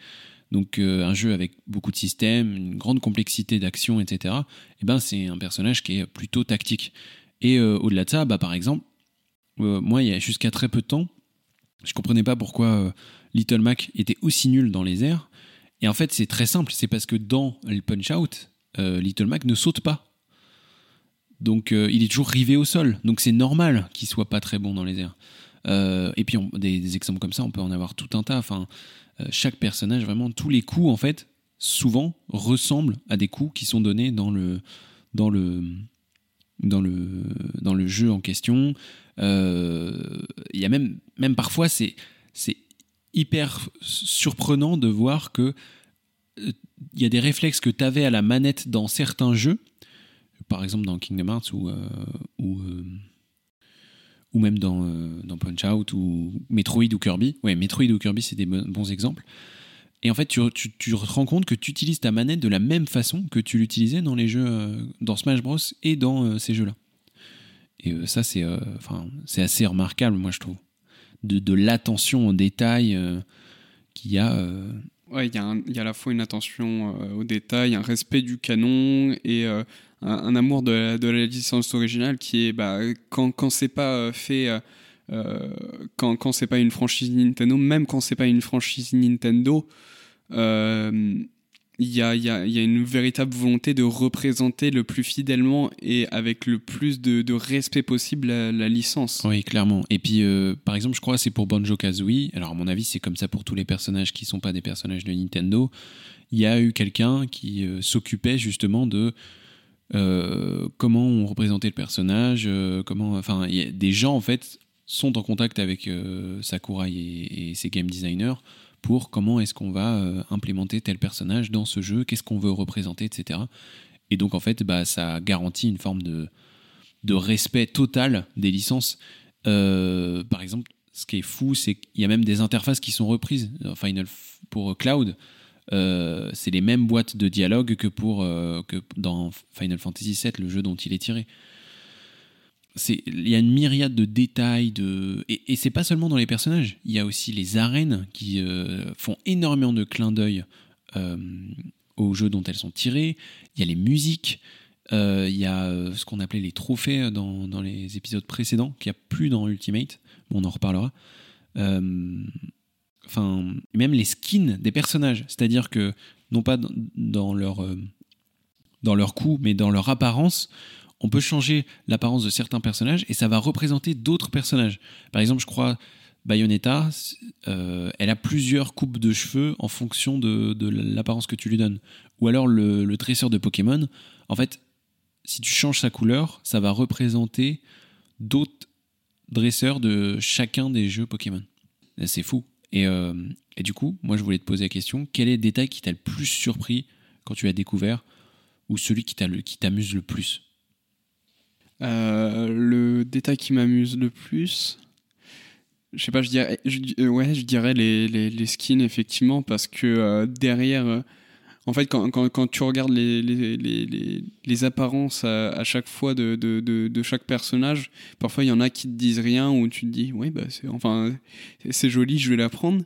donc 0.51 0.77
un 0.77 1.13
jeu 1.13 1.31
avec 1.31 1.53
beaucoup 1.67 1.89
de 1.91 1.95
systèmes, 1.95 2.53
une 2.53 2.75
grande 2.75 2.99
complexité 2.99 3.61
d'action, 3.61 4.01
etc., 4.01 4.35
eh 4.81 4.85
ben, 4.85 4.99
c'est 4.99 5.27
un 5.27 5.37
personnage 5.37 5.83
qui 5.83 5.99
est 5.99 6.05
plutôt 6.05 6.43
tactique. 6.43 6.91
Et 7.39 7.61
au-delà 7.61 8.03
de 8.03 8.09
ça, 8.09 8.25
bah, 8.25 8.37
par 8.37 8.53
exemple, 8.53 8.83
moi, 9.57 10.03
il 10.03 10.09
y 10.09 10.13
a 10.13 10.19
jusqu'à 10.19 10.51
très 10.51 10.67
peu 10.67 10.81
de 10.81 10.87
temps, 10.87 11.07
je 11.85 11.93
comprenais 11.93 12.23
pas 12.23 12.35
pourquoi 12.35 12.93
Little 13.33 13.59
Mac 13.61 13.89
était 13.95 14.17
aussi 14.21 14.49
nul 14.49 14.69
dans 14.69 14.83
les 14.83 15.05
airs. 15.05 15.29
Et 15.79 15.87
en 15.87 15.93
fait, 15.93 16.11
c'est 16.11 16.25
très 16.27 16.45
simple, 16.45 16.73
c'est 16.73 16.87
parce 16.87 17.05
que 17.05 17.15
dans 17.15 17.57
le 17.65 17.81
Punch-Out, 17.81 18.51
Little 18.77 19.27
Mac 19.27 19.45
ne 19.45 19.55
saute 19.55 19.79
pas. 19.79 20.06
Donc 21.39 21.71
il 21.71 22.03
est 22.03 22.07
toujours 22.07 22.29
rivé 22.29 22.55
au 22.55 22.65
sol. 22.65 22.99
Donc 23.03 23.19
c'est 23.19 23.31
normal 23.31 23.89
qu'il 23.93 24.07
soit 24.07 24.29
pas 24.29 24.39
très 24.39 24.59
bon 24.59 24.73
dans 24.73 24.83
les 24.83 24.99
airs. 24.99 25.15
Euh, 25.67 26.11
et 26.15 26.23
puis 26.23 26.37
des, 26.53 26.95
exemples 26.95 27.19
comme 27.19 27.33
ça, 27.33 27.43
on 27.43 27.51
peut 27.51 27.61
en 27.61 27.71
avoir 27.71 27.95
tout 27.95 28.17
un 28.17 28.23
tas. 28.23 28.37
Enfin, 28.37 28.67
euh, 29.19 29.25
chaque 29.31 29.57
personnage, 29.57 30.05
vraiment, 30.05 30.31
tous 30.31 30.49
les 30.49 30.61
coups, 30.61 30.89
en 30.89 30.97
fait, 30.97 31.27
souvent 31.57 32.15
ressemblent 32.29 32.95
à 33.09 33.17
des 33.17 33.27
coups 33.27 33.51
qui 33.53 33.65
sont 33.65 33.81
donnés 33.81 34.11
dans 34.11 34.31
le 34.31 34.61
dans 35.13 35.29
le 35.29 35.63
dans 36.59 36.81
le 36.81 37.23
dans 37.61 37.73
le 37.73 37.87
jeu 37.87 38.11
en 38.11 38.19
question. 38.19 38.73
Euh, 39.19 40.21
il 40.53 40.59
y 40.59 40.65
a 40.65 40.69
même 40.69 40.99
même 41.17 41.35
parfois 41.35 41.67
c'est 41.67 41.95
c'est 42.33 42.57
hyper 43.15 43.69
surprenant 43.81 44.77
de 44.77 44.87
voir 44.87 45.31
que 45.31 45.55
il 46.37 47.01
y 47.01 47.05
a 47.05 47.09
des 47.09 47.19
réflexes 47.19 47.59
que 47.59 47.71
tu 47.71 47.83
avais 47.83 48.05
à 48.05 48.11
la 48.11 48.21
manette 48.21 48.67
dans 48.67 48.87
certains 48.87 49.33
jeux, 49.33 49.59
par 50.47 50.63
exemple 50.63 50.85
dans 50.85 50.97
Kingdom 50.97 51.27
Hearts 51.27 51.53
ou, 51.53 51.69
ou 52.39 52.61
ou 54.33 54.39
même 54.39 54.59
dans, 54.59 54.83
euh, 54.83 55.21
dans 55.23 55.37
Punch-Out, 55.37 55.93
ou 55.93 56.33
Metroid 56.49 56.93
ou 56.93 56.99
Kirby. 56.99 57.37
Ouais, 57.43 57.55
Metroid 57.55 57.91
ou 57.91 57.97
Kirby, 57.97 58.21
c'est 58.21 58.35
des 58.35 58.45
bons 58.45 58.91
exemples. 58.91 59.23
Et 60.03 60.11
en 60.11 60.13
fait, 60.13 60.27
tu, 60.27 60.41
tu, 60.53 60.71
te 60.71 60.95
rends 60.95 61.25
compte 61.25 61.45
que 61.45 61.55
tu 61.55 61.71
utilises 61.71 61.99
ta 61.99 62.11
manette 62.11 62.39
de 62.39 62.47
la 62.47 62.59
même 62.59 62.87
façon 62.87 63.23
que 63.31 63.39
tu 63.39 63.57
l'utilisais 63.57 64.01
dans 64.01 64.15
les 64.15 64.27
jeux, 64.27 64.45
euh, 64.45 64.85
dans 65.01 65.15
Smash 65.15 65.41
Bros. 65.41 65.57
et 65.81 65.95
dans 65.95 66.23
euh, 66.23 66.37
ces 66.37 66.53
jeux-là. 66.53 66.75
Et 67.79 67.93
ça, 68.07 68.23
c'est 68.23 68.43
enfin 68.75 69.07
assez 69.37 69.65
remarquable, 69.65 70.17
moi, 70.17 70.31
je 70.31 70.39
trouve. 70.39 70.55
De, 71.23 71.37
de 71.37 71.53
l'attention 71.53 72.27
au 72.27 72.33
détail 72.33 72.97
qu'il 73.93 74.11
y 74.11 74.17
a. 74.17 74.35
Ouais, 75.11 75.27
il 75.27 75.31
y, 75.31 75.37
y, 75.37 75.77
a 75.77 75.81
à 75.81 75.83
la 75.83 75.93
fois 75.93 76.11
une 76.11 76.19
attention 76.19 76.99
au 77.15 77.23
détail, 77.23 77.75
un 77.75 77.83
respect 77.83 78.23
du 78.23 78.39
canon 78.39 79.15
et 79.23 79.47
un, 80.01 80.35
amour 80.35 80.61
de 80.61 80.97
la, 81.01 81.25
licence 81.25 81.73
originale 81.73 82.17
qui 82.17 82.47
est 82.47 82.53
bah, 82.53 82.79
quand, 83.09 83.31
quand 83.31 83.49
c'est 83.49 83.67
pas 83.67 83.95
euh, 83.95 84.11
fait 84.11 84.47
euh, 84.47 84.59
euh, 85.11 85.49
quand, 85.95 86.15
quand 86.17 86.31
c'est 86.31 86.47
pas 86.47 86.59
une 86.59 86.71
franchise 86.71 87.11
Nintendo 87.11 87.57
même 87.57 87.85
quand 87.85 88.01
c'est 88.01 88.15
pas 88.15 88.27
une 88.27 88.41
franchise 88.41 88.93
Nintendo 88.93 89.67
il 91.79 91.89
y, 91.89 92.01
a, 92.01 92.15
y, 92.15 92.23
y, 92.23 92.29
a, 92.59 92.63
une 92.63 92.83
véritable 92.83 93.35
volonté 93.35 93.75
de 93.75 93.83
représenter 93.83 94.71
le 94.71 94.83
plus 94.83 95.03
fidèlement 95.03 95.69
et 95.79 96.07
avec 96.09 96.47
le 96.47 96.57
plus 96.57 96.99
de, 96.99 97.33
respect 97.33 97.83
possible 97.83 98.29
la, 98.29 98.51
la, 98.51 98.67
licence. 98.67 99.21
Oui, 99.23 99.43
clairement. 99.43 99.83
Et 99.91 99.99
puis, 99.99 100.23
par 100.65 100.73
exemple, 100.73 100.95
je 100.95 101.01
crois 101.01 101.13
que 101.13 101.21
c'est 101.21 101.29
pour 101.29 101.45
Banjo 101.45 101.77
Kazooie. 101.77 102.31
Alors, 102.33 102.49
à 102.49 102.53
mon 102.55 102.67
avis, 102.67 102.83
c'est 102.83 102.99
comme 102.99 103.15
ça 103.15 103.27
pour 103.27 103.43
tous 103.43 103.53
les 103.53 103.63
personnages 103.63 104.11
qui 104.11 104.25
sont 104.25 104.39
pas 104.39 104.53
des 104.53 104.63
personnages 104.63 105.03
de 105.03 105.13
Nintendo. 105.13 105.69
Il 106.31 106.39
y 106.39 106.47
a 106.47 106.59
eu 106.59 106.73
quelqu'un 106.73 107.27
qui 107.27 107.69
s'occupait 107.81 108.39
justement 108.39 108.87
de 108.87 109.13
euh, 109.95 110.67
comment 110.77 111.07
on 111.07 111.25
représentait 111.25 111.69
le 111.69 111.73
personnage, 111.73 112.43
euh, 112.45 112.83
comment, 112.83 113.13
enfin, 113.13 113.47
des 113.47 113.91
gens 113.91 114.15
en 114.15 114.21
fait 114.21 114.59
sont 114.85 115.17
en 115.17 115.23
contact 115.23 115.59
avec 115.59 115.87
euh, 115.87 116.41
Sakurai 116.41 116.91
et, 116.91 117.53
ses 117.55 117.69
game 117.69 117.89
designers 117.89 118.35
pour 118.81 119.09
comment 119.09 119.39
est-ce 119.39 119.53
qu'on 119.53 119.71
va 119.71 120.25
implémenter 120.29 120.81
tel 120.81 120.97
personnage 120.97 121.51
dans 121.51 121.65
ce 121.65 121.81
jeu, 121.81 122.03
qu'est-ce 122.03 122.23
qu'on 122.23 122.37
veut 122.37 122.51
représenter, 122.51 123.05
etc. 123.05 123.39
Et 124.11 124.17
donc 124.17 124.33
en 124.33 124.39
fait, 124.39 124.63
bah, 124.63 124.85
ça 124.85 125.19
garantit 125.19 125.67
une 125.67 125.79
forme 125.79 126.01
de, 126.03 126.29
de 127.03 127.13
respect 127.13 127.65
total 127.65 128.27
des 128.37 128.51
licences. 128.51 128.97
par 129.43 130.41
exemple, 130.41 130.71
ce 130.93 131.05
qui 131.05 131.17
est 131.17 131.23
fou, 131.23 131.53
c'est 131.55 131.75
qu'il 131.75 132.01
y 132.01 132.05
a 132.05 132.07
même 132.07 132.23
des 132.23 132.39
interfaces 132.39 132.79
qui 132.79 132.91
sont 132.91 133.07
reprises. 133.07 133.51
Final 133.75 134.05
pour 134.49 134.77
Cloud, 134.77 135.17
euh, 135.73 136.29
c'est 136.33 136.51
les 136.51 136.61
mêmes 136.61 136.87
boîtes 136.87 137.17
de 137.17 137.27
dialogue 137.27 137.75
que, 137.75 137.87
pour, 137.87 138.23
euh, 138.23 138.61
que 138.67 138.77
dans 138.95 139.31
Final 139.51 139.77
Fantasy 139.77 140.17
VII, 140.21 140.31
le 140.39 140.49
jeu 140.49 140.61
dont 140.61 140.75
il 140.75 140.93
est 140.93 140.97
tiré. 140.99 141.27
Il 142.89 143.27
y 143.27 143.33
a 143.33 143.39
une 143.39 143.51
myriade 143.51 143.95
de 143.95 144.05
détails, 144.05 144.71
de... 144.71 145.25
et, 145.27 145.51
et 145.51 145.55
c'est 145.55 145.71
pas 145.71 145.83
seulement 145.83 146.09
dans 146.09 146.17
les 146.17 146.27
personnages, 146.27 146.77
il 146.85 146.91
y 146.91 146.99
a 146.99 147.05
aussi 147.05 147.31
les 147.31 147.57
arènes 147.57 148.05
qui 148.13 148.39
euh, 148.39 148.93
font 148.95 149.17
énormément 149.25 149.73
de 149.73 149.83
clins 149.83 150.11
d'œil 150.11 150.45
aux 151.95 152.13
jeux 152.15 152.29
dont 152.29 152.41
elles 152.41 152.55
sont 152.55 152.71
tirées, 152.71 153.17
il 153.55 153.59
y 153.59 153.63
a 153.63 153.67
les 153.67 153.75
musiques, 153.75 154.39
il 154.91 155.35
y 155.35 155.45
a 155.45 155.69
ce 155.93 156.05
qu'on 156.05 156.19
appelait 156.19 156.39
les 156.39 156.51
trophées 156.51 157.11
dans, 157.11 157.47
dans 157.47 157.61
les 157.61 157.97
épisodes 157.97 158.25
précédents, 158.25 158.73
qu'il 158.79 158.89
n'y 158.89 158.95
a 158.95 158.99
plus 159.09 159.29
dans 159.29 159.47
Ultimate, 159.47 159.99
on 160.31 160.43
en 160.43 160.49
reparlera 160.49 160.91
enfin, 163.07 163.45
même 163.73 163.93
les 163.93 164.05
skins 164.05 164.57
des 164.59 164.71
personnages. 164.71 165.25
C'est-à-dire 165.27 165.69
que, 165.69 165.93
non 166.31 166.41
pas 166.41 166.57
dans 166.95 167.33
leur, 167.33 167.63
euh, 167.63 167.77
dans 168.83 168.95
leur 168.95 169.13
coup, 169.13 169.39
mais 169.41 169.53
dans 169.53 169.69
leur 169.69 169.89
apparence, 169.89 170.49
on 170.99 171.09
peut 171.09 171.19
changer 171.19 171.65
l'apparence 171.87 172.23
de 172.23 172.29
certains 172.29 172.59
personnages 172.59 173.05
et 173.07 173.13
ça 173.13 173.27
va 173.27 173.37
représenter 173.37 173.93
d'autres 173.93 174.29
personnages. 174.29 174.79
Par 175.11 175.21
exemple, 175.21 175.41
je 175.41 175.45
crois, 175.45 175.77
Bayonetta, 176.25 176.89
euh, 177.47 177.91
elle 177.99 178.09
a 178.09 178.15
plusieurs 178.15 178.73
coupes 178.73 178.97
de 178.97 179.13
cheveux 179.13 179.55
en 179.59 179.67
fonction 179.67 180.19
de, 180.19 180.69
l'apparence 180.69 181.27
que 181.27 181.35
tu 181.35 181.49
lui 181.49 181.57
donnes. 181.57 181.79
Ou 182.19 182.27
alors 182.27 182.47
le, 182.47 182.83
le 182.83 182.97
dresseur 182.97 183.29
de 183.29 183.37
Pokémon, 183.37 183.87
en 184.27 184.35
fait, 184.35 184.59
si 185.23 185.41
tu 185.41 185.51
changes 185.51 185.79
sa 185.79 185.89
couleur, 185.89 186.41
ça 186.43 186.59
va 186.59 186.71
représenter 186.71 187.61
d'autres 188.19 188.67
dresseurs 189.29 189.79
de 189.79 190.19
chacun 190.19 190.69
des 190.69 190.89
jeux 190.89 191.05
Pokémon. 191.05 191.43
C'est 192.05 192.23
fou. 192.23 192.43
Euh, 192.75 193.29
et, 193.55 193.63
du 193.63 193.73
coup, 193.73 193.97
moi, 194.03 194.17
je 194.17 194.23
voulais 194.23 194.39
te 194.39 194.43
poser 194.43 194.65
la 194.65 194.69
question 194.69 195.07
quel 195.11 195.27
est 195.27 195.33
le 195.33 195.37
détail 195.37 195.69
qui 195.69 195.81
t'a 195.81 195.91
le 195.91 195.97
plus 195.97 196.25
surpris 196.25 196.87
quand 197.23 197.33
tu 197.33 197.45
l'as 197.45 197.53
découvert 197.53 198.03
ou 198.69 198.77
celui 198.77 199.03
qui 199.03 199.15
t'amuse 199.15 199.95
le 199.95 200.01
plus? 200.01 200.43
Euh, 201.81 202.47
Le 202.49 203.05
détail 203.05 203.37
qui 203.37 203.53
m'amuse 203.53 203.97
le 203.97 204.09
plus, 204.09 204.79
je 205.93 206.03
sais 206.03 206.11
pas, 206.11 206.21
je 206.21 206.29
dirais, 206.29 206.59
euh, 206.99 207.07
ouais, 207.07 207.33
je 207.33 207.43
dirais 207.43 207.73
les, 207.73 208.45
skins, 208.45 208.81
effectivement, 208.81 209.41
parce 209.41 209.67
que 209.67 210.25
derrière 210.25 211.03
en 211.67 211.73
fait, 211.73 211.85
quand, 211.85 212.09
quand, 212.09 212.29
quand 212.29 212.47
tu 212.49 212.63
regardes 212.63 212.91
les, 212.91 213.21
les, 213.21 213.57
les, 213.57 214.23
les 214.45 214.63
apparences 214.63 215.25
à, 215.25 215.63
chaque 215.65 215.87
fois 215.87 216.13
de, 216.15 216.35
de, 216.35 216.61
de, 216.61 217.03
chaque 217.03 217.25
personnage, 217.25 217.91
parfois 218.19 218.45
il 218.45 218.47
y 218.47 218.51
en 218.51 218.61
a 218.61 218.69
qui 218.69 218.87
te 218.87 218.93
disent 218.93 219.19
rien 219.19 219.51
ou 219.51 219.67
tu 219.67 219.81
te 219.81 219.91
dis, 219.91 220.13
oui, 220.15 220.31
bah, 220.31 220.43
c'est, 220.47 220.69
enfin, 220.69 221.13
c'est 221.69 221.89
joli, 221.89 222.17
je 222.19 222.29
vais 222.29 222.37
l'apprendre. 222.37 222.83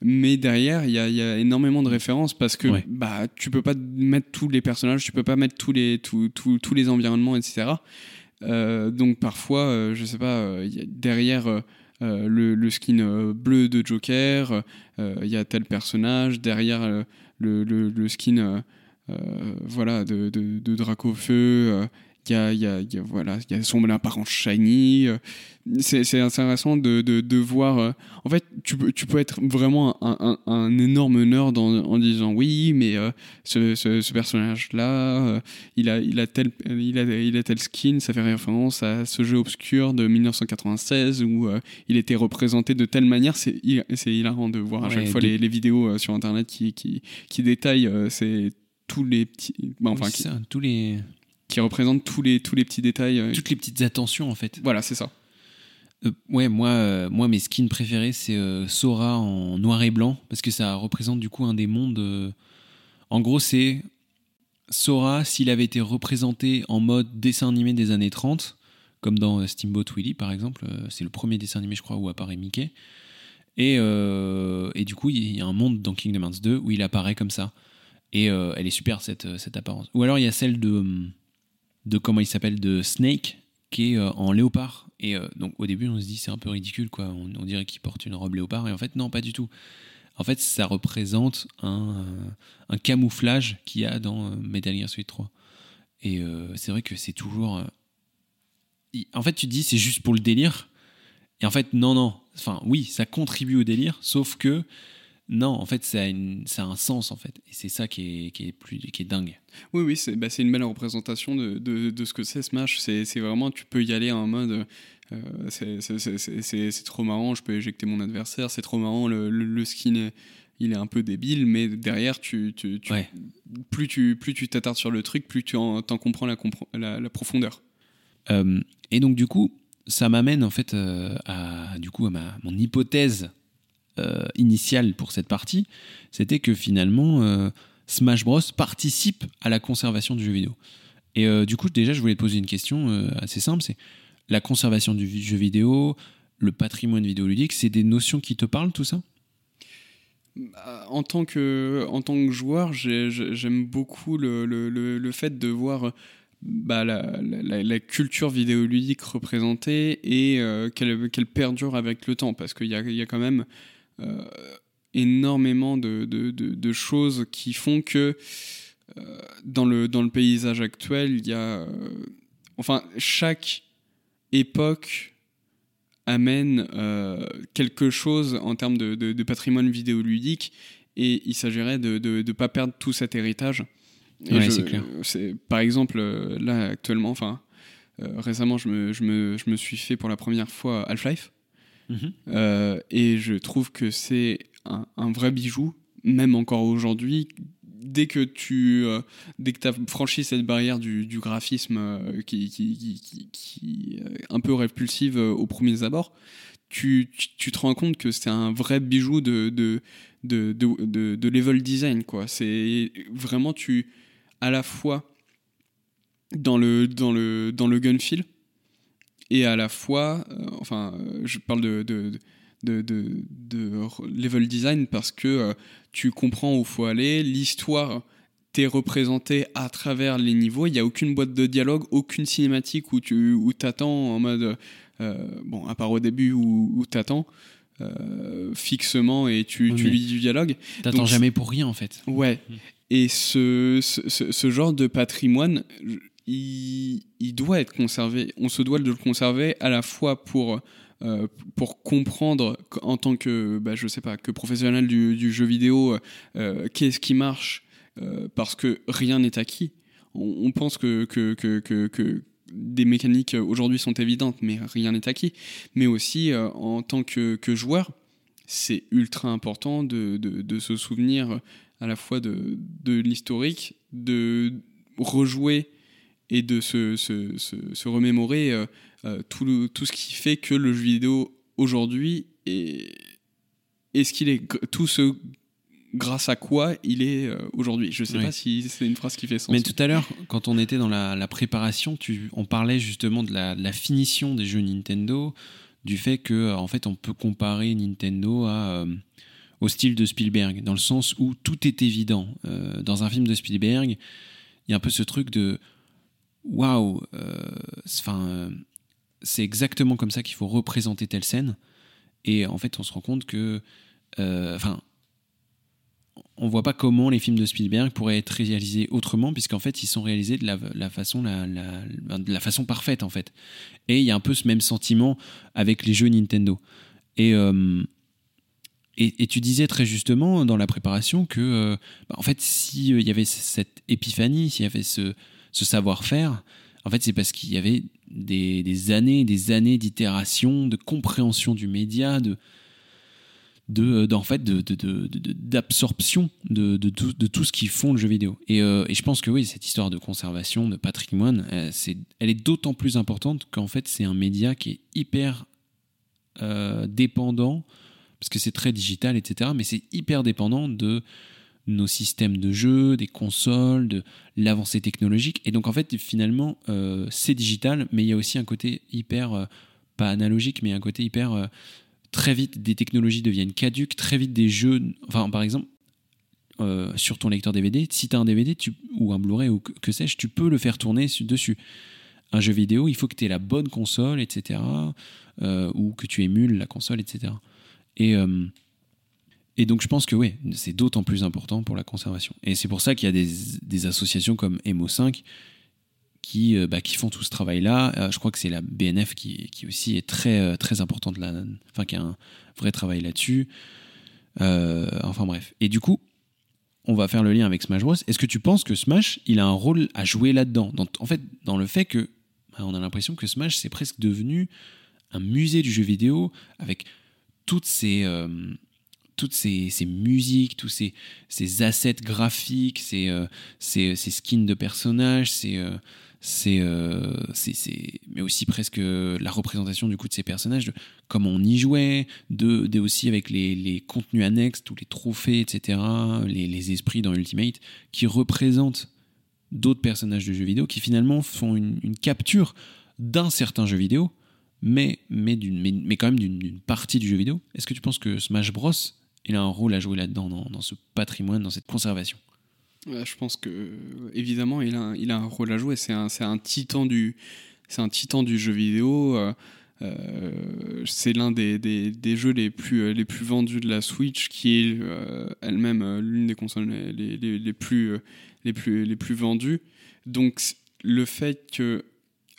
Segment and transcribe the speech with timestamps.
[0.00, 3.62] Mais derrière, il y a, y a, énormément de références parce que bah, tu peux
[3.62, 6.88] pas mettre tous les personnages, tu peux pas mettre tous les, tous, tous, tous les
[6.88, 7.74] environnements, etc.
[8.42, 11.60] Euh, donc parfois, euh, je sais pas, euh, derrière euh,
[12.00, 14.64] le, le, skin bleu de Joker,
[14.98, 17.04] il y a tel personnage, derrière
[17.42, 18.60] le, le, skin euh,
[19.10, 21.88] euh, voilà, de, de, de Dracofeu.
[22.28, 25.08] Il y a, y, a, y a, voilà, y a son apparence shiny.
[25.78, 27.94] C'est intéressant de, de, de, voir.
[28.24, 31.98] En fait, tu peux, tu peux être vraiment un, un, un énorme nerd en, en,
[31.98, 32.96] disant oui, mais
[33.44, 35.40] ce, ce, ce personnage-là,
[35.76, 39.04] il, a, il, a tel, il, a, il a tel skin, ça fait référence à
[39.04, 41.48] ce jeu obscur de 1996 où
[41.88, 43.36] il était représenté de telle manière.
[43.36, 43.60] C'est
[44.06, 47.90] hilarant de voir à chaque fois les, les, vidéos sur Internet qui, qui, qui détaillent
[48.92, 49.54] tous les petits.
[49.80, 50.98] Bah, enfin, qui, ça, tous les
[51.52, 53.20] qui représente tous les, tous les petits détails.
[53.20, 54.58] Euh, Toutes les petites attentions, en fait.
[54.64, 55.10] Voilà, c'est ça.
[56.06, 58.38] Euh, ouais, moi, euh, moi, mes skins préférés, c'est
[58.68, 62.34] Sora en noir et blanc, parce que ça représente du coup un des mondes.
[63.10, 63.84] En gros, c'est
[64.70, 68.56] Sora s'il avait été représenté en mode dessin animé des années 30,
[69.02, 72.36] comme dans Steamboat Willie par exemple, c'est le premier dessin animé, je crois, où apparaît
[72.36, 72.72] Mickey.
[73.58, 76.70] Et, euh, et du coup, il y a un monde dans Kingdom Hearts 2 où
[76.70, 77.52] il apparaît comme ça.
[78.14, 79.90] Et euh, elle est super, cette, cette apparence.
[79.92, 81.10] Ou alors, il y a celle de,
[81.86, 83.38] de comment il s'appelle, de Snake,
[83.70, 84.88] qui est euh, en léopard.
[85.00, 87.06] Et euh, donc, au début, on se dit, c'est un peu ridicule, quoi.
[87.06, 88.68] On, dirait qu'il porte une robe léopard.
[88.68, 89.48] Et en fait, non, pas du tout.
[90.16, 92.04] En fait, ça représente un,
[92.68, 95.30] un camouflage qu'il y a dans euh, Metal Gear Solid 3.
[96.02, 97.58] Et euh, c'est vrai que c'est toujours.
[97.58, 97.64] euh,
[99.14, 100.68] En fait, tu te dis, c'est juste pour le délire.
[101.40, 102.14] Et en fait, non, non.
[102.34, 104.62] Enfin, oui, ça contribue au délire, sauf que.
[105.34, 107.38] Non, en fait, ça a, une- ça a un sens, en fait.
[107.48, 109.40] Et c'est ça qui est, qui est, plus, qui est dingue.
[109.72, 112.78] Oui, oui, c'est bah, une belle représentation de, de, de ce que c'est Smash.
[112.78, 114.66] C'est vraiment, tu peux y aller en mode.
[115.12, 115.80] euh, c'est-
[116.84, 120.14] trop marrant, je peux éjecter mon adversaire, c'est trop marrant, le, le- le skin est,
[120.60, 123.08] il est un peu débile, mais derrière, tu, tu, tu- Ouais.
[123.70, 127.00] plus tu plus tu t'attardes sur le truc, plus tu en, comprends la, compre- la,
[127.00, 127.62] la profondeur.
[128.30, 128.60] Euh,
[128.90, 129.50] et donc, du coup,
[129.86, 133.30] ça m'amène, en fait, euh, à, du coup, à ma, mon hypothèse
[133.98, 135.66] euh, initiale pour cette partie.
[136.10, 137.50] C'était que finalement, euh,
[137.86, 138.40] Smash Bros.
[138.56, 140.56] participe à la conservation du jeu vidéo.
[141.14, 143.76] Et euh, du coup, déjà, je voulais te poser une question euh, assez simple c'est
[144.28, 145.96] la conservation du jeu vidéo,
[146.38, 149.02] le patrimoine vidéoludique, c'est des notions qui te parlent, tout ça?
[150.88, 155.12] En tant que, en tant que joueur, j'ai- j'ai- j'aime beaucoup le, le, le, le
[155.12, 155.92] fait de voir
[156.40, 162.32] bah, la, la, culture vidéoludique représentée et euh, qu'elle perdure avec le temps.
[162.32, 163.44] Parce qu'il y a, y a quand même
[164.94, 168.16] énormément de, de, de, de choses qui font que
[168.98, 171.60] euh, dans, le, dans le paysage actuel, il y a.
[171.62, 171.66] euh,
[172.58, 173.62] enfin, chaque
[174.32, 175.14] époque
[176.06, 177.24] amène euh,
[177.54, 180.52] quelque chose en termes de, de- de patrimoine vidéoludique
[180.96, 183.64] et il s'agirait de ne pas perdre tout cet héritage.
[184.30, 184.84] Ouais, c'est clair.
[185.48, 187.40] Par exemple, euh, là actuellement, enfin
[188.00, 191.32] euh, récemment, je me, je, me, je me suis fait pour la première fois Half-Life
[192.28, 195.74] euh, et je trouve que c'est un, vrai bijou,
[196.04, 197.28] même encore aujourd'hui.
[197.64, 199.00] Dès que tu euh,
[199.64, 202.48] as franchi cette barrière du, graphisme euh, qui,
[203.32, 206.12] qui, un peu répulsive euh, aux premiers abords,
[206.68, 209.82] tu, te rends compte que c'est un vrai bijou de,
[210.24, 212.02] level design.
[212.26, 213.90] C'est vraiment, tu
[214.40, 215.08] à la fois
[216.34, 217.12] dans le, dans
[217.52, 218.24] dans le gun feel
[219.40, 222.12] et à la fois, euh, enfin, euh, je parle de, de,
[222.64, 223.70] de, de, de
[224.14, 225.52] level design parce que euh,
[225.92, 228.02] tu comprends où il faut aller, l'histoire
[228.52, 232.92] t'est représentée à travers les niveaux, il n'y a aucune boîte de dialogue, aucune cinématique
[232.92, 234.58] où tu où t'attends en mode,
[235.00, 235.14] euh,
[235.46, 237.26] bon, à part au début où, où t'attends
[237.80, 240.56] euh, fixement et tu, Oui, tu mais- lis du dialogue.
[240.82, 242.02] T'attends jamais pour rien, en fait.
[242.06, 242.38] Ouais.
[242.90, 245.64] Et ce, ce, ce- ce genre de patrimoine,
[246.26, 248.32] il, doit être conservé.
[248.36, 250.60] On se doit de le conserver à la fois pour,
[251.02, 255.96] euh, pour comprendre en tant que, bah, je sais pas, que professionnel du, jeu vidéo,
[256.36, 257.64] euh, qu'est-ce qui marche,
[258.00, 259.72] euh, parce que rien n'est acquis.
[260.14, 265.32] On, pense que, que, que, que, des mécaniques aujourd'hui sont évidentes, mais rien n'est acquis.
[265.74, 267.92] Mais aussi, en tant que, que joueur,
[268.46, 271.40] c'est ultra important de, de, de se souvenir
[271.80, 274.52] à la fois de, de l'historique, de
[274.98, 275.71] rejouer
[276.34, 278.66] et de se, se, se, se remémorer euh,
[279.04, 282.94] euh, tout, le- tout ce qui fait que le jeu vidéo aujourd'hui est,
[283.94, 285.14] est ce qu'il est, tout ce
[285.94, 287.92] grâce à quoi il est euh, aujourd'hui.
[287.92, 288.24] Je sais Oui.
[288.24, 289.50] pas si c'est une phrase qui fait sens.
[289.50, 293.22] Mais tout à l'heure, quand on était dans la, la préparation, tu, on parlait justement
[293.22, 295.34] de la, de la finition des jeux Nintendo,
[295.84, 298.52] du fait que en fait on peut comparer Nintendo à,
[298.84, 298.86] euh,
[299.60, 302.26] au style de Spielberg, dans le sens où tout est évident.
[302.46, 303.98] Euh, dans un film de Spielberg,
[304.66, 305.58] il y a un peu ce truc de
[306.44, 307.50] waouh, euh,
[307.98, 308.50] enfin, euh,
[309.22, 311.56] c'est exactement comme ça qu'il faut représenter telle scène.
[312.24, 313.60] Et en fait, on se rend compte que,
[314.18, 314.80] euh, enfin,
[316.36, 319.86] on voit pas comment les films de Spielberg pourraient être réalisés autrement, puisqu'en fait, ils
[319.86, 323.32] sont réalisés de la, façon, de la façon parfaite, en fait.
[323.88, 325.16] Et il y a un peu ce même sentiment
[325.54, 326.60] avec les jeux Nintendo.
[327.16, 327.82] Et, euh,
[328.96, 331.76] et, tu disais très justement dans la préparation que, euh,
[332.08, 335.14] bah, en fait, s'il y avait cette épiphanie, s'il y avait ce,
[335.52, 336.42] ce savoir-faire,
[336.84, 341.54] en fait, c'est parce qu'il y avait des, des années, des années d'itération, de compréhension
[341.54, 342.36] du média, de,
[343.68, 344.74] de, fait, de- de-
[345.06, 348.38] de- d'absorption de, tout, ce qui font le jeu vidéo.
[348.48, 351.96] Et, euh, et je pense que oui, cette histoire de conservation, de patrimoine, euh, c'est,
[352.18, 355.46] elle est d'autant plus importante qu'en fait, c'est un média qui est hyper
[356.40, 357.64] euh, dépendant,
[358.18, 361.02] parce que c'est très digital, etc., mais c'est hyper dépendant de
[361.66, 364.02] nos systèmes de jeu, des consoles, de
[364.36, 365.40] l'avancée technologique.
[365.44, 368.82] Et donc, en fait, finalement, euh, c'est digital, mais il y a aussi un côté
[368.92, 369.44] hyper, euh,
[369.96, 371.46] pas analogique, mais un côté hyper euh,
[372.10, 374.82] très vite des technologies deviennent caduques, très vite des jeux.
[375.08, 375.66] Enfin, par exemple,
[376.94, 378.56] sur ton lecteur DVD, si tu as un DVD
[378.96, 381.58] ou un Blu-ray ou que, sais-je, tu peux le faire tourner su- dessus.
[382.30, 384.60] Un jeu vidéo, il faut que tu aies la bonne console, etc.
[385.40, 387.32] ou que tu émules la console, etc.
[387.96, 388.14] Et,
[389.56, 392.34] et donc, je pense que oui, c'est d'autant plus important pour la conservation.
[392.42, 395.22] Et c'est pour ça qu'il y a des, associations comme Emo5
[396.22, 397.92] qui, euh, bah, qui font tout ce travail-là.
[397.98, 401.18] Euh, je crois que c'est la BNF qui, qui aussi est très, euh, très importante,
[401.18, 401.34] là,
[401.70, 402.16] enfin, qui a un
[402.56, 403.48] vrai travail là-dessus.
[404.40, 405.52] Enfin, bref.
[405.60, 406.00] Et du coup,
[406.86, 407.94] on va faire le lien avec Smash Bros.
[407.94, 410.70] Est-ce que tu penses que Smash, il a un rôle à jouer là-dedans?
[410.72, 412.08] Dans- En fait, dans le fait que,
[412.52, 414.48] bah, on a l'impression que Smash, c'est presque devenu
[415.10, 416.86] un musée du jeu vidéo avec
[417.44, 418.04] toutes ces,
[419.16, 423.26] toutes ces, musiques, tous ces, assets graphiques, ces, euh,
[423.58, 425.76] ces, skins de personnages, euh,
[426.46, 427.16] euh,
[428.14, 430.72] mais aussi presque la représentation du coup de ces personnages, de
[431.08, 432.06] comment on y jouait,
[432.76, 435.78] aussi avec les, contenus annexes, tous les trophées, etc.,
[436.26, 437.60] les, esprits dans Ultimate,
[437.90, 438.88] qui représentent
[439.50, 442.54] d'autres personnages de jeux vidéo, qui finalement font une, capture
[442.98, 444.10] d'un certain jeu vidéo,
[444.62, 445.00] mais,
[445.98, 447.40] quand même d'une partie du jeu vidéo.
[447.54, 448.72] Est-ce que tu penses que Smash Bros,
[449.26, 452.18] il a un rôle à jouer là-dedans, dans, dans ce patrimoine, dans cette conservation
[452.86, 453.70] je pense que
[454.12, 455.76] évidemment il a un, rôle à jouer.
[455.76, 457.14] C'est un, titan du
[457.68, 459.16] jeu vidéo.
[459.16, 459.32] euh,
[459.82, 461.60] euh, c'est l'un des,
[462.16, 466.26] jeux les plus les plus vendus de la Switch, qui est euh, elle-même euh, l'une
[466.26, 467.92] des consoles les, plus
[468.46, 469.60] euh, vendues.
[470.06, 470.40] Donc
[470.82, 471.84] le fait que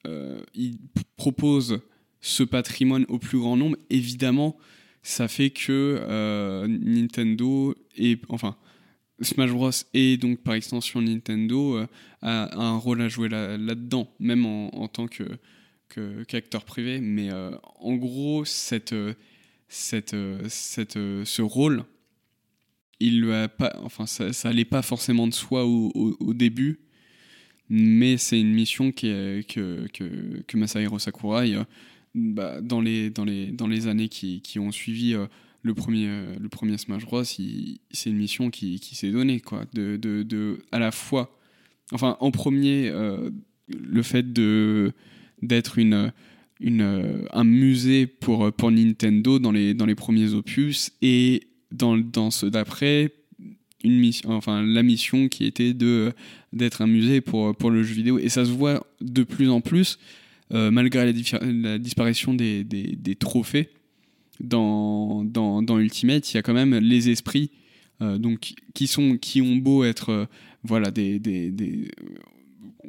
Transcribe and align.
euh, 0.06 0.42
il 0.54 0.78
p- 0.78 1.02
propose 1.16 1.80
ce 2.22 2.44
patrimoine 2.44 3.06
au 3.10 3.18
plus 3.18 3.40
grand 3.40 3.58
nombre, 3.58 3.78
évidemment, 3.90 4.58
ça 5.04 5.28
fait 5.28 5.50
que 5.50 6.00
euh, 6.02 6.66
Nintendo 6.68 7.76
et 7.98 8.18
enfin 8.30 8.56
Smash 9.22 9.52
Bros 9.52 9.70
et 9.94 10.18
donc 10.18 10.40
par 10.40 10.56
extension 10.56 11.02
Nintendo 11.02 11.78
euh, 11.78 11.88
a, 12.22 12.58
un 12.58 12.78
rôle 12.78 13.02
à 13.02 13.10
jouer 13.10 13.30
là- 13.30 13.58
là-dedans, 13.58 14.10
même 14.20 14.46
en, 14.46 14.74
en 14.76 14.88
tant 14.88 15.08
que 15.08 15.24
qu'acteur 16.28 16.66
privé. 16.66 17.00
Mais 17.02 17.32
euh, 17.32 17.52
en 17.76 17.94
gros, 17.94 18.46
cette, 18.46 18.96
cette, 19.68 20.16
cette, 20.48 20.94
ce 20.94 21.42
rôle, 21.44 21.84
il 23.00 23.20
a 23.32 23.48
ça, 24.08 24.34
ça 24.34 24.52
pas 24.66 24.82
forcément 24.82 25.28
de 25.28 25.34
soi 25.34 25.66
au, 25.68 26.34
début, 26.34 26.80
mais 27.70 28.18
c'est 28.18 28.40
une 28.40 28.54
mission 28.54 28.92
qui 28.92 29.08
que, 29.48 29.88
Masahiro 30.56 30.98
Sakurai, 30.98 31.54
bah, 32.16 32.62
dans, 32.62 32.82
les, 32.82 33.10
dans, 33.10 33.26
les, 33.26 33.48
dans 33.48 33.68
les 33.68 33.88
années 33.88 34.08
qui, 34.10 34.60
ont 34.60 34.72
suivi 34.72 35.16
euh, 35.16 35.26
le, 35.64 35.74
premier, 35.74 36.08
euh, 36.08 36.36
le 36.40 36.50
premier 36.50 36.78
Smash 36.78 37.06
Bros, 37.06 37.24
c'est 37.24 37.40
une 38.06 38.18
mission 38.18 38.52
qui, 38.52 38.80
s'est 38.94 39.12
donnée, 39.12 39.40
quoi, 39.40 39.66
de, 39.74 39.98
de, 39.98 40.24
de, 40.24 40.60
à 40.72 40.80
la 40.80 40.92
fois, 40.92 41.36
enfin, 41.92 42.18
en 42.20 42.32
premier, 42.32 42.90
euh, 42.90 43.32
le 43.68 44.04
fait 44.04 44.32
d'être 44.32 45.80
une, 45.80 46.12
une, 46.60 47.26
un 47.32 47.44
musée 47.44 48.06
pour, 48.06 48.52
pour 48.54 48.72
Nintendo 48.72 49.40
dans 49.40 49.52
les, 49.52 49.74
dans 49.74 49.86
les 49.86 49.96
premiers 49.96 50.34
opus 50.34 50.92
et 51.02 51.48
dans, 51.72 51.98
dans 51.98 52.30
ceux 52.30 52.52
d'après, 52.52 53.12
une 53.84 53.98
mission, 53.98 54.30
enfin, 54.32 54.62
la 54.62 54.84
mission 54.84 55.28
qui 55.28 55.46
était 55.46 55.74
d'être 55.74 56.82
un 56.82 56.88
musée 56.88 57.22
pour, 57.22 57.56
pour 57.56 57.72
le 57.72 57.84
jeu 57.84 57.96
vidéo. 57.96 58.20
Et 58.20 58.30
ça 58.30 58.46
se 58.46 58.52
voit 58.52 58.86
de 59.02 59.24
plus 59.24 59.50
en 59.50 59.62
plus, 59.62 59.98
malgré 60.72 61.06
la, 61.06 61.78
disparition 61.80 62.34
des, 62.34 62.64
des, 62.64 62.96
des 62.96 63.16
trophées 63.16 63.70
dans, 64.40 65.24
dans, 65.24 65.62
dans 65.62 65.80
Ultimate, 65.80 66.32
il 66.32 66.36
y 66.36 66.38
a 66.38 66.42
quand 66.42 66.54
même 66.54 66.76
les 66.76 67.10
esprits 67.10 67.52
euh, 68.02 68.18
donc, 68.18 68.54
qui, 68.74 68.88
sont, 68.88 69.18
qui 69.18 69.42
ont 69.42 69.56
beau 69.56 69.84
être 69.84 70.10
euh, 70.10 70.26
voilà, 70.64 70.92
des, 70.92 71.20
des, 71.20 71.52
des- 71.52 71.92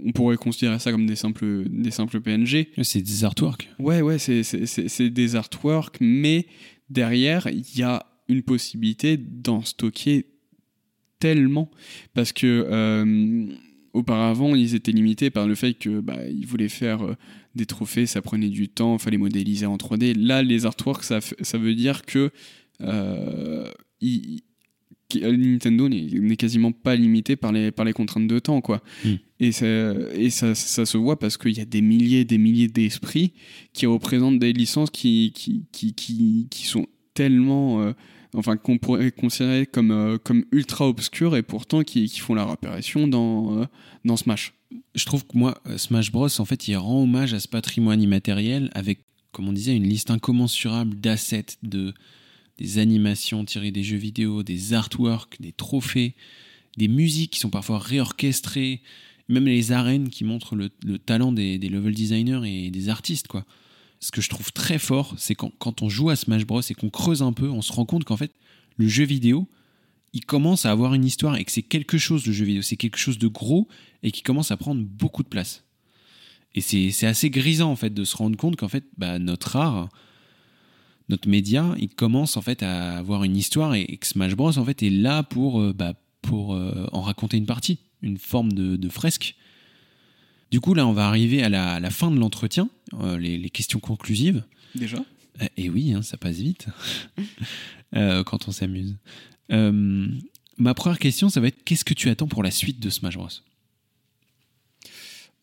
on 0.04 0.12
pourrait 0.12 0.36
considérer 0.36 0.78
ça 0.78 0.90
comme 0.90 1.06
des 1.06 1.16
simples, 1.16 1.64
des 1.68 1.90
simples 1.90 2.20
PNG. 2.20 2.68
C'est 2.82 3.00
des 3.02 3.24
artworks. 3.24 3.68
Ouais, 3.78 4.00
ouais, 4.02 4.18
c'est- 4.18 5.10
des 5.10 5.36
artworks, 5.36 5.98
mais 6.00 6.46
derrière, 6.90 7.46
il 7.48 7.64
y 7.78 7.82
a 7.82 8.04
une 8.28 8.42
possibilité 8.42 9.16
d'en 9.16 9.62
stocker 9.62 10.26
tellement. 11.20 11.70
Parce 12.12 12.32
que 12.32 12.66
euh, 12.68 13.46
auparavant, 13.92 14.54
ils 14.54 14.74
étaient 14.74 14.92
limités 14.92 15.30
par 15.30 15.46
le 15.46 15.54
fait 15.54 15.74
que 15.74 16.00
bah, 16.00 16.18
ils 16.28 16.46
voulaient 16.46 16.68
faire 16.68 17.02
euh, 17.04 17.14
des 17.54 17.66
trophées, 17.66 18.06
ça 18.06 18.22
prenait 18.22 18.48
du 18.48 18.68
temps, 18.68 18.96
il 18.96 19.00
fallait 19.00 19.18
modéliser 19.18 19.66
en 19.66 19.76
3D. 19.76 20.16
Là, 20.16 20.42
les 20.42 20.66
artworks, 20.66 21.04
ça, 21.04 21.20
veut 21.58 21.74
dire 21.74 22.02
que 22.02 22.30
euh, 22.80 23.70
Nintendo 25.14 25.88
n'est 25.88 26.36
quasiment 26.36 26.72
pas 26.72 26.96
limité 26.96 27.36
par 27.36 27.52
les, 27.52 27.70
par 27.70 27.84
les 27.84 27.92
contraintes 27.92 28.26
de 28.26 28.38
temps, 28.38 28.60
quoi. 28.60 28.82
Mm. 29.04 29.14
Et, 29.40 29.52
ça, 29.52 29.66
et 30.14 30.30
ça, 30.30 30.54
ça 30.54 30.86
se 30.86 30.96
voit 30.96 31.18
parce 31.18 31.36
qu'il 31.36 31.56
y 31.56 31.60
a 31.60 31.64
des 31.64 31.82
milliers 31.82 32.20
et 32.20 32.24
des 32.24 32.38
milliers 32.38 32.68
d'esprits 32.68 33.32
qui 33.72 33.86
représentent 33.86 34.38
des 34.38 34.52
licences 34.52 34.90
qui, 34.90 35.32
qui, 35.34 35.64
qui, 35.72 35.94
qui, 35.94 36.48
qui 36.50 36.66
sont 36.66 36.86
tellement. 37.14 37.82
euh, 37.82 37.92
enfin, 38.34 38.56
qu'on 38.56 38.78
pourrait 38.78 39.10
considérer 39.10 39.66
comme, 39.66 39.90
euh, 39.90 40.18
comme 40.18 40.44
ultra 40.52 40.88
obscures 40.88 41.36
et 41.36 41.42
pourtant 41.42 41.82
qui, 41.82 42.06
qui 42.08 42.20
font 42.20 42.34
leur 42.34 42.50
apparition 42.50 43.08
dans, 43.08 43.60
euh, 43.60 43.64
dans 44.04 44.16
Smash. 44.16 44.54
Je 44.94 45.04
trouve 45.04 45.26
que 45.26 45.36
moi, 45.36 45.60
euh, 45.66 45.78
Smash 45.78 46.10
Bros, 46.10 46.28
en 46.40 46.44
fait, 46.44 46.68
il 46.68 46.76
rend 46.76 47.02
hommage 47.02 47.34
à 47.34 47.40
ce 47.40 47.48
patrimoine 47.48 48.02
immatériel 48.02 48.70
avec, 48.74 49.00
comme 49.32 49.48
on 49.48 49.52
disait, 49.52 49.76
une 49.76 49.88
liste 49.88 50.10
incommensurable 50.10 50.96
d'assets, 51.00 51.58
de, 51.62 51.94
des 52.58 52.78
animations 52.78 53.44
tirées 53.44 53.70
des 53.70 53.82
jeux 53.82 53.96
vidéo, 53.96 54.42
des 54.42 54.74
artworks, 54.74 55.40
des 55.40 55.52
trophées, 55.52 56.14
des 56.76 56.88
musiques 56.88 57.32
qui 57.32 57.40
sont 57.40 57.50
parfois 57.50 57.78
réorchestrées, 57.78 58.82
même 59.28 59.46
les 59.46 59.72
arènes 59.72 60.08
qui 60.08 60.24
montrent 60.24 60.56
le, 60.56 60.70
le 60.84 60.98
talent 60.98 61.32
des, 61.32 61.58
des 61.58 61.68
level 61.68 61.94
designers 61.94 62.42
et 62.44 62.70
des 62.70 62.88
artistes, 62.88 63.28
quoi. 63.28 63.44
Ce 64.00 64.10
que 64.10 64.20
je 64.20 64.28
trouve 64.28 64.52
très 64.52 64.78
fort, 64.78 65.14
c'est 65.16 65.34
quand, 65.34 65.50
quand 65.58 65.80
on 65.80 65.88
joue 65.88 66.10
à 66.10 66.16
Smash 66.16 66.44
Bros 66.44 66.60
et 66.60 66.74
qu'on 66.74 66.90
creuse 66.90 67.22
un 67.22 67.32
peu, 67.32 67.48
on 67.48 67.62
se 67.62 67.72
rend 67.72 67.86
compte 67.86 68.04
qu'en 68.04 68.18
fait, 68.18 68.32
le 68.76 68.86
jeu 68.86 69.04
vidéo, 69.04 69.48
il 70.14 70.24
commence 70.24 70.64
à 70.64 70.70
avoir 70.70 70.94
une 70.94 71.04
histoire 71.04 71.36
et 71.36 71.44
que 71.44 71.50
c'est 71.50 71.62
quelque 71.62 71.98
chose, 71.98 72.24
le 72.24 72.32
jeu 72.32 72.44
vidéo, 72.44 72.62
c'est 72.62 72.76
quelque 72.76 72.98
chose 72.98 73.18
de 73.18 73.26
gros 73.26 73.68
et 74.04 74.12
qui 74.12 74.22
commence 74.22 74.52
à 74.52 74.56
prendre 74.56 74.82
beaucoup 74.82 75.24
de 75.24 75.28
place. 75.28 75.64
Et 76.54 76.60
c'est 76.60 77.06
assez 77.06 77.30
grisant, 77.30 77.72
en 77.72 77.76
fait, 77.76 77.92
de 77.92 78.04
se 78.04 78.16
rendre 78.16 78.36
compte 78.36 78.54
qu'en 78.54 78.68
fait, 78.68 78.84
bah, 78.96 79.18
notre 79.18 79.56
art, 79.56 79.88
notre 81.08 81.28
média, 81.28 81.74
il 81.78 81.88
commence 81.88 82.36
en 82.36 82.42
fait 82.42 82.62
à 82.62 82.96
avoir 82.96 83.24
une 83.24 83.36
histoire 83.36 83.74
et, 83.74 83.82
et 83.82 83.96
que 83.96 84.06
Smash 84.06 84.36
Bros, 84.36 84.56
en 84.56 84.64
fait, 84.64 84.84
est 84.84 84.90
là 84.90 85.24
pour, 85.24 85.60
euh, 85.60 85.72
bah, 85.72 85.94
pour 86.22 86.54
euh, 86.54 86.86
en 86.92 87.02
raconter 87.02 87.36
une 87.36 87.46
partie, 87.46 87.80
une 88.02 88.18
forme 88.18 88.52
de, 88.52 88.76
de 88.76 88.88
fresque. 88.88 89.34
Du 90.52 90.60
coup, 90.60 90.74
là, 90.74 90.86
on 90.86 90.92
va 90.92 91.08
arriver 91.08 91.42
à 91.42 91.48
la, 91.48 91.74
à 91.74 91.80
la 91.80 91.90
fin 91.90 92.12
de 92.12 92.20
l'entretien, 92.20 92.68
euh, 93.00 93.18
les, 93.18 93.36
les 93.36 93.50
questions 93.50 93.80
conclusives. 93.80 94.44
Déjà? 94.76 95.04
Et 95.56 95.68
oui, 95.68 95.92
hein, 95.92 96.02
ça 96.02 96.16
passe 96.16 96.36
vite 96.36 96.68
quand 97.92 98.46
on 98.46 98.52
s'amuse. 98.52 98.94
Euh, 99.52 100.08
ma 100.58 100.74
première 100.74 100.98
question, 100.98 101.28
ça 101.28 101.40
va 101.40 101.48
être 101.48 101.62
qu'est-ce 101.64 101.84
que 101.84 101.94
tu 101.94 102.08
attends 102.08 102.28
pour 102.28 102.42
la 102.42 102.50
suite 102.50 102.80
de 102.80 102.90
Smash 102.90 103.16
Bros? 103.16 103.28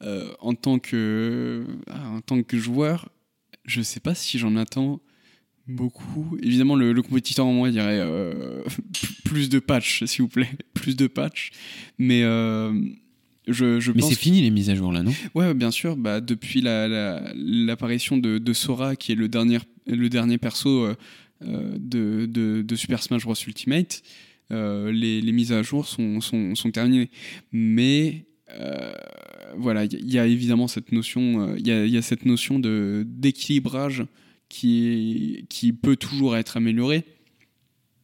Euh, 0.03 0.31
en, 0.39 0.53
tant 0.55 0.79
que, 0.79 1.63
ah, 1.89 2.09
en 2.09 2.21
tant 2.21 2.41
que 2.41 2.57
joueur, 2.57 3.09
je 3.65 3.81
sais 3.83 3.99
pas 3.99 4.15
si 4.15 4.39
j'en 4.39 4.55
attends 4.55 4.99
beaucoup. 5.67 6.37
Évidemment, 6.41 6.75
le, 6.75 6.91
le 6.91 7.01
compétiteur 7.03 7.45
en 7.45 7.53
moi 7.53 7.69
dirait 7.69 7.99
euh, 7.99 8.63
plus 9.25 9.47
de 9.49 9.59
patch, 9.59 10.03
s'il 10.05 10.23
vous 10.23 10.27
plaît, 10.27 10.49
plus 10.73 10.95
de 10.95 11.05
patch. 11.05 11.51
Mais 11.99 12.23
euh, 12.23 12.73
je, 13.47 13.79
je 13.79 13.91
Mais 13.91 14.01
c'est 14.01 14.15
fini 14.15 14.41
les 14.41 14.49
mises 14.49 14.71
à 14.71 14.75
jour 14.75 14.91
là, 14.91 15.03
non? 15.03 15.13
Ouais, 15.35 15.53
bien 15.53 15.69
sûr. 15.69 15.95
Bah, 15.95 16.19
depuis 16.19 16.61
la- 16.61 16.87
la- 16.87 17.31
l'apparition 17.35 18.17
de, 18.17 18.39
de 18.39 18.53
Sora, 18.53 18.95
qui 18.95 19.11
est 19.11 19.15
le 19.15 19.27
dernier, 19.27 19.59
le 19.85 20.09
dernier 20.09 20.39
perso 20.39 20.87
euh, 21.43 21.77
de, 21.77 22.25
de, 22.61 22.75
Super 22.75 23.01
Smash 23.01 23.23
Bros 23.23 23.35
Ultimate, 23.47 24.01
les, 24.49 25.21
les, 25.21 25.31
mises 25.31 25.53
à 25.53 25.63
jour 25.63 25.87
sont, 25.87 26.19
sont, 26.19 26.55
sont 26.55 26.71
terminées. 26.71 27.09
Mais 27.51 28.25
voilà, 29.55 29.85
il 29.85 30.11
y, 30.11 30.19
a 30.19 30.27
évidemment 30.27 30.67
cette 30.67 30.91
notion, 30.91 31.55
il 31.55 31.67
y, 31.67 31.71
y, 31.71 31.97
a, 31.97 32.01
cette 32.01 32.25
notion 32.25 32.59
de 32.59 33.05
d'équilibrage 33.07 34.05
qui, 34.49 35.45
qui 35.49 35.71
peut 35.71 35.95
toujours 35.95 36.35
être 36.35 36.57
améliorée. 36.57 37.05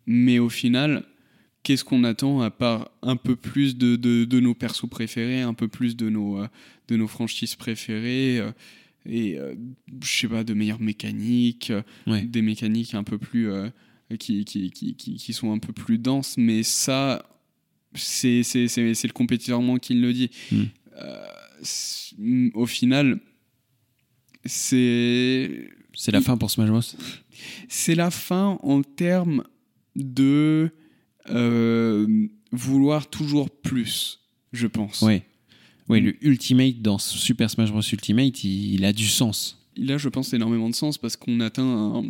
Mais 0.05 0.39
au 0.39 0.47
final, 0.47 1.03
qu'est-ce 1.68 1.84
qu'on 1.84 2.05
attend 2.05 2.39
à 2.39 2.49
part 2.49 2.89
un 3.01 3.18
peu 3.18 3.35
plus 3.35 3.77
de, 3.77 3.97
de, 3.97 4.39
nos 4.39 4.53
persos 4.53 4.89
préférés, 4.89 5.41
un 5.41 5.53
peu 5.53 5.68
plus 5.68 5.97
de 5.97 6.09
nos, 6.09 6.39
euh, 6.39 6.47
de 6.88 6.95
nos 6.95 7.07
franchises 7.07 7.55
préférées 7.55 8.39
euh, 8.39 8.51
et 9.07 9.38
euh, 9.38 9.55
je 10.03 10.19
sais 10.19 10.27
pas 10.27 10.43
de 10.43 10.53
meilleures 10.53 10.81
mécaniques, 10.81 11.71
des 12.07 12.41
mécaniques 12.41 12.93
un 12.93 13.03
peu 13.03 13.17
plus 13.17 13.49
qui, 14.19 14.45
qui, 14.45 14.71
qui, 14.71 14.95
qui, 14.95 15.34
sont 15.34 15.51
un 15.51 15.59
peu 15.59 15.73
plus 15.73 15.97
denses, 15.97 16.38
mais 16.38 16.63
ça 16.63 17.25
c'est 17.93 18.41
le 18.43 19.11
compétiteur 19.11 19.61
qui 19.81 19.93
le 19.95 20.13
dit. 20.13 20.29
Hmm. 20.51 22.49
au 22.53 22.65
final, 22.65 23.19
c'est 24.45 25.69
c'est 25.93 26.11
la 26.11 26.21
fin 26.21 26.38
pour 26.38 26.51
Smash 26.51 26.69
Bros. 26.69 26.81
C'est 27.67 27.95
la 27.95 28.11
fin 28.11 28.59
en 28.61 28.84
termes 28.84 29.43
de 29.95 30.71
euh, 31.29 32.27
vouloir 32.51 33.09
toujours 33.09 33.49
plus, 33.49 34.21
je 34.53 34.67
pense. 34.67 35.01
Oui. 35.01 35.23
Oui, 35.89 36.01
le 36.01 36.15
Ultimate 36.22 36.81
dans 36.81 36.97
Super 36.97 37.49
Smash 37.49 37.72
Bros. 37.72 37.81
Ultimate, 37.81 38.43
il, 38.43 38.84
a 38.84 38.91
du 38.91 39.07
sens. 39.07 39.65
A, 39.77 39.97
je 39.97 40.09
pense, 40.09 40.34
énormément 40.34 40.69
de 40.69 40.76
sens 40.76 40.97
parce 40.97 41.15
qu'on 41.15 41.39
atteint 41.39 42.03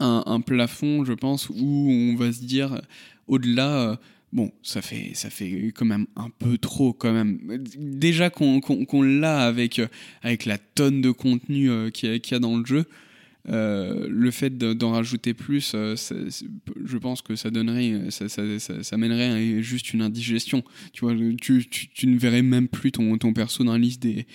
un, 0.00 0.22
un, 0.26 0.40
plafond, 0.40 1.04
je 1.04 1.12
pense, 1.12 1.50
où 1.50 1.90
on 1.90 2.16
va 2.16 2.32
se 2.32 2.42
dire, 2.42 2.80
au-delà, 3.26 3.90
euh, 3.90 3.96
bon, 4.32 4.50
ça 4.62 4.82
fait, 4.82 5.10
ça 5.14 5.30
fait 5.30 5.72
quand 5.74 5.84
même 5.84 6.06
un 6.16 6.30
peu 6.30 6.58
trop, 6.58 6.92
quand 6.92 7.12
même. 7.12 7.38
Déjà 7.76 8.30
qu'on 8.30 9.02
l'a 9.02 9.42
avec, 9.46 9.80
avec 10.22 10.44
la 10.46 10.58
tonne 10.58 11.02
de 11.02 11.10
contenu 11.10 11.70
euh, 11.70 11.90
qu'il 11.90 12.10
y, 12.10 12.34
a 12.34 12.38
dans 12.38 12.56
le 12.56 12.64
jeu, 12.64 12.86
euh, 13.48 14.06
le 14.08 14.30
fait 14.30 14.58
d'en 14.58 14.92
rajouter 14.92 15.32
plus, 15.32 15.72
euh, 15.74 15.94
je 16.84 16.98
pense 16.98 17.22
que 17.22 17.36
ça 17.36 17.50
donnerait, 17.50 18.10
ça, 18.10 18.96
mènerait 18.96 19.62
juste 19.62 19.92
une 19.92 20.02
indigestion. 20.02 20.64
Tu 20.92 21.04
vois, 21.04 21.14
tu, 21.40 22.06
ne 22.06 22.18
verrais 22.18 22.42
même 22.42 22.68
plus 22.68 22.90
ton, 22.92 23.16
perso 23.32 23.62
dans 23.62 23.72
la 23.72 23.78
liste 23.78 24.02
des, 24.02 24.26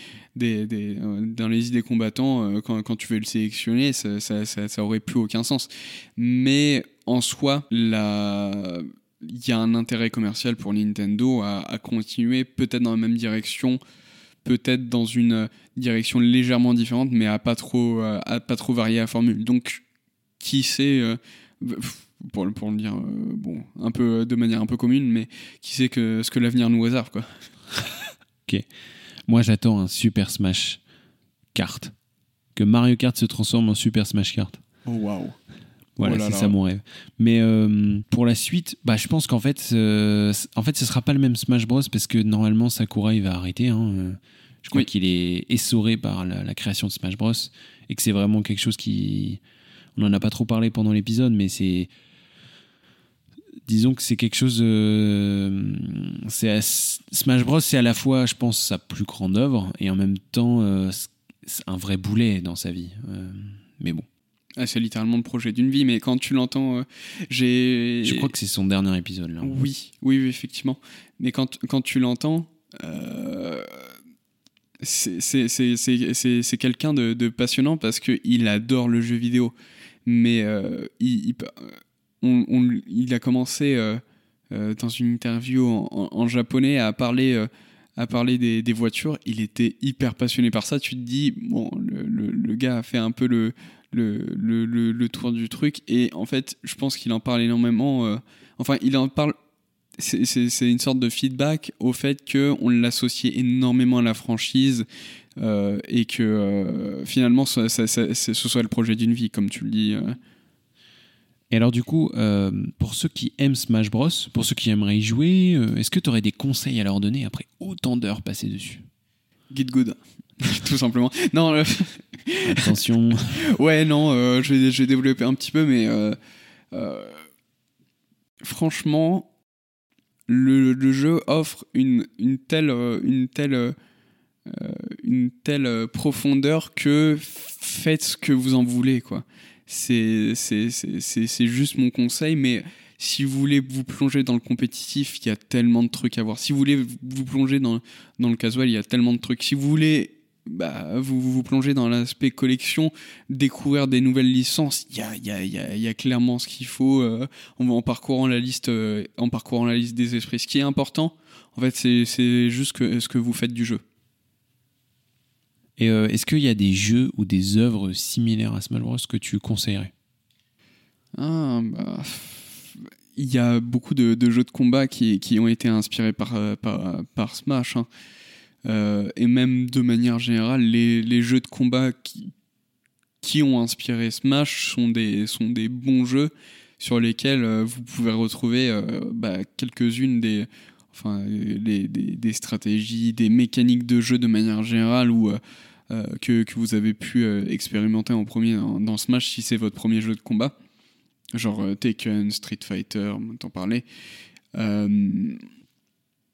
euh, 0.42 1.26
dans 1.26 1.48
les 1.48 1.72
des 1.72 1.82
combattants 1.82 2.62
quand, 2.62 2.96
tu 2.96 3.08
veux 3.08 3.20
le 3.20 3.26
sélectionner, 3.26 3.92
ça, 3.94 4.20
ça, 4.20 4.84
aurait 4.84 5.00
plus 5.00 5.20
aucun 5.20 5.44
sens. 5.44 5.68
Mais 6.16 6.84
en 7.06 7.20
soi, 7.20 7.68
il 7.72 7.90
y 7.90 9.52
a 9.52 9.58
un 9.58 9.76
intérêt 9.76 10.10
commercial 10.10 10.56
pour 10.56 10.74
Nintendo 10.74 11.42
à 11.42 11.78
continuer 11.84 12.46
peut-être 12.46 12.84
dans 12.84 12.92
la 12.92 12.98
même 12.98 13.18
direction 13.18 13.80
peut-être 14.44 14.90
dans 14.90 15.06
une 15.06 15.50
direction 15.78 16.20
légèrement 16.20 16.74
différente, 16.74 17.10
mais 17.12 17.28
à 17.28 17.40
pas 17.40 17.56
trop, 17.56 18.02
à 18.02 18.40
pas 18.40 18.56
trop 18.56 18.74
varier 18.74 18.98
la 18.98 19.08
formule. 19.08 19.44
Donc, 19.44 19.84
qui 20.42 20.64
sait, 20.64 21.00
euh, 21.00 21.16
pour, 22.34 22.52
pour 22.54 22.72
le 22.72 22.78
dire 22.78 22.96
euh, 22.96 23.34
bon, 23.36 23.64
un 23.80 23.92
peu, 23.92 24.26
de 24.26 24.36
manière 24.36 24.62
un 24.62 24.66
peu 24.66 24.78
commune, 24.78 25.10
mais 25.12 25.28
qui 25.62 25.76
sait 25.76 25.90
que, 25.90 26.22
ce 26.24 26.32
que 26.32 26.40
l'avenir 26.40 26.70
nous 26.70 26.82
réserve, 26.82 27.10
quoi. 27.12 27.24
ok. 28.50 28.64
Moi, 29.28 29.42
j'attends 29.42 29.80
un 29.80 29.88
Super 29.88 30.30
Smash 30.30 30.82
Kart. 31.54 31.92
Que 32.56 32.64
Mario 32.64 32.96
Kart 32.98 33.16
se 33.16 33.26
transforme 33.26 33.70
en 33.70 33.76
Super 33.76 34.06
Smash 34.06 34.36
Kart. 34.36 34.60
Oh, 34.86 34.92
waouh! 34.92 35.32
Voilà, 35.98 36.18
c'est 36.20 36.38
ça 36.38 36.48
mon 36.48 36.64
rêve. 36.64 36.82
Mais 37.20 37.40
euh, 37.42 38.00
pour 38.10 38.26
la 38.26 38.36
suite, 38.36 38.78
bah, 38.86 38.98
je 38.98 39.08
pense 39.08 39.28
qu'en 39.28 39.40
fait, 39.40 39.70
euh, 39.74 40.34
en 40.56 40.64
fait, 40.64 40.78
ce 40.78 40.86
sera 40.86 41.02
pas 41.02 41.14
le 41.14 41.20
même 41.20 41.36
Smash 41.36 41.68
Bros 41.68 41.82
parce 41.92 42.08
que 42.08 42.18
normalement 42.18 42.70
Sakurai 42.70 43.20
va 43.20 43.36
arrêter. 43.36 43.68
Hein. 43.68 43.94
Euh, 43.96 44.12
je 44.62 44.70
crois 44.70 44.84
qu'il 44.84 45.04
est 45.06 45.46
essoré 45.50 45.98
par 45.98 46.24
la, 46.26 46.56
création 46.56 46.88
de 46.88 46.92
Smash 46.92 47.18
Bros 47.18 47.34
et 47.90 47.96
que 47.96 48.02
c'est 48.02 48.12
vraiment 48.12 48.42
quelque 48.42 48.60
chose 48.60 48.78
qui, 48.78 49.42
on 49.98 50.04
en 50.04 50.14
a 50.14 50.20
pas 50.20 50.30
trop 50.30 50.46
parlé 50.46 50.70
pendant 50.70 50.94
l'épisode, 50.94 51.34
mais 51.34 51.50
c'est, 51.50 51.90
disons 53.68 53.94
que 53.96 54.04
c'est 54.04 54.18
quelque 54.18 54.36
chose. 54.36 54.58
c'est 56.28 56.62
Smash 56.62 57.44
Bros, 57.44 57.60
c'est 57.60 57.78
à 57.78 57.82
la 57.82 57.96
fois, 57.96 58.28
je 58.28 58.36
pense, 58.36 58.60
sa 58.60 58.78
plus 58.78 59.04
grande 59.04 59.36
œuvre 59.36 59.74
et 59.80 59.90
en 59.90 59.96
même 59.96 60.18
temps, 60.32 60.62
un 60.62 61.78
vrai 61.78 61.98
boulet 61.98 62.40
dans 62.40 62.56
sa 62.56 62.72
vie. 62.72 62.92
mais 63.80 63.94
bon. 63.94 64.04
Ah, 64.58 64.68
c'est 64.68 64.80
littéralement 64.80 65.18
le 65.18 65.24
projet 65.24 65.52
d'une 65.52 65.70
vie, 65.70 65.86
mais 65.86 66.00
quand 66.00 66.18
tu 66.18 66.34
l'entends, 66.34 66.78
euh, 66.78 66.84
j'ai. 67.30 68.04
Je 68.04 68.16
crois 68.16 68.30
que 68.30 68.38
c'est 68.38 68.48
son 68.48 68.66
dernier 68.66 68.98
épisode 68.98 69.32
là. 69.32 69.42
Oui, 69.44 69.92
oui, 70.02 70.28
effectivement. 70.28 70.80
Mais 71.20 71.32
quand, 71.32 71.58
quand 71.68 71.82
tu 71.82 72.00
l'entends, 72.00 72.46
euh, 72.84 73.64
c'est 74.82 76.58
quelqu'un 76.58 76.94
de, 76.94 77.14
de, 77.14 77.30
passionnant 77.30 77.78
parce 77.78 78.00
qu'il 78.00 78.48
adore 78.48 78.90
le 78.90 79.02
jeu 79.02 79.16
vidéo. 79.16 79.54
Mais 80.06 80.42
euh, 80.42 80.88
il, 81.00 81.36
on, 82.22 82.70
il, 82.88 83.14
a 83.14 83.20
commencé 83.20 83.78
dans 84.50 84.90
une 84.90 85.14
interview 85.14 85.88
en, 85.92 86.28
japonais 86.28 86.78
à 86.80 86.92
parler 86.92 87.46
à 87.98 88.08
parler 88.08 88.38
des, 88.38 88.64
des, 88.64 88.74
voitures, 88.74 89.18
il 89.26 89.42
était 89.42 89.76
hyper 89.82 90.16
passionné 90.16 90.50
par 90.50 90.66
ça. 90.66 90.80
Tu 90.80 90.96
te 90.96 91.02
dis, 91.02 91.32
bon, 91.32 91.70
le, 91.78 92.04
le, 92.04 92.32
le, 92.32 92.56
gars 92.56 92.78
a 92.78 92.84
fait 92.84 92.98
un 92.98 93.12
peu 93.12 93.28
le, 93.28 93.54
le, 93.92 94.18
le, 94.36 94.66
le, 94.92 95.10
tour 95.10 95.32
du 95.32 95.50
truc. 95.50 95.82
Et 95.88 96.10
en 96.14 96.26
fait, 96.26 96.58
je 96.64 96.76
pense 96.76 96.98
qu'il 96.98 97.12
en 97.14 97.20
parle 97.20 97.42
énormément. 97.42 98.06
Euh, 98.06 98.18
enfin, 98.58 98.78
il 98.82 98.98
en 98.98 99.08
parle. 99.08 99.34
C'est 100.00 100.72
une 100.72 100.80
sorte 100.80 101.00
de 101.00 101.10
feedback 101.10 101.74
au 101.80 101.94
fait 101.94 102.24
qu'on 102.30 102.70
l'associait 102.70 103.38
énormément 103.38 104.00
à 104.00 104.02
la 104.02 104.14
franchise 104.14 104.86
euh, 105.38 105.80
et 105.88 106.06
que 106.06 106.24
euh, 106.24 107.06
finalement 107.06 107.46
ça, 107.46 107.68
ça, 107.70 107.86
ce 107.88 108.34
soit 108.34 108.64
le 108.64 108.70
projet 108.70 108.96
d'une 108.96 109.14
vie, 109.14 109.30
comme 109.30 109.50
tu 109.50 109.66
le 109.66 109.70
dis. 109.70 109.96
Et 111.52 111.58
alors 111.58 111.72
du 111.72 111.84
coup, 111.84 112.10
pour 112.80 112.96
ceux 112.96 113.10
qui 113.10 113.34
aiment 113.38 113.54
Smash 113.54 113.92
Bros, 113.92 114.10
pour 114.34 114.46
ceux 114.46 114.56
qui 114.56 114.70
aimeraient 114.70 114.98
y 114.98 115.04
jouer, 115.04 115.60
est-ce 115.76 115.92
que 115.92 116.00
tu 116.00 116.10
aurais 116.10 116.22
des 116.22 116.32
conseils 116.32 116.80
à 116.80 116.84
leur 116.86 117.00
donner 117.02 117.26
après 117.26 117.46
autant 117.60 117.98
d'heures 117.98 118.22
passées 118.22 118.48
dessus? 118.48 118.82
Get 119.54 119.66
good. 119.66 119.94
tout 120.66 120.78
simplement. 120.78 121.12
Non, 121.34 121.54
euh, 121.54 121.64
attention. 122.52 123.10
ouais, 123.60 123.86
non, 123.86 124.12
euh, 124.12 124.42
je, 124.42 124.54
vais, 124.54 124.88
développer 124.88 125.24
un 125.24 125.34
petit 125.34 125.52
peu, 125.52 125.66
mais 125.66 125.88
euh, 125.88 127.06
franchement, 128.44 129.32
le, 130.28 130.92
jeu 130.92 131.22
offre 131.28 131.66
une, 131.74 132.08
une 132.18 132.38
telle, 132.38 132.70
une 132.70 133.28
telle, 133.28 133.76
une 135.04 135.32
telle 135.44 135.88
profondeur 135.88 136.74
que 136.74 137.18
faites 137.22 138.04
ce 138.04 138.18
que 138.18 138.34
vous 138.34 138.54
en 138.54 138.64
voulez, 138.64 139.02
quoi. 139.02 139.24
C'est, 139.66 140.34
c'est, 140.36 140.70
c'est 140.70 141.48
juste 141.48 141.78
mon 141.78 141.92
conseil, 141.92 142.36
mais 142.36 142.64
si 142.98 143.24
vous 143.24 143.40
voulez 143.40 143.62
vous 143.62 143.86
plonger 143.86 144.22
dans 144.24 144.34
le 144.34 144.40
compétitif, 144.40 145.18
il 145.20 145.30
y 145.30 145.32
a 145.32 145.36
tellement 145.36 145.82
de 145.82 145.88
trucs 145.88 146.18
à 146.18 146.24
voir. 146.24 146.38
Si 146.38 146.52
vous 146.52 146.58
voulez 146.58 146.76
vous 146.76 147.26
plonger 147.26 147.60
dans, 147.60 147.80
dans 148.20 148.30
le 148.30 148.36
casual, 148.36 148.68
il 148.68 148.74
y 148.74 148.78
a 148.78 148.84
tellement 148.84 149.14
de 149.14 149.18
trucs. 149.18 149.44
Si 149.44 149.56
vous 149.56 149.68
voulez 149.68 150.21
bah, 150.50 151.00
vous, 151.00 151.22
vous 151.22 151.44
plongez 151.44 151.74
dans 151.74 151.88
l'aspect 151.88 152.32
collection, 152.32 152.92
découvrir 153.30 153.88
des 153.88 154.02
nouvelles 154.02 154.32
licences, 154.32 154.88
il 154.90 154.98
y 154.98 155.02
a, 155.02 155.16
y, 155.16 155.30
a, 155.30 155.76
y 155.76 155.88
a, 155.88 155.94
clairement 155.94 156.40
ce 156.40 156.48
qu'il 156.48 156.66
faut 156.66 157.02
euh, 157.02 157.28
en, 157.60 157.82
parcourant 157.82 158.28
la 158.28 158.40
liste, 158.40 158.70
euh, 158.70 159.04
en 159.18 159.30
parcourant 159.30 159.66
la 159.66 159.76
liste 159.76 159.96
des 159.96 160.16
esprits. 160.16 160.40
Ce 160.40 160.48
qui 160.48 160.58
est 160.58 160.64
important, 160.64 161.16
en 161.56 161.62
fait, 161.62 161.76
c'est 161.76 162.50
juste 162.50 162.74
que, 162.74 163.00
ce 163.00 163.08
que 163.08 163.18
vous 163.18 163.34
faites 163.34 163.54
du 163.54 163.66
jeu. 163.66 163.80
Et 165.78 165.90
euh, 165.90 166.08
est-ce 166.08 166.26
qu'il 166.26 166.40
y 166.40 166.48
a 166.48 166.56
des 166.56 166.74
jeux 166.74 167.12
ou 167.18 167.26
des 167.26 167.58
œuvres 167.58 167.94
similaires 167.94 168.54
à 168.54 168.62
Smash 168.62 168.82
Bros 168.82 168.98
que 169.08 169.18
tu 169.18 169.40
conseillerais? 169.40 169.94
Ah, 171.18 171.62
bah, 171.64 172.02
il 173.18 173.32
y 173.32 173.38
a 173.38 173.60
beaucoup 173.60 173.94
de, 173.94 174.18
jeux 174.32 174.44
de 174.44 174.52
combat 174.52 174.88
qui, 174.88 175.20
qui, 175.20 175.40
ont 175.40 175.48
été 175.48 175.68
inspirés 175.68 176.14
par, 176.14 176.34
par, 176.58 177.04
par 177.14 177.36
Smash. 177.36 177.78
Hein. 177.78 177.88
Euh, 178.68 179.10
et 179.16 179.28
même 179.28 179.70
de 179.70 179.82
manière 179.82 180.20
générale, 180.20 180.62
les, 180.62 181.22
jeux 181.22 181.40
de 181.40 181.48
combat 181.48 181.92
qui, 183.22 183.44
ont 183.44 183.60
inspiré 183.60 184.12
Smash 184.12 184.74
sont 184.74 184.90
des, 184.90 185.28
sont 185.28 185.50
des 185.50 185.70
bons 185.70 186.06
jeux 186.06 186.30
sur 186.78 187.00
lesquels 187.00 187.44
euh, 187.44 187.64
vous 187.64 187.82
pouvez 187.82 188.12
retrouver 188.12 188.70
euh, 188.70 189.02
bah, 189.14 189.40
quelques-unes 189.58 190.20
des, 190.20 190.46
enfin, 190.92 191.24
des, 191.26 191.88
des, 191.88 192.34
stratégies, 192.34 193.14
des 193.14 193.30
mécaniques 193.30 193.86
de 193.86 194.02
jeu 194.02 194.18
de 194.18 194.28
manière 194.28 194.64
générale 194.64 195.12
ou 195.12 195.32
que, 196.22 196.44
que, 196.44 196.54
vous 196.56 196.74
avez 196.74 196.94
pu 196.94 197.28
expérimenter 197.50 198.14
en 198.14 198.24
premier 198.24 198.56
dans, 198.56 198.98
Smash 198.98 199.30
si 199.30 199.42
c'est 199.42 199.58
votre 199.58 199.76
premier 199.76 200.00
jeu 200.00 200.16
de 200.16 200.22
combat, 200.22 200.58
genre 201.34 201.66
Taken, 201.78 202.32
Street 202.32 202.60
Fighter, 202.64 203.14
on 203.18 203.36
t'en 203.36 203.50
parlait. 203.50 203.84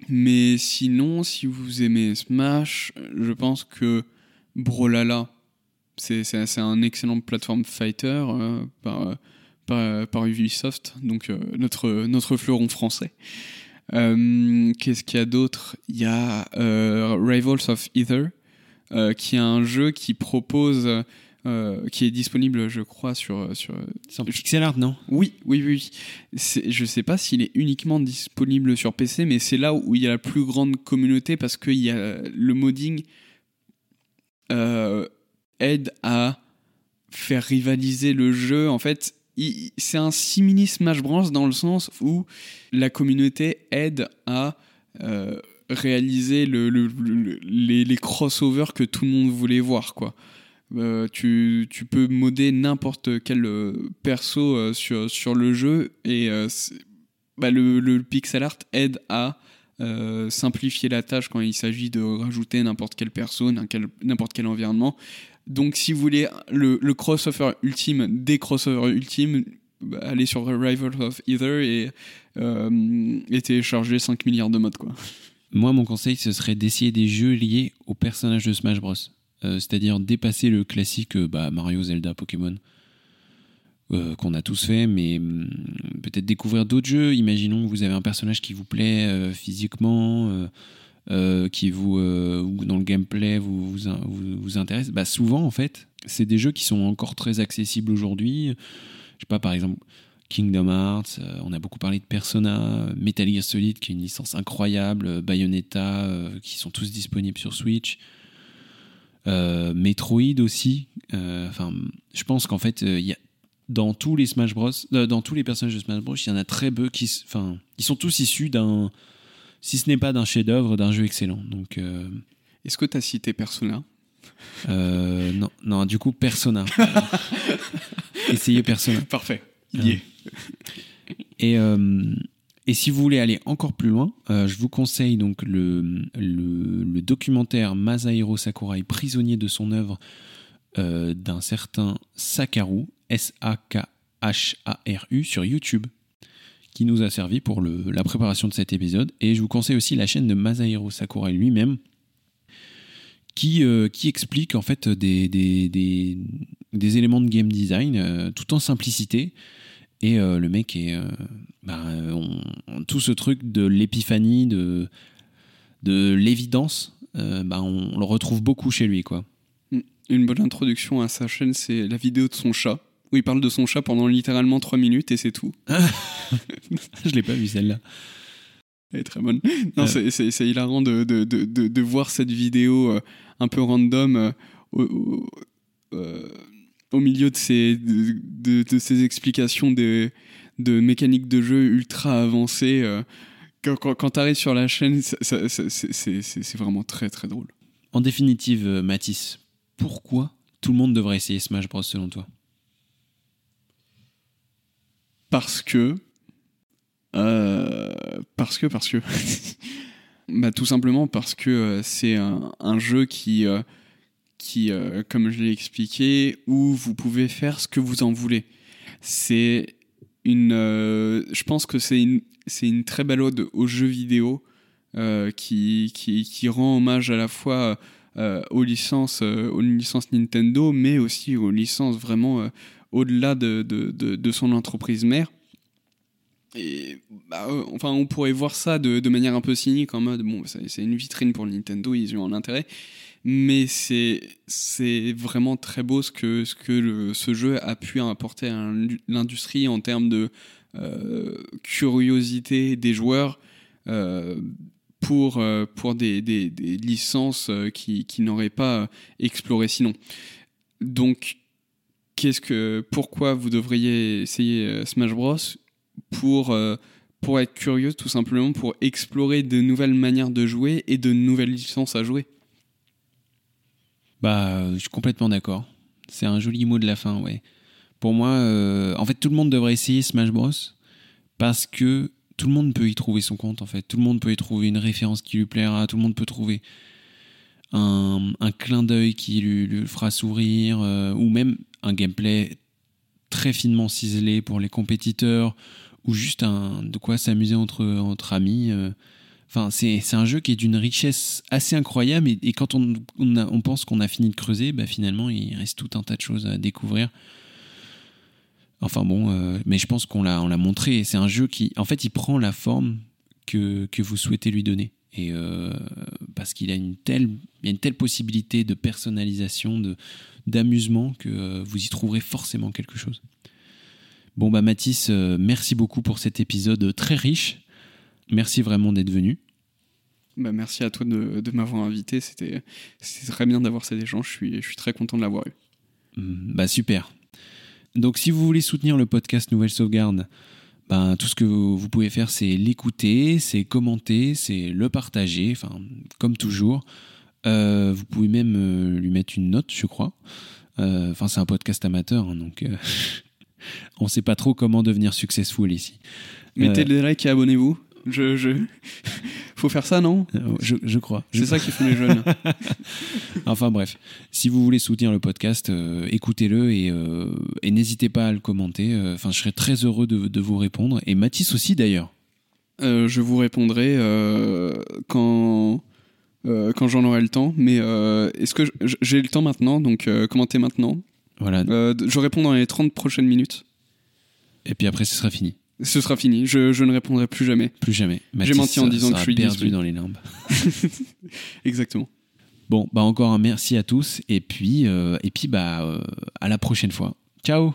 Mais 0.10 0.58
sinon, 0.58 1.24
si 1.24 1.48
vous 1.48 1.82
aimez 1.82 2.16
Smash, 2.16 2.94
je 3.16 3.32
pense 3.32 3.64
que 3.64 4.04
Brolala, 4.56 5.30
c'est 5.98 6.60
un 6.60 6.82
excellent 6.84 7.20
platform 7.20 7.66
fighter 7.66 8.26
euh, 8.30 9.16
par, 9.66 10.26
Ubisoft, 10.26 10.96
donc 11.02 11.32
notre, 11.58 12.06
notre 12.06 12.38
fleuron 12.38 12.70
français. 12.70 13.12
Qu'est-ce 13.92 15.04
qu'il 15.04 15.18
y 15.18 15.22
a 15.22 15.26
d'autre? 15.26 15.76
Il 15.88 15.98
y 15.98 16.06
a 16.06 16.48
Rivals 16.54 17.70
of 17.70 17.90
Ether, 17.96 18.28
qui 19.18 19.36
est 19.36 19.40
un 19.40 19.64
jeu 19.64 19.92
qui 19.92 20.14
propose 20.14 20.88
euh, 21.46 21.88
qui 21.90 22.06
est 22.06 22.12
disponible, 22.12 22.68
je 22.68 22.82
crois, 22.82 23.16
sur. 23.16 23.56
sur 23.56 23.76
sur 24.10 24.26
pixel 24.26 24.64
art, 24.64 24.78
non? 24.78 24.96
Oui, 25.08 25.34
oui, 25.46 25.64
oui. 25.64 25.92
Je 26.34 26.86
sais 26.86 27.04
pas 27.04 27.18
s'il 27.18 27.42
est 27.42 27.52
uniquement 27.54 28.00
disponible 28.00 28.76
sur 28.76 28.94
PC, 28.94 29.26
mais 29.26 29.40
c'est 29.40 29.58
là 29.58 29.74
où 29.74 29.96
il 29.96 30.02
y 30.02 30.08
a 30.08 30.10
la 30.10 30.18
plus 30.18 30.44
grande 30.44 30.76
communauté 30.78 31.38
parce 31.38 31.56
que 31.58 31.72
y 31.72 31.90
a 31.90 32.22
le 32.22 32.54
modding 32.54 33.04
euh, 34.52 35.08
aide 35.60 35.94
à 36.04 36.40
faire 37.10 37.44
rivaliser 37.44 38.14
le 38.14 38.32
jeu. 38.32 38.70
En 38.70 38.80
fait, 38.80 39.14
c'est 39.78 39.98
un 39.98 40.12
simili 40.12 40.68
Smash 40.68 41.02
Bros 41.02 41.30
dans 41.30 41.46
le 41.46 41.52
sens 41.52 41.92
où 42.02 42.26
la 42.72 42.90
communauté 42.90 43.68
aide 43.72 44.10
à 44.26 44.58
euh, 45.02 45.40
réaliser 45.70 46.46
le, 46.46 46.70
les, 46.70 47.84
les, 47.84 47.98
crossovers 47.98 48.74
que 48.74 48.84
tout 48.84 49.06
le 49.06 49.12
monde 49.12 49.30
voulait 49.30 49.60
voir, 49.60 49.94
quoi. 49.94 50.16
Euh, 50.76 51.08
tu, 51.12 51.68
peux 51.90 52.08
modder 52.08 52.52
n'importe 52.52 53.24
quel 53.24 53.46
euh, 53.46 53.90
perso 54.04 54.58
euh, 54.58 54.74
sur, 54.74 55.34
le 55.34 55.54
jeu 55.54 55.94
et 56.04 56.30
bah, 57.38 57.52
le, 57.52 58.00
pixel 58.02 58.44
art 58.44 58.58
aide 58.74 59.00
à 59.10 59.38
simplifier 60.30 60.90
la 60.90 61.04
tâche 61.04 61.30
quand 61.30 61.40
il 61.40 61.54
s'agit 61.54 61.90
de 61.90 62.02
rajouter 62.02 62.62
n'importe 62.64 62.96
quel 62.96 63.12
perso, 63.12 63.52
n'importe 63.52 64.34
quel 64.34 64.48
environnement. 64.48 64.98
Donc 65.46 65.78
si 65.78 65.94
vous 65.94 66.02
voulez 66.02 66.28
le, 66.52 66.78
crossover 66.94 67.52
ultime 67.64 68.08
des 68.24 68.40
crossovers 68.40 68.90
ultimes, 68.90 69.46
bah, 69.80 70.00
allez 70.02 70.26
sur 70.26 70.46
Rival 70.46 70.92
of 71.00 71.22
Ether 71.28 71.92
et, 72.36 73.42
téléchargez 73.42 74.00
5 74.00 74.26
milliards 74.26 74.50
de 74.50 74.58
modes. 74.58 74.78
Quoi. 74.78 74.94
Moi, 75.52 75.72
mon 75.72 75.86
conseil, 75.86 76.18
ce 76.18 76.32
serait 76.32 76.56
d'essayer 76.56 76.92
des 76.92 77.08
jeux 77.08 77.34
liés 77.34 77.74
au 77.86 77.94
personnage 77.94 78.46
de 78.46 78.54
Smash 78.54 78.82
Bros. 78.82 78.96
Euh, 79.46 79.60
c'est-à-dire 79.60 80.00
dépasser 80.00 80.50
le 80.50 80.64
classique 80.64 81.16
euh, 81.16 81.28
bah, 81.28 81.52
Mario, 81.52 81.84
Zelda, 81.84 82.14
Pokémon. 82.14 82.56
Euh, 83.94 84.16
qu'on 84.16 84.34
a 84.34 84.42
tous 84.42 84.66
fait, 84.66 84.86
mais 84.86 85.18
hum, 85.18 85.50
peut-être 86.04 86.26
découvrir 86.26 86.66
d'autres 86.66 86.90
jeux. 86.90 87.16
Imaginons 87.16 87.64
que 87.64 87.70
vous 87.70 87.84
avez 87.84 87.94
un 87.94 88.02
personnage 88.02 88.42
qui 88.42 88.52
vous 88.52 88.66
plaît 88.66 89.32
physiquement, 89.34 90.50
qui 91.54 91.72
vous, 91.72 91.98
dans 91.98 92.78
le 92.78 92.84
gameplay 92.84 93.38
vous, 93.38 93.72
vous, 93.72 93.80
vous, 94.42 94.58
intéresse. 94.58 94.92
Bah, 94.92 95.06
souvent, 95.06 95.42
en 95.42 95.52
fait, 95.52 95.88
c'est 96.06 96.26
des 96.26 96.38
jeux 96.38 96.52
qui 96.52 96.66
sont 96.66 96.82
encore 96.82 97.16
très 97.16 97.40
accessibles 97.40 97.90
aujourd'hui. 97.90 98.48
Je 98.48 99.22
sais 99.22 99.28
pas, 99.30 99.40
par 99.40 99.54
exemple, 99.54 99.82
Kingdom 100.28 100.68
Hearts, 100.68 101.22
on 101.46 101.54
a 101.54 101.60
beaucoup 101.60 101.80
parlé 101.80 102.00
de 102.00 102.04
Persona, 102.04 102.90
Metal 102.98 103.26
Gear 103.30 103.42
Solid, 103.42 103.80
qui 103.80 103.94
est 103.94 103.96
une 103.96 104.02
licence 104.02 104.36
incroyable, 104.36 105.22
Bayonetta, 105.22 106.10
qui 106.42 106.58
sont 106.58 106.72
tous 106.72 106.92
disponibles 106.92 107.38
sur 107.38 107.54
Switch. 107.54 108.00
Euh, 109.28 109.74
Metroid 109.74 110.40
aussi. 110.40 110.88
Euh, 111.14 111.50
enfin, 111.50 111.74
je 112.14 112.24
pense 112.24 112.48
qu'en 112.48 112.58
fait, 112.58 112.84
euh, 112.84 113.00
il 113.00 113.06
y 113.06 113.12
a 113.12 113.18
dans 113.70 113.94
tous 113.94 114.16
les 114.16 114.26
Smash 114.26 114.54
Bros, 114.54 114.72
dans 114.92 115.22
tous 115.22 115.36
les 115.36 115.44
personnages 115.44 115.76
de 115.76 115.80
Smash 115.80 116.02
Bros, 116.02 116.16
il 116.16 116.28
y 116.28 116.32
en 116.32 116.38
a 116.38 116.46
très 116.46 116.72
peu 116.72 116.90
qui, 116.90 117.12
enfin, 117.26 117.58
ils 117.78 117.84
sont 117.84 117.98
tous 117.98 118.20
issus 118.20 118.50
d'un, 118.50 118.92
si 119.62 119.78
ce 119.78 119.90
n'est 119.90 119.98
pas 119.98 120.14
d'un 120.14 120.24
chef-d'œuvre, 120.24 120.78
d'un 120.78 120.94
jeu 120.94 121.04
excellent. 121.04 121.42
Donc, 121.50 121.78
est-ce 122.64 122.78
que 122.78 122.86
tu 122.86 122.96
as 122.96 123.02
cité 123.02 123.34
Persona? 123.34 123.84
Non, 124.70 125.50
non, 125.66 125.86
du 125.86 126.00
coup 126.00 126.14
Persona. 126.14 126.64
Essayez 128.30 128.64
Persona. 128.64 129.02
Parfait. 129.02 129.44
Il 129.74 129.86
y 129.86 129.92
est. 129.92 130.02
Et 131.40 131.58
et 132.68 132.74
si 132.74 132.92
vous 132.92 133.02
voulez 133.02 133.20
aller 133.20 133.40
encore 133.46 133.72
plus 133.72 133.88
loin, 133.88 134.12
euh, 134.30 134.46
je 134.46 134.58
vous 134.58 134.68
conseille 134.68 135.16
donc 135.16 135.42
le, 135.42 136.10
documentaire 137.02 137.76
Masahiro 137.76 138.36
Sakurai, 138.36 138.84
prisonnier 138.84 139.38
de 139.38 139.48
son 139.48 139.72
œuvre, 139.72 139.98
euh, 140.78 141.14
d'un 141.14 141.40
certain 141.40 141.98
Sakaru, 142.16 142.88
S-A-K-H-A-R-U, 143.10 143.64
sur 145.24 145.46
YouTube, 145.46 145.88
qui 146.74 146.84
nous 146.84 147.04
a 147.04 147.10
servi 147.10 147.40
pour 147.40 147.62
la 147.62 148.04
préparation 148.04 148.50
de 148.50 148.54
cet 148.54 148.74
épisode. 148.74 149.14
Et 149.22 149.34
je 149.34 149.42
vous 149.42 149.48
conseille 149.48 149.78
aussi 149.78 149.96
la 149.96 150.06
chaîne 150.06 150.28
de 150.28 150.34
Masahiro 150.34 150.92
Sakurai 150.92 151.32
lui-même, 151.32 151.78
qui, 153.34 153.64
euh, 153.64 153.88
qui 153.88 154.10
explique 154.10 154.56
en 154.56 154.62
fait 154.62 154.90
des, 154.90 155.30
des 155.30 156.98
éléments 156.98 157.22
de 157.22 157.30
game 157.30 157.50
design 157.50 158.34
tout 158.36 158.54
en 158.54 158.60
simplicité. 158.60 159.32
Et 160.02 160.18
le 160.18 160.48
mec 160.48 160.76
est 160.76 160.96
bah, 161.64 161.84
tout 162.88 163.00
ce 163.00 163.12
truc 163.12 163.52
de 163.52 163.66
l'épiphanie, 163.66 164.46
de, 164.46 164.90
de 165.84 166.14
l'évidence, 166.14 166.98
euh, 167.16 167.44
bah, 167.44 167.62
on, 167.62 167.98
le 167.98 168.06
retrouve 168.06 168.42
beaucoup 168.42 168.72
chez 168.72 168.88
lui. 168.88 169.04
quoi. 169.04 169.26
Mm. 169.72 169.80
Une 170.10 170.26
bonne 170.26 170.42
introduction 170.42 171.02
à 171.02 171.08
sa 171.08 171.28
chaîne, 171.28 171.54
c'est 171.54 171.88
la 171.88 171.98
vidéo 171.98 172.28
de 172.28 172.34
son 172.34 172.54
chat, 172.54 172.80
où 173.12 173.18
il 173.18 173.24
parle 173.24 173.42
de 173.42 173.50
son 173.50 173.66
chat 173.66 173.82
pendant 173.82 174.08
littéralement 174.08 174.60
3 174.60 174.78
minutes 174.78 175.12
et 175.12 175.18
c'est 175.18 175.32
tout. 175.32 175.54
Je 177.06 177.12
l'ai 177.12 177.24
pas 177.24 177.34
vu 177.34 177.48
celle-là. 177.48 177.80
Elle 178.94 179.02
est 179.02 179.04
très 179.04 179.22
bonne. 179.22 179.42
Non, 179.76 179.86
c'est 179.86 180.50
hilarant 180.50 180.82
de, 180.82 181.04
de, 181.04 181.24
de, 181.26 181.46
de, 181.46 181.82
voir 181.82 182.10
cette 182.10 182.32
vidéo 182.32 182.92
euh, 182.92 183.02
un 183.40 183.50
peu 183.50 183.62
random 183.62 184.16
euh, 184.16 184.32
au, 184.72 185.28
au, 186.92 187.00
milieu 187.00 187.30
de 187.30 187.36
ces, 187.36 187.78
de, 187.78 188.80
ces 188.80 189.04
explications 189.04 189.72
des 189.72 190.12
de 190.60 190.80
mécanique 190.80 191.28
de 191.28 191.42
jeu 191.42 191.66
ultra 191.66 192.22
avancée. 192.22 192.82
Euh, 192.84 193.04
quand, 193.64 193.96
quand, 193.96 194.10
tu 194.12 194.20
arrives 194.20 194.36
sur 194.36 194.54
la 194.54 194.68
chaîne, 194.68 195.02
c'est 195.02 196.58
vraiment 196.58 196.84
très 196.84 197.10
très 197.10 197.28
drôle. 197.28 197.48
En 197.94 198.02
définitive, 198.02 198.68
euh, 198.68 198.82
Mathis, 198.82 199.40
pourquoi 199.76 200.34
tout 200.62 200.72
le 200.72 200.78
monde 200.78 200.94
devrait 200.94 201.18
essayer 201.18 201.40
Smash 201.40 201.68
Bros 201.68 201.84
selon 201.84 202.10
toi? 202.10 202.28
Parce 205.30 205.62
que. 205.62 205.96
Euh, 207.16 207.94
parce 208.36 208.58
que, 208.58 208.68
parce 208.68 208.88
que. 208.88 209.02
bah, 210.30 210.52
tout 210.52 210.66
simplement 210.66 211.08
parce 211.08 211.36
que 211.36 211.82
c'est 211.84 212.16
un, 212.16 212.52
un, 212.60 212.80
jeu 212.80 213.06
qui, 213.06 213.46
qui 214.38 214.72
comme 215.10 215.30
je 215.30 215.44
l'ai 215.44 215.52
expliqué, 215.52 216.38
où 216.48 216.74
vous 216.74 216.94
pouvez 216.94 217.28
faire 217.28 217.60
ce 217.60 217.68
que 217.68 217.80
vous 217.80 218.04
en 218.04 218.12
voulez. 218.12 218.46
C'est 219.02 219.78
une, 220.28 220.52
euh, 220.52 221.24
je 221.32 221.44
pense 221.44 221.66
que 221.66 221.80
c'est 221.80 222.02
une, 222.02 222.22
c'est 222.46 222.68
une 222.68 222.84
très 222.84 223.04
belle 223.04 223.22
ode 223.22 223.48
aux 223.54 223.68
jeux 223.68 223.88
vidéo 223.88 224.44
euh, 224.96 225.32
qui, 225.32 225.92
qui, 225.94 226.50
rend 226.50 226.78
hommage 226.78 227.10
à 227.12 227.16
la 227.16 227.28
fois 227.28 227.80
euh, 228.18 228.42
aux 228.52 228.64
licences, 228.64 229.22
aux 229.22 229.62
licences 229.62 230.12
Nintendo, 230.12 230.72
mais 230.72 230.98
aussi 230.98 231.38
aux 231.38 231.52
licences 231.52 231.98
vraiment 231.98 232.50
au-delà 232.92 233.36
de, 233.36 233.62
de, 233.64 233.92
de, 233.92 234.32
son 234.32 234.52
entreprise 234.52 235.06
mère. 235.06 235.32
Et 236.56 236.98
bah, 237.30 237.48
enfin, 237.72 237.90
on 237.90 238.06
pourrait 238.06 238.32
voir 238.32 238.56
ça 238.56 238.80
de, 238.80 239.00
de, 239.00 239.10
manière 239.10 239.36
un 239.36 239.42
peu 239.42 239.56
cynique 239.56 239.94
en 239.94 240.02
mode 240.02 240.24
bon, 240.24 240.44
c'est 240.46 240.82
une 240.82 240.96
vitrine 240.96 241.34
pour 241.34 241.46
Nintendo, 241.46 241.94
ils 241.94 242.18
ont 242.18 242.26
un 242.26 242.34
intérêt 242.34 242.66
mais 243.30 243.68
c'est 243.68 244.22
c'est 244.48 245.12
vraiment 245.12 245.58
très 245.58 245.84
beau 245.84 246.02
ce 246.02 246.14
que 246.14 246.46
ce 246.46 246.56
que 246.56 247.12
ce 247.14 247.34
jeu 247.34 247.62
a 247.62 247.76
pu 247.76 248.00
apporter 248.00 248.48
à 248.48 248.72
l'industrie 249.10 249.68
en 249.68 249.82
termes 249.82 250.08
de 250.08 250.30
euh, 250.76 251.44
curiosité 251.62 252.78
des 252.78 252.94
joueurs 252.94 253.38
euh, 253.90 254.40
pour 255.02 255.40
euh, 255.40 255.66
pour 255.76 255.94
des, 255.94 256.22
des, 256.22 256.50
licences 256.78 257.52
qui, 257.74 258.06
qui 258.06 258.22
n'auraient 258.22 258.50
pas 258.50 258.90
exploré 259.20 259.68
sinon. 259.68 259.92
Donc 260.80 261.36
qu'est-ce 262.16 262.40
que 262.40 262.86
pourquoi 262.92 263.34
vous 263.34 263.50
devriez 263.50 264.22
essayer 264.22 264.86
Smash 264.86 265.12
Bros? 265.12 265.36
Pour 266.12 266.58
pour 267.20 267.40
être 267.42 267.54
curieux 267.54 267.94
tout 267.94 268.08
simplement 268.08 268.54
pour 268.54 268.74
explorer 268.80 269.44
de 269.44 269.60
nouvelles 269.60 269.96
manières 269.96 270.30
de 270.30 270.48
jouer 270.48 270.86
et 270.88 270.98
de 270.98 271.12
nouvelles 271.12 271.52
licences 271.52 271.98
à 271.98 272.06
jouer. 272.06 272.26
Bah, 274.22 274.74
je 274.74 274.80
suis 274.80 274.90
complètement 274.90 275.30
d'accord. 275.30 275.66
C'est 276.08 276.26
un 276.26 276.40
joli 276.40 276.66
mot 276.66 276.80
de 276.80 276.88
la 276.88 276.96
fin, 276.96 277.20
ouais. 277.20 277.42
Pour 278.00 278.14
moi, 278.14 278.30
euh, 278.30 278.96
en 278.98 279.06
fait, 279.06 279.16
tout 279.16 279.30
le 279.30 279.36
monde 279.36 279.50
devrait 279.50 279.74
essayer 279.74 280.02
Smash 280.02 280.32
Bros. 280.32 280.52
Parce 281.38 281.68
que 281.68 282.12
tout 282.38 282.48
le 282.48 282.54
monde 282.54 282.74
peut 282.74 282.90
y 282.90 282.96
trouver 282.96 283.22
son 283.22 283.36
compte, 283.36 283.62
en 283.62 283.66
fait. 283.66 283.82
Tout 283.82 283.98
le 283.98 284.04
monde 284.04 284.20
peut 284.20 284.32
y 284.32 284.36
trouver 284.36 284.68
une 284.68 284.78
référence 284.78 285.22
qui 285.22 285.38
lui 285.38 285.46
plaira. 285.46 285.88
Tout 285.88 285.98
le 285.98 286.02
monde 286.02 286.16
peut 286.16 286.26
trouver 286.26 286.62
un, 287.74 288.34
clin 288.58 288.84
d'œil 288.84 289.14
qui 289.16 289.42
lui, 289.42 289.88
fera 289.88 290.12
sourire. 290.12 290.80
Euh, 290.82 291.14
ou 291.14 291.30
même 291.30 291.58
un 291.84 291.94
gameplay 291.94 292.58
très 293.30 293.54
finement 293.54 293.90
ciselé 293.90 294.42
pour 294.42 294.60
les 294.60 294.70
compétiteurs. 294.70 295.56
Ou 296.06 296.14
juste 296.14 296.44
un, 296.44 296.84
de 296.84 296.98
quoi 296.98 297.18
s'amuser 297.18 297.56
entre, 297.56 298.34
amis. 298.34 298.72
Euh, 298.72 298.92
C'est 299.70 300.14
un 300.14 300.26
jeu 300.26 300.40
qui 300.40 300.52
est 300.52 300.56
d'une 300.56 300.76
richesse 300.76 301.42
assez 301.50 301.76
incroyable 301.76 302.30
et, 302.30 302.52
quand 302.52 302.76
on, 302.76 303.62
pense 303.62 303.86
qu'on 303.86 304.02
a 304.02 304.08
fini 304.08 304.30
de 304.30 304.36
creuser, 304.36 304.72
bah 304.72 304.86
finalement 304.86 305.30
il 305.30 305.56
reste 305.56 305.78
tout 305.78 305.98
un 305.98 306.04
tas 306.04 306.16
de 306.16 306.22
choses 306.22 306.46
à 306.46 306.58
découvrir. 306.58 307.10
Enfin 308.82 309.04
bon, 309.04 309.32
euh, 309.32 309.58
mais 309.66 309.78
je 309.78 309.88
pense 309.88 310.06
qu'on 310.06 310.22
l'a, 310.22 310.42
on 310.42 310.48
l'a 310.48 310.58
montré. 310.58 311.04
C'est 311.04 311.18
un 311.18 311.28
jeu 311.28 311.48
qui, 311.48 311.72
en 311.78 311.86
fait, 311.86 312.04
il 312.04 312.10
prend 312.10 312.38
la 312.38 312.52
forme 312.52 313.00
que, 313.46 313.88
vous 314.00 314.18
souhaitez 314.18 314.52
lui 314.52 314.64
donner. 314.64 314.92
Et 315.14 315.32
euh, 315.32 315.74
parce 316.36 316.54
qu'il 316.54 316.70
a 316.70 316.76
y 316.76 316.80
a 316.80 317.70
une 317.70 317.80
telle 317.80 317.94
possibilité 317.96 318.64
de 318.64 318.76
personnalisation, 318.76 319.82
d'amusement 320.46 321.14
que 321.18 321.30
euh, 321.30 321.64
vous 321.66 321.84
y 321.84 321.90
trouverez 321.90 322.20
forcément 322.20 322.72
quelque 322.72 322.98
chose. 322.98 323.22
Bon 324.36 324.52
bah 324.52 324.62
Mathis, 324.62 325.10
merci 325.10 325.74
beaucoup 325.74 326.04
pour 326.04 326.20
cet 326.20 326.40
épisode 326.40 326.94
très 326.94 327.16
riche. 327.16 327.62
Merci 328.32 328.62
vraiment 328.62 328.92
d'être 328.94 329.10
venu. 329.10 329.40
Bah, 330.36 330.52
merci 330.52 330.84
à 330.84 330.90
toi 330.90 331.06
de, 331.06 331.42
de 331.42 331.52
m'avoir 331.52 331.84
invité. 331.84 332.20
C'était, 332.20 332.62
très 333.28 333.46
bien 333.46 333.60
d'avoir 333.60 333.86
cet 333.86 334.02
échange. 334.02 334.28
Je 334.28 334.32
suis, 334.34 334.62
je 334.62 334.68
suis 334.68 334.76
très 334.76 334.94
content 334.94 335.18
de 335.18 335.22
l'avoir 335.24 335.46
eu. 335.48 335.52
Mm, 336.22 336.54
Bah 336.54 336.68
super. 336.68 337.12
Donc 337.96 338.18
si 338.20 338.30
vous 338.30 338.46
voulez 338.46 338.62
soutenir 338.62 338.98
le 338.98 339.06
podcast 339.08 339.52
Nouvelle 339.52 339.72
Sauvegarde, 339.72 340.28
ben, 340.90 341.16
tout 341.18 341.28
ce 341.28 341.36
que 341.36 341.44
vous 341.44 341.90
pouvez 341.90 342.10
faire, 342.10 342.30
c'est 342.30 342.56
l'écouter, 342.56 343.40
c'est 343.40 343.66
commenter, 343.66 344.36
c'est 344.36 344.70
le 344.70 344.90
partager, 344.90 345.52
enfin, 345.52 345.80
comme 346.20 346.38
toujours. 346.38 346.86
Euh, 347.46 347.94
vous 347.94 348.06
pouvez 348.06 348.28
même 348.28 348.56
euh, 348.56 349.00
lui 349.00 349.10
mettre 349.10 349.34
une 349.38 349.50
note, 349.50 349.72
je 349.74 349.86
crois. 349.88 350.14
Euh, 350.80 351.12
Enfin, 351.12 351.28
c'est 351.28 351.40
un 351.40 351.46
podcast 351.46 351.84
amateur, 351.86 352.30
hein, 352.30 352.36
donc 352.36 352.64
on 354.00 354.06
ne 354.06 354.10
sait 354.10 354.22
pas 354.22 354.36
trop 354.36 354.54
comment 354.54 354.84
devenir 354.84 355.14
successful 355.14 355.72
ici. 355.72 356.00
Mettez 356.56 356.86
des 356.86 357.02
likes 357.02 357.26
et 357.26 357.30
abonnez-vous. 357.30 357.78
Je, 358.10 358.36
je... 358.38 358.50
Faut 359.56 359.70
faire 359.70 359.86
ça, 359.86 360.02
non? 360.02 360.28
Euh, 360.36 360.40
je, 360.62 360.76
je 360.84 361.00
crois. 361.00 361.24
C'est 361.32 361.46
ça 361.46 361.60
qui 361.60 361.72
font 361.72 361.86
les 361.86 361.96
jeunes. 361.96 362.24
Enfin 363.46 363.72
bref, 363.72 363.98
si 364.32 364.50
vous 364.50 364.64
voulez 364.64 364.80
soutenir 364.80 365.12
le 365.12 365.20
podcast, 365.20 365.70
euh, 365.70 366.08
écoutez-le 366.12 366.72
et, 366.72 366.90
euh, 366.92 367.32
et 367.64 367.72
n'hésitez 367.72 368.10
pas 368.10 368.28
à 368.28 368.32
le 368.32 368.40
commenter. 368.40 368.96
Enfin, 369.14 369.32
je 369.32 369.40
serais 369.40 369.52
très 369.52 369.86
heureux 369.86 370.06
de, 370.08 370.28
de 370.28 370.40
vous 370.40 370.58
répondre. 370.58 371.00
Et 371.06 371.16
Mathis 371.16 371.54
aussi 371.54 371.76
d'ailleurs. 371.76 372.14
Euh, 372.82 373.08
je 373.08 373.22
vous 373.22 373.38
répondrai 373.38 373.98
quand, 375.08 375.82
quand 376.46 376.88
j'en 376.88 377.04
aurai 377.04 377.22
le 377.22 377.30
temps. 377.30 377.54
Mais 377.58 377.78
est-ce 377.78 378.54
que 378.54 378.64
j'ai 379.02 379.22
le 379.22 379.28
temps 379.28 379.42
maintenant? 379.42 379.82
Donc 379.82 380.10
commentez 380.30 380.60
maintenant. 380.60 381.00
Voilà. 381.40 381.64
Je 381.64 382.20
réponds 382.20 382.44
dans 382.44 382.54
les 382.54 382.68
30 382.68 382.94
prochaines 382.94 383.28
minutes. 383.28 383.66
Et 384.66 384.76
puis 384.76 384.88
après, 384.88 385.06
ce 385.06 385.16
sera 385.16 385.30
fini. 385.30 385.56
Ce 385.82 386.02
sera 386.02 386.16
fini. 386.16 386.48
Je, 386.48 386.74
je 386.74 386.84
ne 386.84 386.92
répondrai 386.92 387.28
plus 387.28 387.46
jamais. 387.46 387.70
Plus 387.80 387.94
jamais. 387.94 388.22
Mathis 388.34 388.56
menti 388.56 388.80
en 388.80 388.88
disant 388.88 389.12
que 389.12 389.18
je 389.18 389.24
suis 389.24 389.36
perdu 389.36 389.70
dans 389.70 389.82
les 389.82 389.92
limbes. 389.92 390.18
Exactement. 391.66 392.10
Bon, 392.70 392.88
bah 392.92 393.02
encore 393.02 393.32
un 393.32 393.38
merci 393.38 393.78
à 393.78 393.84
tous. 393.84 394.22
Et 394.28 394.42
puis, 394.42 394.88
euh, 394.88 395.18
et 395.24 395.32
puis 395.32 395.48
bah, 395.48 395.84
euh, 395.84 396.02
à 396.42 396.50
la 396.50 396.58
prochaine 396.58 396.92
fois. 396.92 397.16
Ciao 397.44 397.74